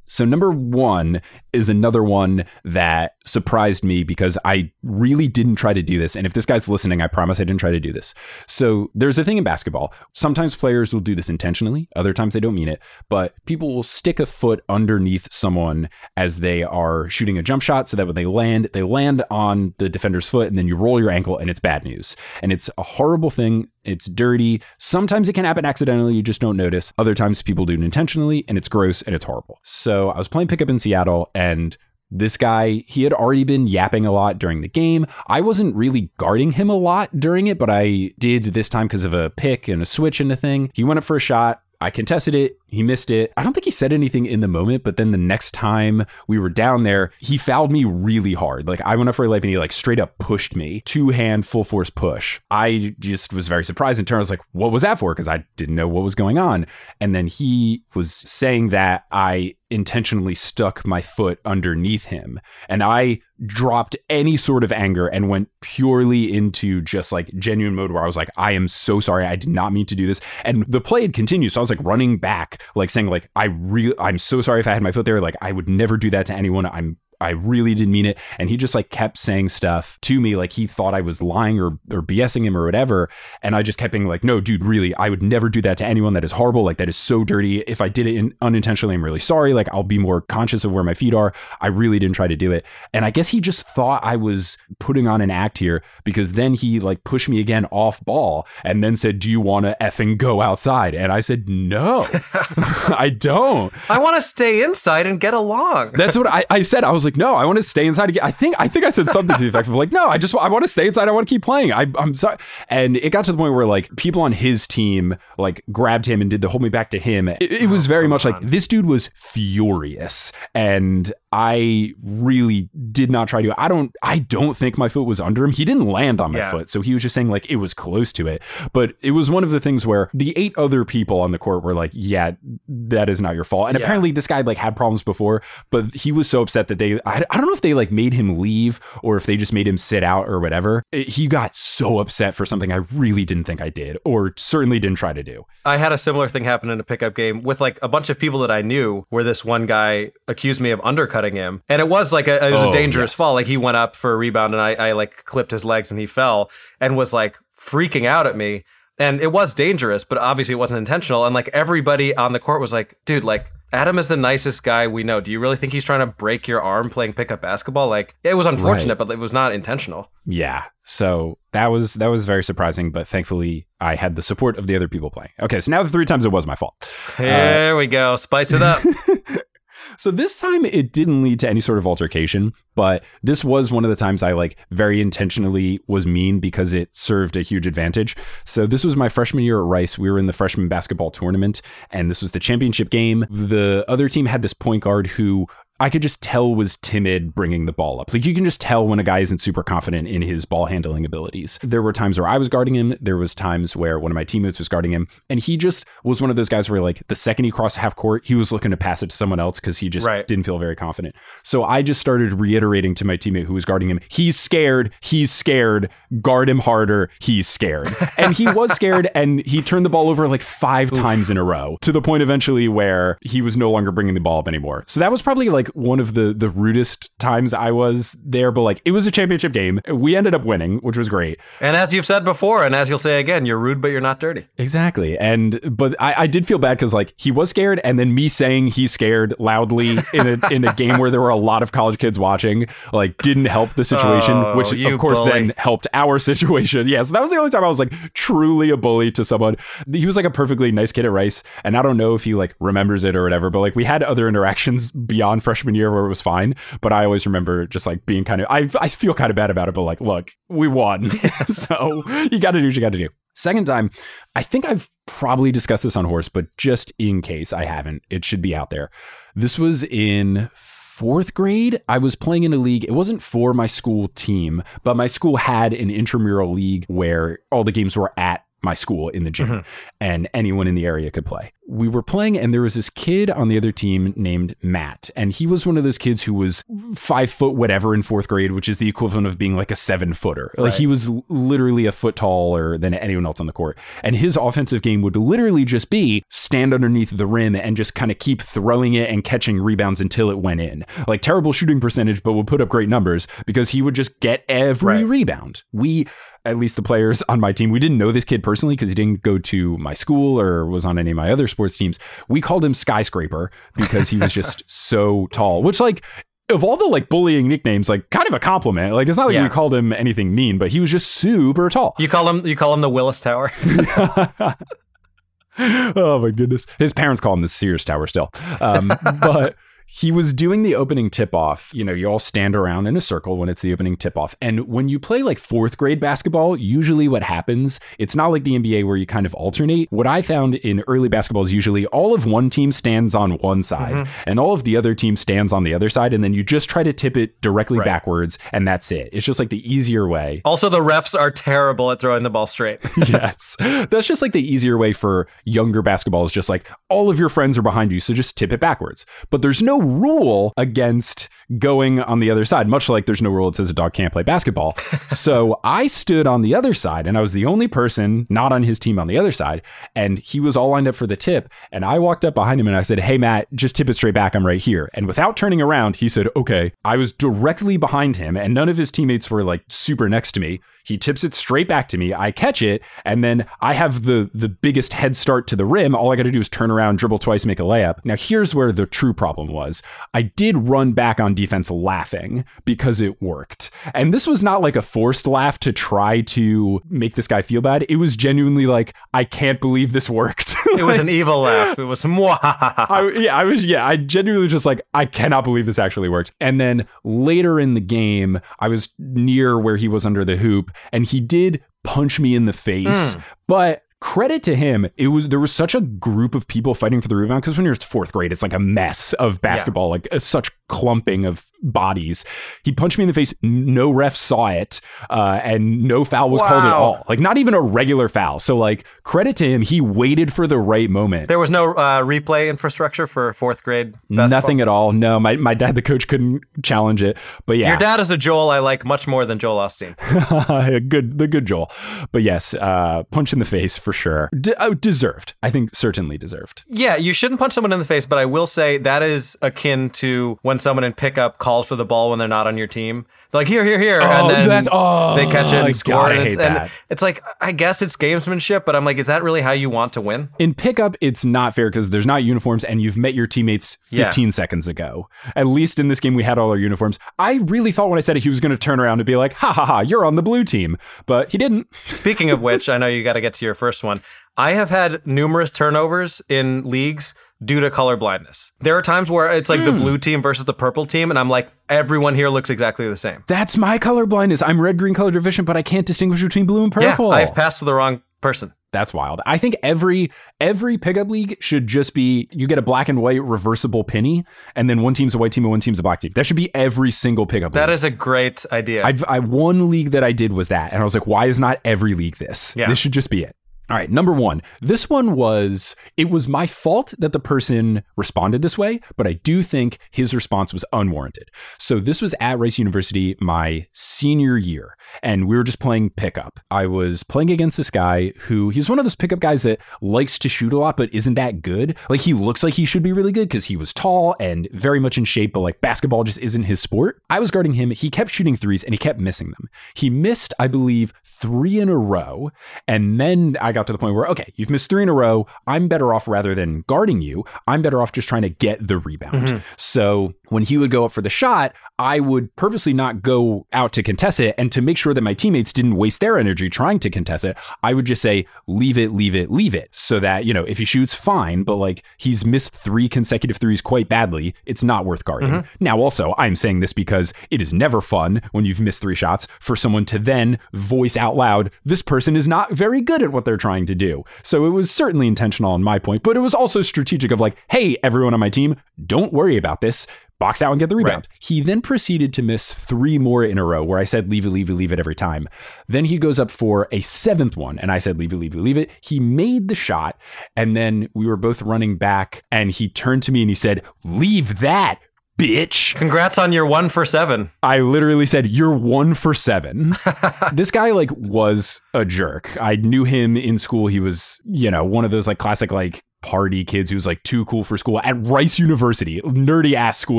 [0.08, 1.20] So, number one
[1.52, 6.16] is another one that surprised me because I really didn't try to do this.
[6.16, 8.14] And if this guy's listening, I promise I didn't try to do this.
[8.46, 9.92] So, there's a thing in basketball.
[10.12, 13.82] Sometimes players will do this intentionally, other times they don't mean it, but people will
[13.82, 18.14] stick a foot underneath someone as they are shooting a jump shot so that when
[18.14, 21.50] they land, they land on the defender's foot and then you roll your ankle and
[21.50, 22.16] it's bad news.
[22.42, 23.68] And it's a horrible thing.
[23.88, 24.62] It's dirty.
[24.78, 26.92] Sometimes it can happen accidentally, you just don't notice.
[26.98, 29.58] Other times people do it intentionally and it's gross and it's horrible.
[29.62, 31.76] So I was playing pickup in Seattle and
[32.10, 35.06] this guy, he had already been yapping a lot during the game.
[35.26, 39.04] I wasn't really guarding him a lot during it, but I did this time because
[39.04, 40.70] of a pick and a switch and a thing.
[40.74, 41.62] He went up for a shot.
[41.80, 42.57] I contested it.
[42.70, 43.32] He missed it.
[43.36, 46.38] I don't think he said anything in the moment, but then the next time we
[46.38, 48.68] were down there, he fouled me really hard.
[48.68, 51.08] Like I went up for a layup and he like straight up pushed me, two
[51.08, 52.40] hand full force push.
[52.50, 54.18] I just was very surprised in turned.
[54.18, 56.66] I was like, "What was that for?" Because I didn't know what was going on.
[57.00, 63.20] And then he was saying that I intentionally stuck my foot underneath him, and I
[63.46, 68.06] dropped any sort of anger and went purely into just like genuine mode where I
[68.06, 69.24] was like, I am so sorry.
[69.26, 70.20] I did not mean to do this.
[70.44, 71.52] And the play had continued.
[71.52, 74.66] So I was like running back, like saying, like, I really I'm so sorry if
[74.66, 75.20] I had my foot there.
[75.20, 76.66] Like I would never do that to anyone.
[76.66, 78.18] I'm I really didn't mean it.
[78.38, 81.60] And he just like kept saying stuff to me like he thought I was lying
[81.60, 83.08] or or BSing him or whatever.
[83.42, 85.84] And I just kept being like, no, dude, really, I would never do that to
[85.84, 86.14] anyone.
[86.14, 86.64] That is horrible.
[86.64, 87.60] Like that is so dirty.
[87.62, 89.52] If I did it in, unintentionally, I'm really sorry.
[89.52, 91.32] Like I'll be more conscious of where my feet are.
[91.60, 92.64] I really didn't try to do it.
[92.92, 96.54] And I guess he just thought I was putting on an act here because then
[96.54, 100.16] he like pushed me again off ball and then said, Do you want to effing
[100.16, 100.94] go outside?
[100.94, 103.72] And I said, No, I don't.
[103.90, 105.92] I want to stay inside and get along.
[105.92, 106.84] That's what I, I said.
[106.84, 108.22] I was like, no, I want to stay inside again.
[108.22, 110.34] I think I think I said something to the effect of like, no, I just
[110.34, 111.08] I want to stay inside.
[111.08, 111.72] I want to keep playing.
[111.72, 112.38] I, I'm sorry.
[112.68, 116.20] And it got to the point where like people on his team like grabbed him
[116.20, 117.28] and did the hold me back to him.
[117.28, 123.10] It, it was oh, very much like this dude was furious, and I really did
[123.10, 123.54] not try to.
[123.60, 123.94] I don't.
[124.02, 125.52] I don't think my foot was under him.
[125.52, 126.50] He didn't land on my Yeah.
[126.50, 128.42] foot, so he was just saying like it was close to it.
[128.72, 131.62] But it was one of the things where the eight other people on the court
[131.64, 132.32] were like, yeah,
[132.68, 133.68] that is not your fault.
[133.68, 133.84] And Yeah.
[133.84, 136.94] apparently this guy like had problems before, but he was so upset that they.
[137.04, 139.68] I, I don't know if they like made him leave or if they just made
[139.68, 140.82] him sit out or whatever.
[140.92, 144.78] It- he got so upset for something I really didn't think I did, or certainly
[144.78, 145.44] didn't try to do.
[145.66, 148.18] I had a similar thing happen in a pickup game with like a bunch of
[148.18, 151.62] people that I knew where this one guy accused me of undercutting him.
[151.68, 153.16] And it was like a, it was Oh, a dangerous yes.
[153.16, 153.34] fall.
[153.34, 155.98] Like he went up for a rebound and I, I like clipped his legs and
[156.00, 156.50] he fell
[156.80, 158.64] and was like freaking out at me.
[159.00, 161.24] And it was dangerous, but obviously it wasn't intentional.
[161.24, 164.88] And like everybody on the court was like, dude, like Adam is the nicest guy
[164.88, 165.20] we know.
[165.20, 167.88] Do you really think he's trying to break your arm playing pickup basketball?
[167.88, 170.10] Like it was unfortunate, but it was not intentional.
[170.26, 170.64] Yeah.
[170.82, 174.74] So that was that was very surprising, but thankfully I had the support of the
[174.74, 175.30] other people playing.
[175.38, 176.74] Okay, so now the three times it was my fault.
[177.18, 178.16] Uh, Here we go.
[178.16, 178.82] Spice it up.
[179.96, 183.84] So this time it didn't lead to any sort of altercation, but this was one
[183.84, 188.16] of the times I like very intentionally was mean because it served a huge advantage.
[188.44, 189.98] So this was my freshman year at Rice.
[189.98, 193.26] We were in the freshman basketball tournament and this was the championship game.
[193.30, 195.46] The other team had this point guard who
[195.80, 198.12] I could just tell was timid bringing the ball up.
[198.12, 201.04] Like you can just tell when a guy isn't super confident in his ball handling
[201.04, 201.58] abilities.
[201.62, 202.96] There were times where I was guarding him.
[203.00, 206.20] There was times where one of my teammates was guarding him, and he just was
[206.20, 208.70] one of those guys where like the second he crossed half court, he was looking
[208.72, 210.26] to pass it to someone else because he just Right.
[210.26, 211.14] didn't feel very confident.
[211.44, 214.90] So I just started reiterating to my teammate who was guarding him, "He's scared.
[215.00, 215.90] He's scared.
[216.20, 217.08] Guard him harder.
[217.20, 221.30] He's scared." and he was scared, and he turned the ball over like five times
[221.30, 224.40] in a row to the point eventually where he was no longer bringing the ball
[224.40, 224.84] up anymore.
[224.88, 228.50] So that was probably like like one of the the rudest times I was there,
[228.50, 229.80] but like it was a championship game.
[229.92, 231.38] We ended up winning, which was great.
[231.60, 234.20] And as you've said before, and as you'll say again, you're rude, but you're not
[234.20, 234.46] dirty.
[234.58, 235.18] Exactly.
[235.18, 238.28] And but I, I did feel bad because like he was scared, and then me
[238.28, 241.72] saying he's scared loudly in a in a game where there were a lot of
[241.72, 245.32] college kids watching, like didn't help the situation, Oh, which of course bully.
[245.32, 246.88] then helped our situation.
[246.88, 249.56] Yeah, so that was the only time I was like truly a bully to someone.
[249.92, 252.34] He was like a perfectly nice kid at Rice, and I don't know if he
[252.34, 256.04] like remembers it or whatever, but like we had other interactions beyond freshman year where
[256.04, 256.54] it was fine.
[256.80, 259.50] But I always remember just like being kind of I I feel kind of bad
[259.50, 261.10] about it, but like look, we won,
[261.46, 263.08] so you got to do what you got to do.
[263.34, 263.90] Second time,
[264.34, 268.24] I think I've probably discussed this on horse, but just in case I haven't, it
[268.24, 268.90] should be out there.
[269.36, 271.80] This was in fourth grade.
[271.88, 272.84] I was playing in a league.
[272.84, 277.62] It wasn't for my school team, but my school had an intramural league where all
[277.62, 279.60] the games were at my school in the gym mm-hmm.
[280.00, 281.52] and anyone in the area could play.
[281.70, 285.10] We were playing and there was this kid on the other team named Matt.
[285.14, 286.64] And he was one of those kids who was
[286.94, 290.14] five foot whatever in fourth grade, which is the equivalent of being like a seven
[290.14, 290.52] footer.
[290.56, 293.78] Like he was literally a foot taller than anyone else on the court.
[294.02, 298.10] And his offensive game would literally just be stand underneath the rim and just kind
[298.10, 300.86] of keep throwing it and catching rebounds until it went in.
[301.06, 304.42] Like terrible shooting percentage, but would put up great numbers because he would just get
[304.48, 305.06] every Right.
[305.06, 305.64] rebound.
[305.72, 306.06] We
[306.44, 308.94] at least the players on my team, we didn't know this kid personally because he
[308.94, 311.98] didn't go to my school or was on any of my other sports teams.
[312.28, 316.02] We called him Skyscraper because he was just so tall, which like
[316.50, 318.94] of all the like bullying nicknames, like kind of a compliment.
[318.94, 319.42] Like it's not like Yeah.
[319.42, 321.94] we called him anything mean, but he was just super tall.
[321.98, 323.50] You call him you call him the Willis Tower.
[325.58, 326.66] oh my goodness.
[326.78, 328.30] His parents call him the Sears Tower still.
[328.60, 329.56] Um, but
[329.90, 331.70] he was doing the opening tip off.
[331.72, 334.36] You know, you all stand around in a circle when it's the opening tip off.
[334.42, 338.52] And when you play like fourth grade basketball, usually what happens, it's not like the
[338.52, 339.90] NBA where you kind of alternate.
[339.90, 343.62] What I found in early basketball is usually all of one team stands on one
[343.62, 344.10] side mm-hmm.
[344.26, 346.12] and all of the other team stands on the other side.
[346.12, 347.86] And then you just try to tip it directly Right.
[347.86, 348.38] backwards.
[348.52, 349.08] And that's it.
[349.12, 350.42] It's just like the easier way.
[350.44, 352.80] Also, the refs are terrible at throwing the ball straight.
[352.96, 353.56] yes.
[353.58, 357.30] That's just like the easier way for younger basketball is just like all of your
[357.30, 359.06] friends are behind you, so just tip it backwards.
[359.30, 363.50] But there's no rule against going on the other side, much like there's no rule
[363.50, 364.76] that says a dog can't play basketball.
[365.10, 368.62] so I stood on the other side and I was the only person not on
[368.62, 369.62] his team on the other side.
[369.94, 371.50] And he was all lined up for the tip.
[371.72, 374.14] And I walked up behind him and I said, Hey, Matt, just tip it straight
[374.14, 374.34] back.
[374.34, 374.90] I'm right here.
[374.94, 376.72] And without turning around, he said, Okay.
[376.84, 380.40] I was directly behind him and none of his teammates were like super next to
[380.40, 380.60] me.
[380.88, 382.14] He tips it straight back to me.
[382.14, 385.94] I catch it, and then I have the the biggest head start to the rim.
[385.94, 387.98] All I got to do is turn around, dribble twice, make a layup.
[388.04, 389.67] Now here's where the true problem was.
[390.14, 393.70] I did run back on defense laughing because it worked.
[393.94, 397.60] And this was not like a forced laugh to try to make this guy feel
[397.60, 397.86] bad.
[397.88, 400.54] It was genuinely like, I can't believe this worked.
[400.78, 401.76] It was an evil laugh.
[401.76, 402.38] It was mwah.
[402.42, 406.32] I, yeah, I was, yeah, I genuinely just like, I cannot believe this actually worked.
[406.40, 410.70] And then later in the game, I was near where he was under the hoop
[410.92, 413.20] and he did punch me in the face, hmm.
[413.48, 417.08] but credit to him it was there was such a group of people fighting for
[417.08, 420.18] the rebound because when you're fourth grade it's like a mess of basketball like uh,
[420.18, 422.24] such clumping of bodies
[422.62, 424.80] he punched me in the face no ref saw it
[425.10, 428.56] uh, and no foul was called at all like not even a regular foul so
[428.56, 432.48] like credit to him he waited for the right moment There was no uh, replay
[432.48, 434.28] infrastructure for fourth grade basketball.
[434.28, 434.92] Nothing at all.
[434.92, 437.16] No, my, my dad, the coach, couldn't challenge it.
[437.46, 439.96] But yeah, Your dad is a Joel I like much more than Joel Osteen.
[440.88, 441.70] good, the good Joel.
[442.12, 444.28] But yes, uh, punch in the face for sure.
[444.38, 445.32] De- oh, deserved.
[445.42, 446.62] I think certainly deserved.
[446.68, 449.88] Yeah, you shouldn't punch someone in the face, but I will say that is akin
[449.90, 453.06] to when someone in pickup calls for the ball when they're not on your team.
[453.30, 454.00] They're like, here, here, here.
[454.00, 455.94] Oh, and then oh, they catch it and score.
[455.94, 459.22] gotta And it's, and it's like, I guess it's gamesmanship, but I'm like, is that
[459.22, 460.30] really how you want to win?
[460.38, 464.04] In pickup, it's not fair because there's not uniforms and you've met your teammates Yeah.
[464.06, 465.10] 15 seconds ago.
[465.36, 466.98] At least in this game, we had all our uniforms.
[467.18, 469.16] I really thought when I said it, he was going to turn around and be
[469.16, 470.78] like, ha ha ha, you're on the blue team.
[471.04, 471.66] But he didn't.
[471.86, 474.00] Speaking of which, I know you got to get to your first one.
[474.38, 477.12] I have had numerous turnovers in leagues
[477.44, 478.52] due to color blindness.
[478.60, 479.78] There are times where it's like the Hmm.
[479.78, 483.22] blue team versus the purple team, and I'm like, everyone here looks exactly the same.
[483.28, 484.42] That's my color blindness.
[484.42, 487.10] I'm red green color deficient, but I can't distinguish between blue and purple.
[487.10, 488.52] Yeah, I've passed to the wrong person.
[488.70, 489.22] That's wild.
[489.24, 490.10] I think every
[490.40, 494.26] every pickup league should just be you get a black and white reversible penny,
[494.56, 496.12] and then one team's a white team and one team's a black team.
[496.14, 497.54] That should be every single pickup.
[497.54, 497.74] That league.
[497.74, 498.84] is a great idea.
[498.84, 501.40] I've, I one league that I did was that, and I was like, why is
[501.40, 502.54] not every league this?
[502.56, 502.68] Yeah.
[502.68, 503.34] This should just be it.
[503.70, 504.40] All right, number one.
[504.62, 509.12] This one was, it was my fault that the person responded this way, but I
[509.12, 511.28] do think his response was unwarranted.
[511.58, 516.40] So this was at Rice University my senior year, and we were just playing pickup.
[516.50, 520.18] I was playing against this guy who, he's one of those pickup guys that likes
[520.20, 521.76] to shoot a lot, but isn't that good.
[521.90, 524.80] Like he looks like he should be really good because he was tall and very
[524.80, 527.02] much in shape, but like basketball just isn't his sport.
[527.10, 527.70] I was guarding him.
[527.72, 529.50] He kept shooting threes and he kept missing them.
[529.74, 532.30] He missed, I believe, three in a row.
[532.66, 535.26] And then I got to the point where, okay, you've missed three in a row.
[535.46, 537.24] I'm better off rather than guarding you.
[537.46, 539.28] I'm better off just trying to get the rebound.
[539.28, 539.38] Mm-hmm.
[539.56, 543.72] So when he would go up for the shot, I would purposely not go out
[543.72, 544.34] to contest it.
[544.38, 547.36] And to make sure that my teammates didn't waste their energy trying to contest it,
[547.62, 549.68] I would just say, leave it, leave it, leave it.
[549.72, 551.42] So that, you know, if he shoots, fine.
[551.42, 554.34] But like he's missed three consecutive threes quite badly.
[554.46, 555.30] It's not worth guarding.
[555.30, 555.64] Mm-hmm.
[555.64, 559.26] Now, also, I'm saying this because it is never fun when you've missed three shots
[559.40, 563.24] for someone to then voice out loud, this person is not very good at what
[563.24, 564.04] they're trying to do.
[564.22, 567.36] So it was certainly intentional on my point, but it was also strategic of like,
[567.50, 569.86] hey, everyone on my team, don't worry about this
[570.18, 571.06] box out and get the rebound.
[571.08, 571.18] Right.
[571.20, 574.30] He then proceeded to miss three more in a row where I said, leave it,
[574.30, 575.28] leave it, leave it every time.
[575.68, 578.40] Then he goes up for a seventh one and I said, leave it, leave it,
[578.40, 578.70] leave it.
[578.80, 579.98] He made the shot
[580.36, 583.64] and then we were both running back and he turned to me and he said,
[583.84, 584.80] leave that.
[585.18, 585.74] Bitch.
[585.74, 587.30] Congrats on your one for seven.
[587.42, 589.74] I literally said, You're one for seven.
[590.32, 592.36] this guy, like, was a jerk.
[592.40, 593.66] I knew him in school.
[593.66, 597.24] He was, you know, one of those, like, classic, like, party kids who's like too
[597.26, 599.98] cool for school at Rice University, nerdy ass school.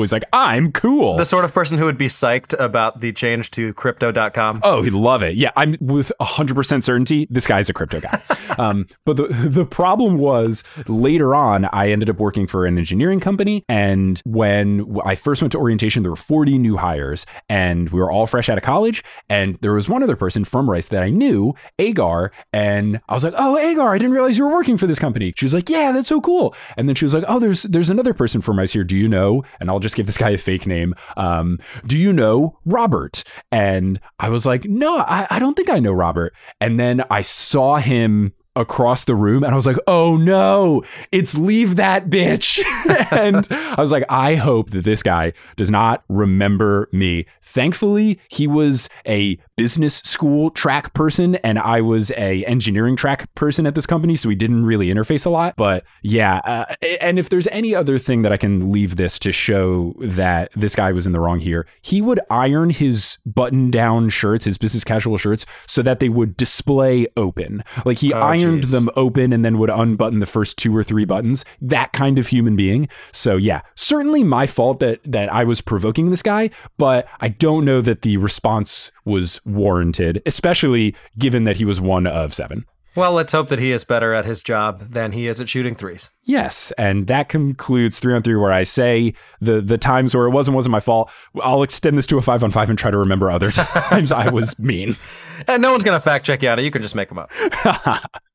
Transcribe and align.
He's 0.00 0.12
like, 0.12 0.24
I'm 0.32 0.72
cool. 0.72 1.16
The 1.16 1.24
sort 1.24 1.44
of 1.44 1.52
person 1.52 1.78
who 1.78 1.84
would 1.84 1.98
be 1.98 2.08
psyched 2.08 2.58
about 2.58 3.00
the 3.00 3.12
change 3.12 3.50
to 3.52 3.72
crypto.com. 3.74 4.60
Oh, 4.62 4.82
he'd 4.82 4.92
love 4.92 5.22
it. 5.22 5.36
Yeah, 5.36 5.50
I'm 5.56 5.76
with 5.80 6.12
100% 6.20 6.82
certainty 6.82 7.26
this 7.30 7.46
guy's 7.46 7.68
a 7.68 7.72
crypto 7.72 8.00
guy. 8.00 8.20
um, 8.58 8.86
but 9.04 9.16
the, 9.16 9.28
the 9.28 9.64
problem 9.64 10.18
was 10.18 10.64
later 10.88 11.34
on, 11.34 11.66
I 11.66 11.90
ended 11.90 12.10
up 12.10 12.18
working 12.18 12.46
for 12.46 12.66
an 12.66 12.78
engineering 12.78 13.20
company. 13.20 13.64
And 13.68 14.20
when 14.24 15.00
I 15.04 15.14
first 15.14 15.42
went 15.42 15.52
to 15.52 15.58
orientation, 15.58 16.02
there 16.02 16.10
were 16.10 16.16
40 16.16 16.58
new 16.58 16.76
hires 16.76 17.26
and 17.48 17.90
we 17.90 18.00
were 18.00 18.10
all 18.10 18.26
fresh 18.26 18.48
out 18.48 18.58
of 18.58 18.64
college. 18.64 19.04
And 19.28 19.56
there 19.56 19.72
was 19.72 19.88
one 19.88 20.02
other 20.02 20.16
person 20.16 20.44
from 20.44 20.68
Rice 20.68 20.88
that 20.88 21.02
I 21.02 21.10
knew, 21.10 21.54
Agar. 21.78 22.32
And 22.52 23.00
I 23.08 23.14
was 23.14 23.24
like, 23.24 23.34
oh, 23.36 23.56
Agar, 23.56 23.94
I 23.94 23.98
didn't 23.98 24.12
realize 24.12 24.36
you 24.36 24.44
were 24.44 24.52
working 24.52 24.76
for 24.76 24.86
this 24.86 24.98
company. 24.98 25.32
She 25.36 25.44
was 25.44 25.54
like, 25.54 25.68
yeah, 25.68 25.92
that's 26.00 26.08
so 26.08 26.20
cool. 26.20 26.54
And 26.76 26.88
then 26.88 26.96
she 26.96 27.04
was 27.04 27.14
like, 27.14 27.24
oh, 27.28 27.38
there's 27.38 27.62
there's 27.64 27.90
another 27.90 28.14
person 28.14 28.40
from 28.40 28.58
Rice 28.58 28.72
here. 28.72 28.84
Do 28.84 28.96
you 28.96 29.08
know? 29.08 29.44
And 29.60 29.70
I'll 29.70 29.80
just 29.80 29.94
give 29.94 30.06
this 30.06 30.16
guy 30.16 30.30
a 30.30 30.38
fake 30.38 30.66
name. 30.66 30.94
Um, 31.16 31.58
do 31.86 31.96
you 31.96 32.12
know 32.12 32.58
Robert? 32.64 33.22
And 33.52 34.00
I 34.18 34.30
was 34.30 34.46
like, 34.46 34.64
no, 34.64 34.98
I, 34.98 35.26
I 35.30 35.38
don't 35.38 35.54
think 35.54 35.70
I 35.70 35.78
know 35.78 35.92
Robert. 35.92 36.34
And 36.60 36.80
then 36.80 37.04
I 37.10 37.20
saw 37.20 37.76
him 37.76 38.32
across 38.56 39.04
the 39.04 39.14
room 39.14 39.42
and 39.44 39.52
I 39.52 39.56
was 39.56 39.66
like, 39.66 39.76
oh 39.86 40.16
no, 40.16 40.82
it's 41.12 41.36
leave 41.36 41.76
that 41.76 42.08
bitch. 42.10 42.60
and 43.12 43.46
I 43.50 43.80
was 43.80 43.92
like, 43.92 44.04
I 44.08 44.34
hope 44.34 44.70
that 44.70 44.84
this 44.84 45.02
guy 45.02 45.32
does 45.56 45.70
not 45.70 46.02
remember 46.08 46.88
me. 46.92 47.26
Thankfully, 47.42 48.18
he 48.28 48.46
was 48.46 48.88
a 49.06 49.38
business 49.56 49.96
school 49.98 50.50
track 50.50 50.94
person 50.94 51.36
and 51.36 51.58
I 51.58 51.80
was 51.80 52.10
a 52.12 52.44
engineering 52.44 52.96
track 52.96 53.32
person 53.34 53.66
at 53.66 53.74
this 53.74 53.86
company, 53.86 54.14
so 54.16 54.28
we 54.28 54.34
didn't 54.34 54.64
really 54.64 54.88
interface 54.88 55.26
a 55.26 55.30
lot. 55.30 55.54
But 55.56 55.84
yeah, 56.02 56.36
uh, 56.44 56.74
and 57.00 57.18
if 57.18 57.28
there's 57.28 57.46
any 57.48 57.74
other 57.74 57.98
thing 57.98 58.22
that 58.22 58.32
I 58.32 58.36
can 58.36 58.70
leave 58.72 58.96
this 58.96 59.18
to 59.20 59.32
show 59.32 59.94
that 60.00 60.50
this 60.54 60.74
guy 60.74 60.92
was 60.92 61.06
in 61.06 61.12
the 61.12 61.20
wrong 61.20 61.40
here, 61.40 61.66
he 61.82 62.00
would 62.00 62.20
iron 62.30 62.70
his 62.70 63.18
button-down 63.26 64.10
shirts, 64.10 64.44
his 64.44 64.58
business 64.58 64.84
casual 64.84 65.16
shirts, 65.18 65.44
so 65.66 65.82
that 65.82 66.00
they 66.00 66.08
would 66.08 66.36
display 66.36 67.06
open. 67.16 67.64
Like 67.84 67.98
he 67.98 68.12
Oh, 68.12 68.20
ironed 68.20 68.39
geez. 68.40 68.70
them 68.70 68.88
open 68.96 69.32
and 69.32 69.44
then 69.44 69.58
would 69.58 69.70
unbutton 69.70 70.20
the 70.20 70.26
first 70.26 70.56
two 70.56 70.76
or 70.76 70.82
three 70.82 71.04
buttons. 71.04 71.44
That 71.60 71.92
kind 71.92 72.18
of 72.18 72.26
human 72.28 72.56
being. 72.56 72.88
So 73.12 73.36
yeah, 73.36 73.62
certainly 73.74 74.22
my 74.22 74.46
fault 74.46 74.80
that 74.80 75.00
that 75.04 75.32
I 75.32 75.44
was 75.44 75.60
provoking 75.60 76.10
this 76.10 76.22
guy, 76.22 76.50
but 76.78 77.06
I 77.20 77.28
don't 77.28 77.64
know 77.64 77.80
that 77.80 78.02
the 78.02 78.16
response 78.16 78.90
was 79.04 79.40
warranted, 79.44 80.22
especially 80.26 80.94
given 81.18 81.44
that 81.44 81.56
he 81.56 81.64
was 81.64 81.80
one 81.80 82.06
of 82.06 82.34
seven. 82.34 82.66
Well, 82.96 83.12
let's 83.12 83.32
hope 83.32 83.48
that 83.50 83.60
he 83.60 83.70
is 83.70 83.84
better 83.84 84.12
at 84.14 84.24
his 84.24 84.42
job 84.42 84.80
than 84.90 85.12
he 85.12 85.28
is 85.28 85.40
at 85.40 85.48
shooting 85.48 85.76
threes. 85.76 86.10
Yes, 86.24 86.72
and 86.76 87.06
that 87.06 87.28
concludes 87.28 88.00
three 88.00 88.14
on 88.14 88.22
three, 88.24 88.34
where 88.34 88.52
I 88.52 88.64
say 88.64 89.14
the 89.40 89.60
the 89.60 89.78
times 89.78 90.12
where 90.14 90.26
it 90.26 90.30
wasn't 90.30 90.56
wasn't 90.56 90.72
my 90.72 90.80
fault. 90.80 91.08
I'll 91.40 91.62
extend 91.62 91.96
this 91.96 92.06
to 92.06 92.18
a 92.18 92.22
five 92.22 92.42
on 92.42 92.50
five 92.50 92.68
and 92.68 92.78
try 92.78 92.90
to 92.90 92.98
remember 92.98 93.30
other 93.30 93.50
times 93.52 94.10
I 94.10 94.30
was 94.30 94.58
mean. 94.58 94.96
And 95.48 95.62
no 95.62 95.70
one's 95.70 95.84
going 95.84 95.96
to 95.96 96.00
fact 96.00 96.26
check 96.26 96.42
you 96.42 96.50
on 96.50 96.58
it. 96.58 96.64
You 96.64 96.70
can 96.70 96.82
just 96.82 96.94
make 96.94 97.08
them 97.08 97.18
up. 97.18 97.30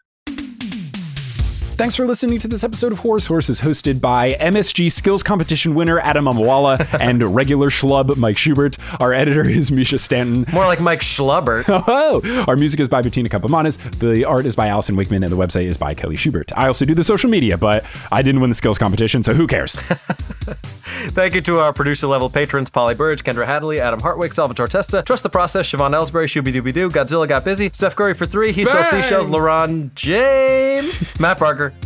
Thanks 1.75 1.97
for 1.97 2.05
listening 2.05 2.39
to 2.39 2.47
this 2.47 2.63
episode 2.63 2.93
of 2.93 2.99
Horse 2.99 3.25
Horses, 3.25 3.59
hosted 3.59 3.99
by 3.99 4.31
MSG 4.31 4.89
Skills 4.89 5.21
Competition 5.21 5.75
winner 5.75 5.99
Adam 5.99 6.23
Mamawala 6.23 6.79
and 7.01 7.21
regular 7.35 7.69
schlub 7.69 8.15
Mike 8.15 8.37
Schubert. 8.37 8.77
Our 9.01 9.13
editor 9.13 9.47
is 9.47 9.71
Mischa 9.71 9.99
Stanton. 9.99 10.45
More 10.53 10.65
like 10.65 10.79
Mike 10.79 11.01
Schlubert. 11.01 11.65
Oh, 11.87 12.45
our 12.47 12.55
music 12.55 12.79
is 12.79 12.87
by 12.87 13.01
Bettina 13.01 13.27
Campomanes. 13.29 13.77
The 13.99 14.23
art 14.23 14.45
is 14.45 14.55
by 14.55 14.67
Allyson 14.67 14.95
Wakeman, 14.95 15.23
and 15.23 15.31
the 15.31 15.37
website 15.37 15.65
is 15.65 15.75
by 15.77 15.93
Kelly 15.93 16.15
Schubert. 16.15 16.51
I 16.55 16.67
also 16.67 16.85
do 16.85 16.95
the 16.95 17.03
social 17.03 17.29
media, 17.29 17.57
but 17.57 17.83
I 18.11 18.21
didn't 18.21 18.39
win 18.41 18.49
the 18.49 18.55
skills 18.55 18.77
competition, 18.77 19.21
so 19.21 19.33
who 19.33 19.45
cares? 19.45 19.75
Thank 21.09 21.35
you 21.35 21.41
to 21.41 21.59
our 21.59 21.73
producer 21.73 22.07
level 22.07 22.29
patrons 22.29 22.69
Polly 22.69 22.95
Burge, 22.95 23.23
Kendra 23.23 23.45
Hadley, 23.45 23.79
Adam 23.81 23.99
Hartwick, 23.99 24.33
Salvatore 24.33 24.67
Testa, 24.67 25.03
Trust 25.03 25.23
the 25.23 25.29
Process, 25.29 25.69
Siobhan 25.69 25.91
Ellsbury, 25.91 26.25
Shooby 26.25 26.53
Dooby 26.53 26.73
Doo, 26.73 26.89
Godzilla 26.89 27.27
Got 27.27 27.43
Busy, 27.43 27.69
Steph 27.73 27.95
Curry 27.95 28.13
for 28.13 28.25
three, 28.25 28.51
He 28.53 28.65
Sells! 28.65 28.87
Seashells, 28.89 29.27
LaRon 29.27 29.93
James, 29.95 31.17
Matt 31.19 31.37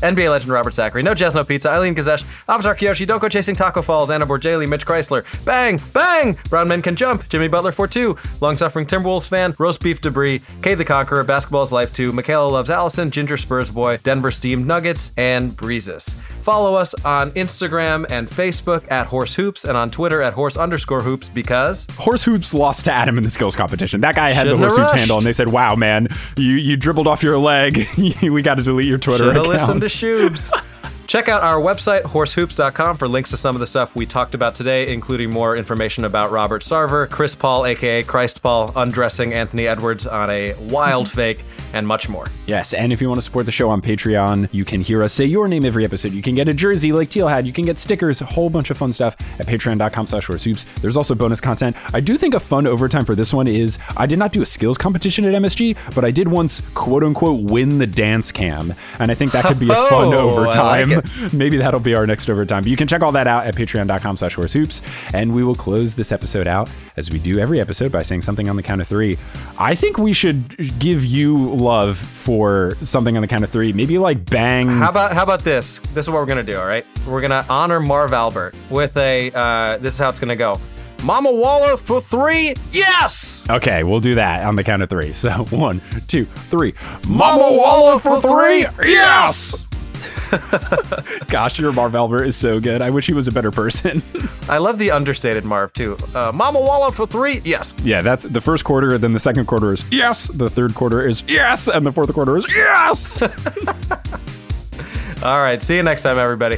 NBA 0.01 0.29
legend 0.29 0.51
Robert 0.51 0.73
Zachary, 0.73 1.03
No 1.03 1.13
Jazz 1.13 1.35
No 1.35 1.43
Pizza, 1.43 1.69
Eileen 1.69 1.95
Gazesh, 1.95 2.23
Avatar 2.47 2.75
Kiyoshi, 2.75 3.05
Doko 3.05 3.29
Chasing 3.29 3.55
Taco 3.55 3.81
Falls, 3.81 4.09
Anna 4.09 4.25
Borjali, 4.25 4.67
Mitch 4.67 4.85
Chrysler, 4.85 5.23
Bang, 5.45 5.79
Bang, 5.93 6.37
Brown 6.49 6.67
Men 6.67 6.81
Can 6.81 6.95
Jump, 6.95 7.27
Jimmy 7.29 7.47
Butler 7.47 7.71
for 7.71 7.87
two, 7.87 8.15
Long 8.41 8.57
Suffering 8.57 8.85
Timberwolves 8.85 9.27
fan, 9.27 9.55
Roast 9.57 9.81
Beef 9.81 10.01
Debris, 10.01 10.41
Kay 10.61 10.75
the 10.75 10.85
Conqueror, 10.85 11.23
Basketball 11.23 11.63
is 11.63 11.71
Life 11.71 11.93
2, 11.93 12.13
Michaela 12.13 12.47
Loves 12.49 12.69
Allison, 12.69 13.11
Ginger 13.11 13.37
Spurs 13.37 13.69
Boy, 13.69 13.97
Denver 14.03 14.31
Steamed 14.31 14.65
Nuggets, 14.67 15.11
and 15.17 15.55
Breezes. 15.55 16.15
Follow 16.41 16.75
us 16.75 16.93
on 17.05 17.31
Instagram 17.31 18.05
and 18.09 18.27
Facebook 18.27 18.89
at 18.89 19.07
Horse 19.07 19.35
Hoops 19.35 19.65
and 19.65 19.77
on 19.77 19.91
Twitter 19.91 20.21
at 20.21 20.33
Horse 20.33 20.57
underscore 20.57 21.01
Hoops 21.01 21.29
because 21.29 21.85
Horse 21.97 22.23
Hoops 22.23 22.53
lost 22.53 22.85
to 22.85 22.91
Adam 22.91 23.17
in 23.17 23.23
the 23.23 23.29
skills 23.29 23.55
competition. 23.55 24.01
That 24.01 24.15
guy 24.15 24.29
had 24.31 24.43
Shouldn't 24.43 24.61
the 24.61 24.67
Horse 24.67 24.79
Hoops 24.79 24.93
handle, 24.93 25.17
and 25.17 25.25
they 25.25 25.33
said, 25.33 25.49
wow, 25.49 25.75
man, 25.75 26.07
you, 26.37 26.53
you 26.55 26.77
dribbled 26.77 27.07
off 27.07 27.21
your 27.23 27.37
leg. 27.37 27.87
we 28.21 28.41
got 28.41 28.55
to 28.55 28.63
delete 28.63 28.85
your 28.87 28.97
Twitter 28.97 29.25
should 29.25 29.35
have 29.35 29.45
account. 29.45 29.47
listened 29.47 29.81
to 29.81 29.87
Schubes. 29.87 30.51
Check 31.09 31.27
out 31.27 31.41
our 31.41 31.59
website, 31.59 32.03
horsehoops.com, 32.03 32.95
for 32.97 33.07
links 33.07 33.31
to 33.31 33.37
some 33.37 33.55
of 33.55 33.59
the 33.59 33.65
stuff 33.65 33.95
we 33.95 34.05
talked 34.05 34.35
about 34.35 34.53
today, 34.53 34.85
including 34.93 35.31
more 35.31 35.57
information 35.57 36.05
about 36.05 36.29
Robert 36.29 36.61
Sarver, 36.61 37.09
Chris 37.09 37.35
Paul, 37.35 37.65
aka 37.65 38.03
Christ 38.03 38.43
Paul, 38.43 38.71
undressing 38.75 39.33
Anthony 39.33 39.65
Edwards 39.65 40.05
on 40.05 40.29
a 40.29 40.53
wild 40.69 41.09
fake, 41.11 41.45
and 41.73 41.87
much 41.87 42.09
more. 42.09 42.27
Yes, 42.45 42.75
and 42.75 42.93
if 42.93 43.01
you 43.01 43.07
want 43.07 43.17
to 43.17 43.23
support 43.23 43.47
the 43.47 43.51
show 43.51 43.71
on 43.71 43.81
Patreon, 43.81 44.49
you 44.51 44.63
can 44.63 44.81
hear 44.81 45.01
us 45.01 45.11
say 45.11 45.25
your 45.25 45.47
name 45.47 45.65
every 45.65 45.83
episode. 45.83 46.13
You 46.13 46.21
can 46.21 46.35
get 46.35 46.47
a 46.47 46.53
jersey 46.53 46.91
like 46.91 47.09
Teal 47.09 47.27
had. 47.27 47.47
You 47.47 47.53
can 47.53 47.65
get 47.65 47.79
stickers, 47.79 48.21
a 48.21 48.25
whole 48.25 48.51
bunch 48.51 48.69
of 48.69 48.77
fun 48.77 48.93
stuff 48.93 49.15
at 49.39 49.47
patreon.com 49.47 50.05
slash 50.05 50.27
horsehoops. 50.27 50.65
There's 50.75 50.95
also 50.95 51.15
bonus 51.15 51.41
content. 51.41 51.75
I 51.91 52.01
do 52.01 52.19
think 52.19 52.35
a 52.35 52.39
fun 52.39 52.67
overtime 52.67 53.03
for 53.05 53.15
this 53.15 53.33
one 53.33 53.47
is 53.47 53.79
I 53.97 54.05
did 54.05 54.19
not 54.19 54.31
do 54.31 54.43
a 54.43 54.45
skills 54.45 54.77
competition 54.77 55.25
at 55.25 55.33
MSG, 55.41 55.75
but 55.95 56.05
I 56.05 56.11
did 56.11 56.27
once 56.27 56.61
quote 56.75 57.03
unquote 57.03 57.49
win 57.49 57.79
the 57.79 57.87
dance 57.87 58.31
cam. 58.31 58.75
And 58.99 59.09
I 59.09 59.15
think 59.15 59.31
that 59.31 59.43
could 59.45 59.59
be 59.59 59.71
a 59.71 59.73
fun 59.73 60.13
Oh, 60.13 60.29
overtime. 60.29 60.98
maybe 61.33 61.57
that'll 61.57 61.79
be 61.79 61.95
our 61.95 62.05
next 62.05 62.29
overtime. 62.29 62.61
But 62.61 62.69
you 62.69 62.77
can 62.77 62.87
check 62.87 63.01
all 63.01 63.11
that 63.11 63.27
out 63.27 63.45
at 63.45 63.55
patreon.com 63.55 64.17
slash 64.17 64.35
horsehoops. 64.35 64.81
And 65.13 65.33
we 65.33 65.43
will 65.43 65.55
close 65.55 65.95
this 65.95 66.11
episode 66.11 66.47
out 66.47 66.69
as 66.97 67.09
we 67.09 67.19
do 67.19 67.39
every 67.39 67.59
episode 67.59 67.91
by 67.91 68.01
saying 68.01 68.21
something 68.21 68.49
on 68.49 68.55
the 68.55 68.63
count 68.63 68.81
of 68.81 68.87
three. 68.87 69.17
I 69.57 69.75
think 69.75 69.97
we 69.97 70.13
should 70.13 70.79
give 70.79 71.05
you 71.05 71.55
love 71.55 71.97
for 71.97 72.71
something 72.81 73.15
on 73.15 73.21
the 73.21 73.27
count 73.27 73.43
of 73.43 73.49
three. 73.49 73.73
Maybe 73.73 73.97
like 73.97 74.29
bang. 74.29 74.67
How 74.67 74.89
about 74.89 75.13
how 75.13 75.23
about 75.23 75.43
this? 75.43 75.79
This 75.93 76.05
is 76.05 76.09
what 76.09 76.19
we're 76.19 76.25
gonna 76.25 76.43
do. 76.43 76.57
All 76.57 76.67
right, 76.67 76.85
we're 77.07 77.21
gonna 77.21 77.45
honor 77.49 77.79
Marv 77.79 78.13
Albert 78.13 78.55
with 78.69 78.95
a. 78.97 79.31
Uh, 79.33 79.77
this 79.77 79.93
is 79.93 79.99
how 79.99 80.09
it's 80.09 80.19
gonna 80.19 80.35
go. 80.35 80.55
Mamawala 80.99 81.79
for 81.79 82.01
three. 82.01 82.53
Yes. 82.71 83.45
Okay, 83.49 83.83
we'll 83.83 84.01
do 84.01 84.15
that 84.15 84.43
on 84.45 84.55
the 84.55 84.63
count 84.63 84.81
of 84.81 84.89
three. 84.89 85.13
So 85.13 85.31
one, 85.49 85.81
two, 86.07 86.25
three. 86.25 86.73
Mamawala 87.03 88.01
for 88.01 88.19
three. 88.21 88.65
Yes. 88.89 89.68
Gosh, 91.27 91.59
your 91.59 91.71
Marv 91.71 91.95
Albert 91.95 92.23
is 92.23 92.35
so 92.35 92.59
good. 92.59 92.81
I 92.81 92.89
wish 92.89 93.07
he 93.07 93.13
was 93.13 93.27
a 93.27 93.31
better 93.31 93.51
person. 93.51 94.01
I 94.49 94.57
love 94.57 94.77
the 94.79 94.91
understated 94.91 95.45
Marv 95.45 95.73
too. 95.73 95.93
Uh, 96.15 96.31
Mamawala 96.31 96.93
for 96.93 97.07
three. 97.07 97.41
Yes. 97.43 97.73
yeah, 97.83 98.01
that's 98.01 98.25
the 98.25 98.41
first 98.41 98.63
quarter. 98.63 98.97
Then 98.97 99.13
the 99.13 99.19
second 99.19 99.45
quarter 99.45 99.73
is 99.73 99.89
yes. 99.91 100.27
The 100.27 100.47
third 100.47 100.75
quarter 100.75 101.07
is 101.07 101.23
yes. 101.27 101.67
And 101.67 101.85
the 101.85 101.91
fourth 101.91 102.13
quarter 102.13 102.37
is 102.37 102.45
yes. 102.53 103.21
All 105.23 105.39
right. 105.39 105.61
See 105.61 105.75
you 105.75 105.83
next 105.83 106.03
time, 106.03 106.17
everybody. 106.17 106.57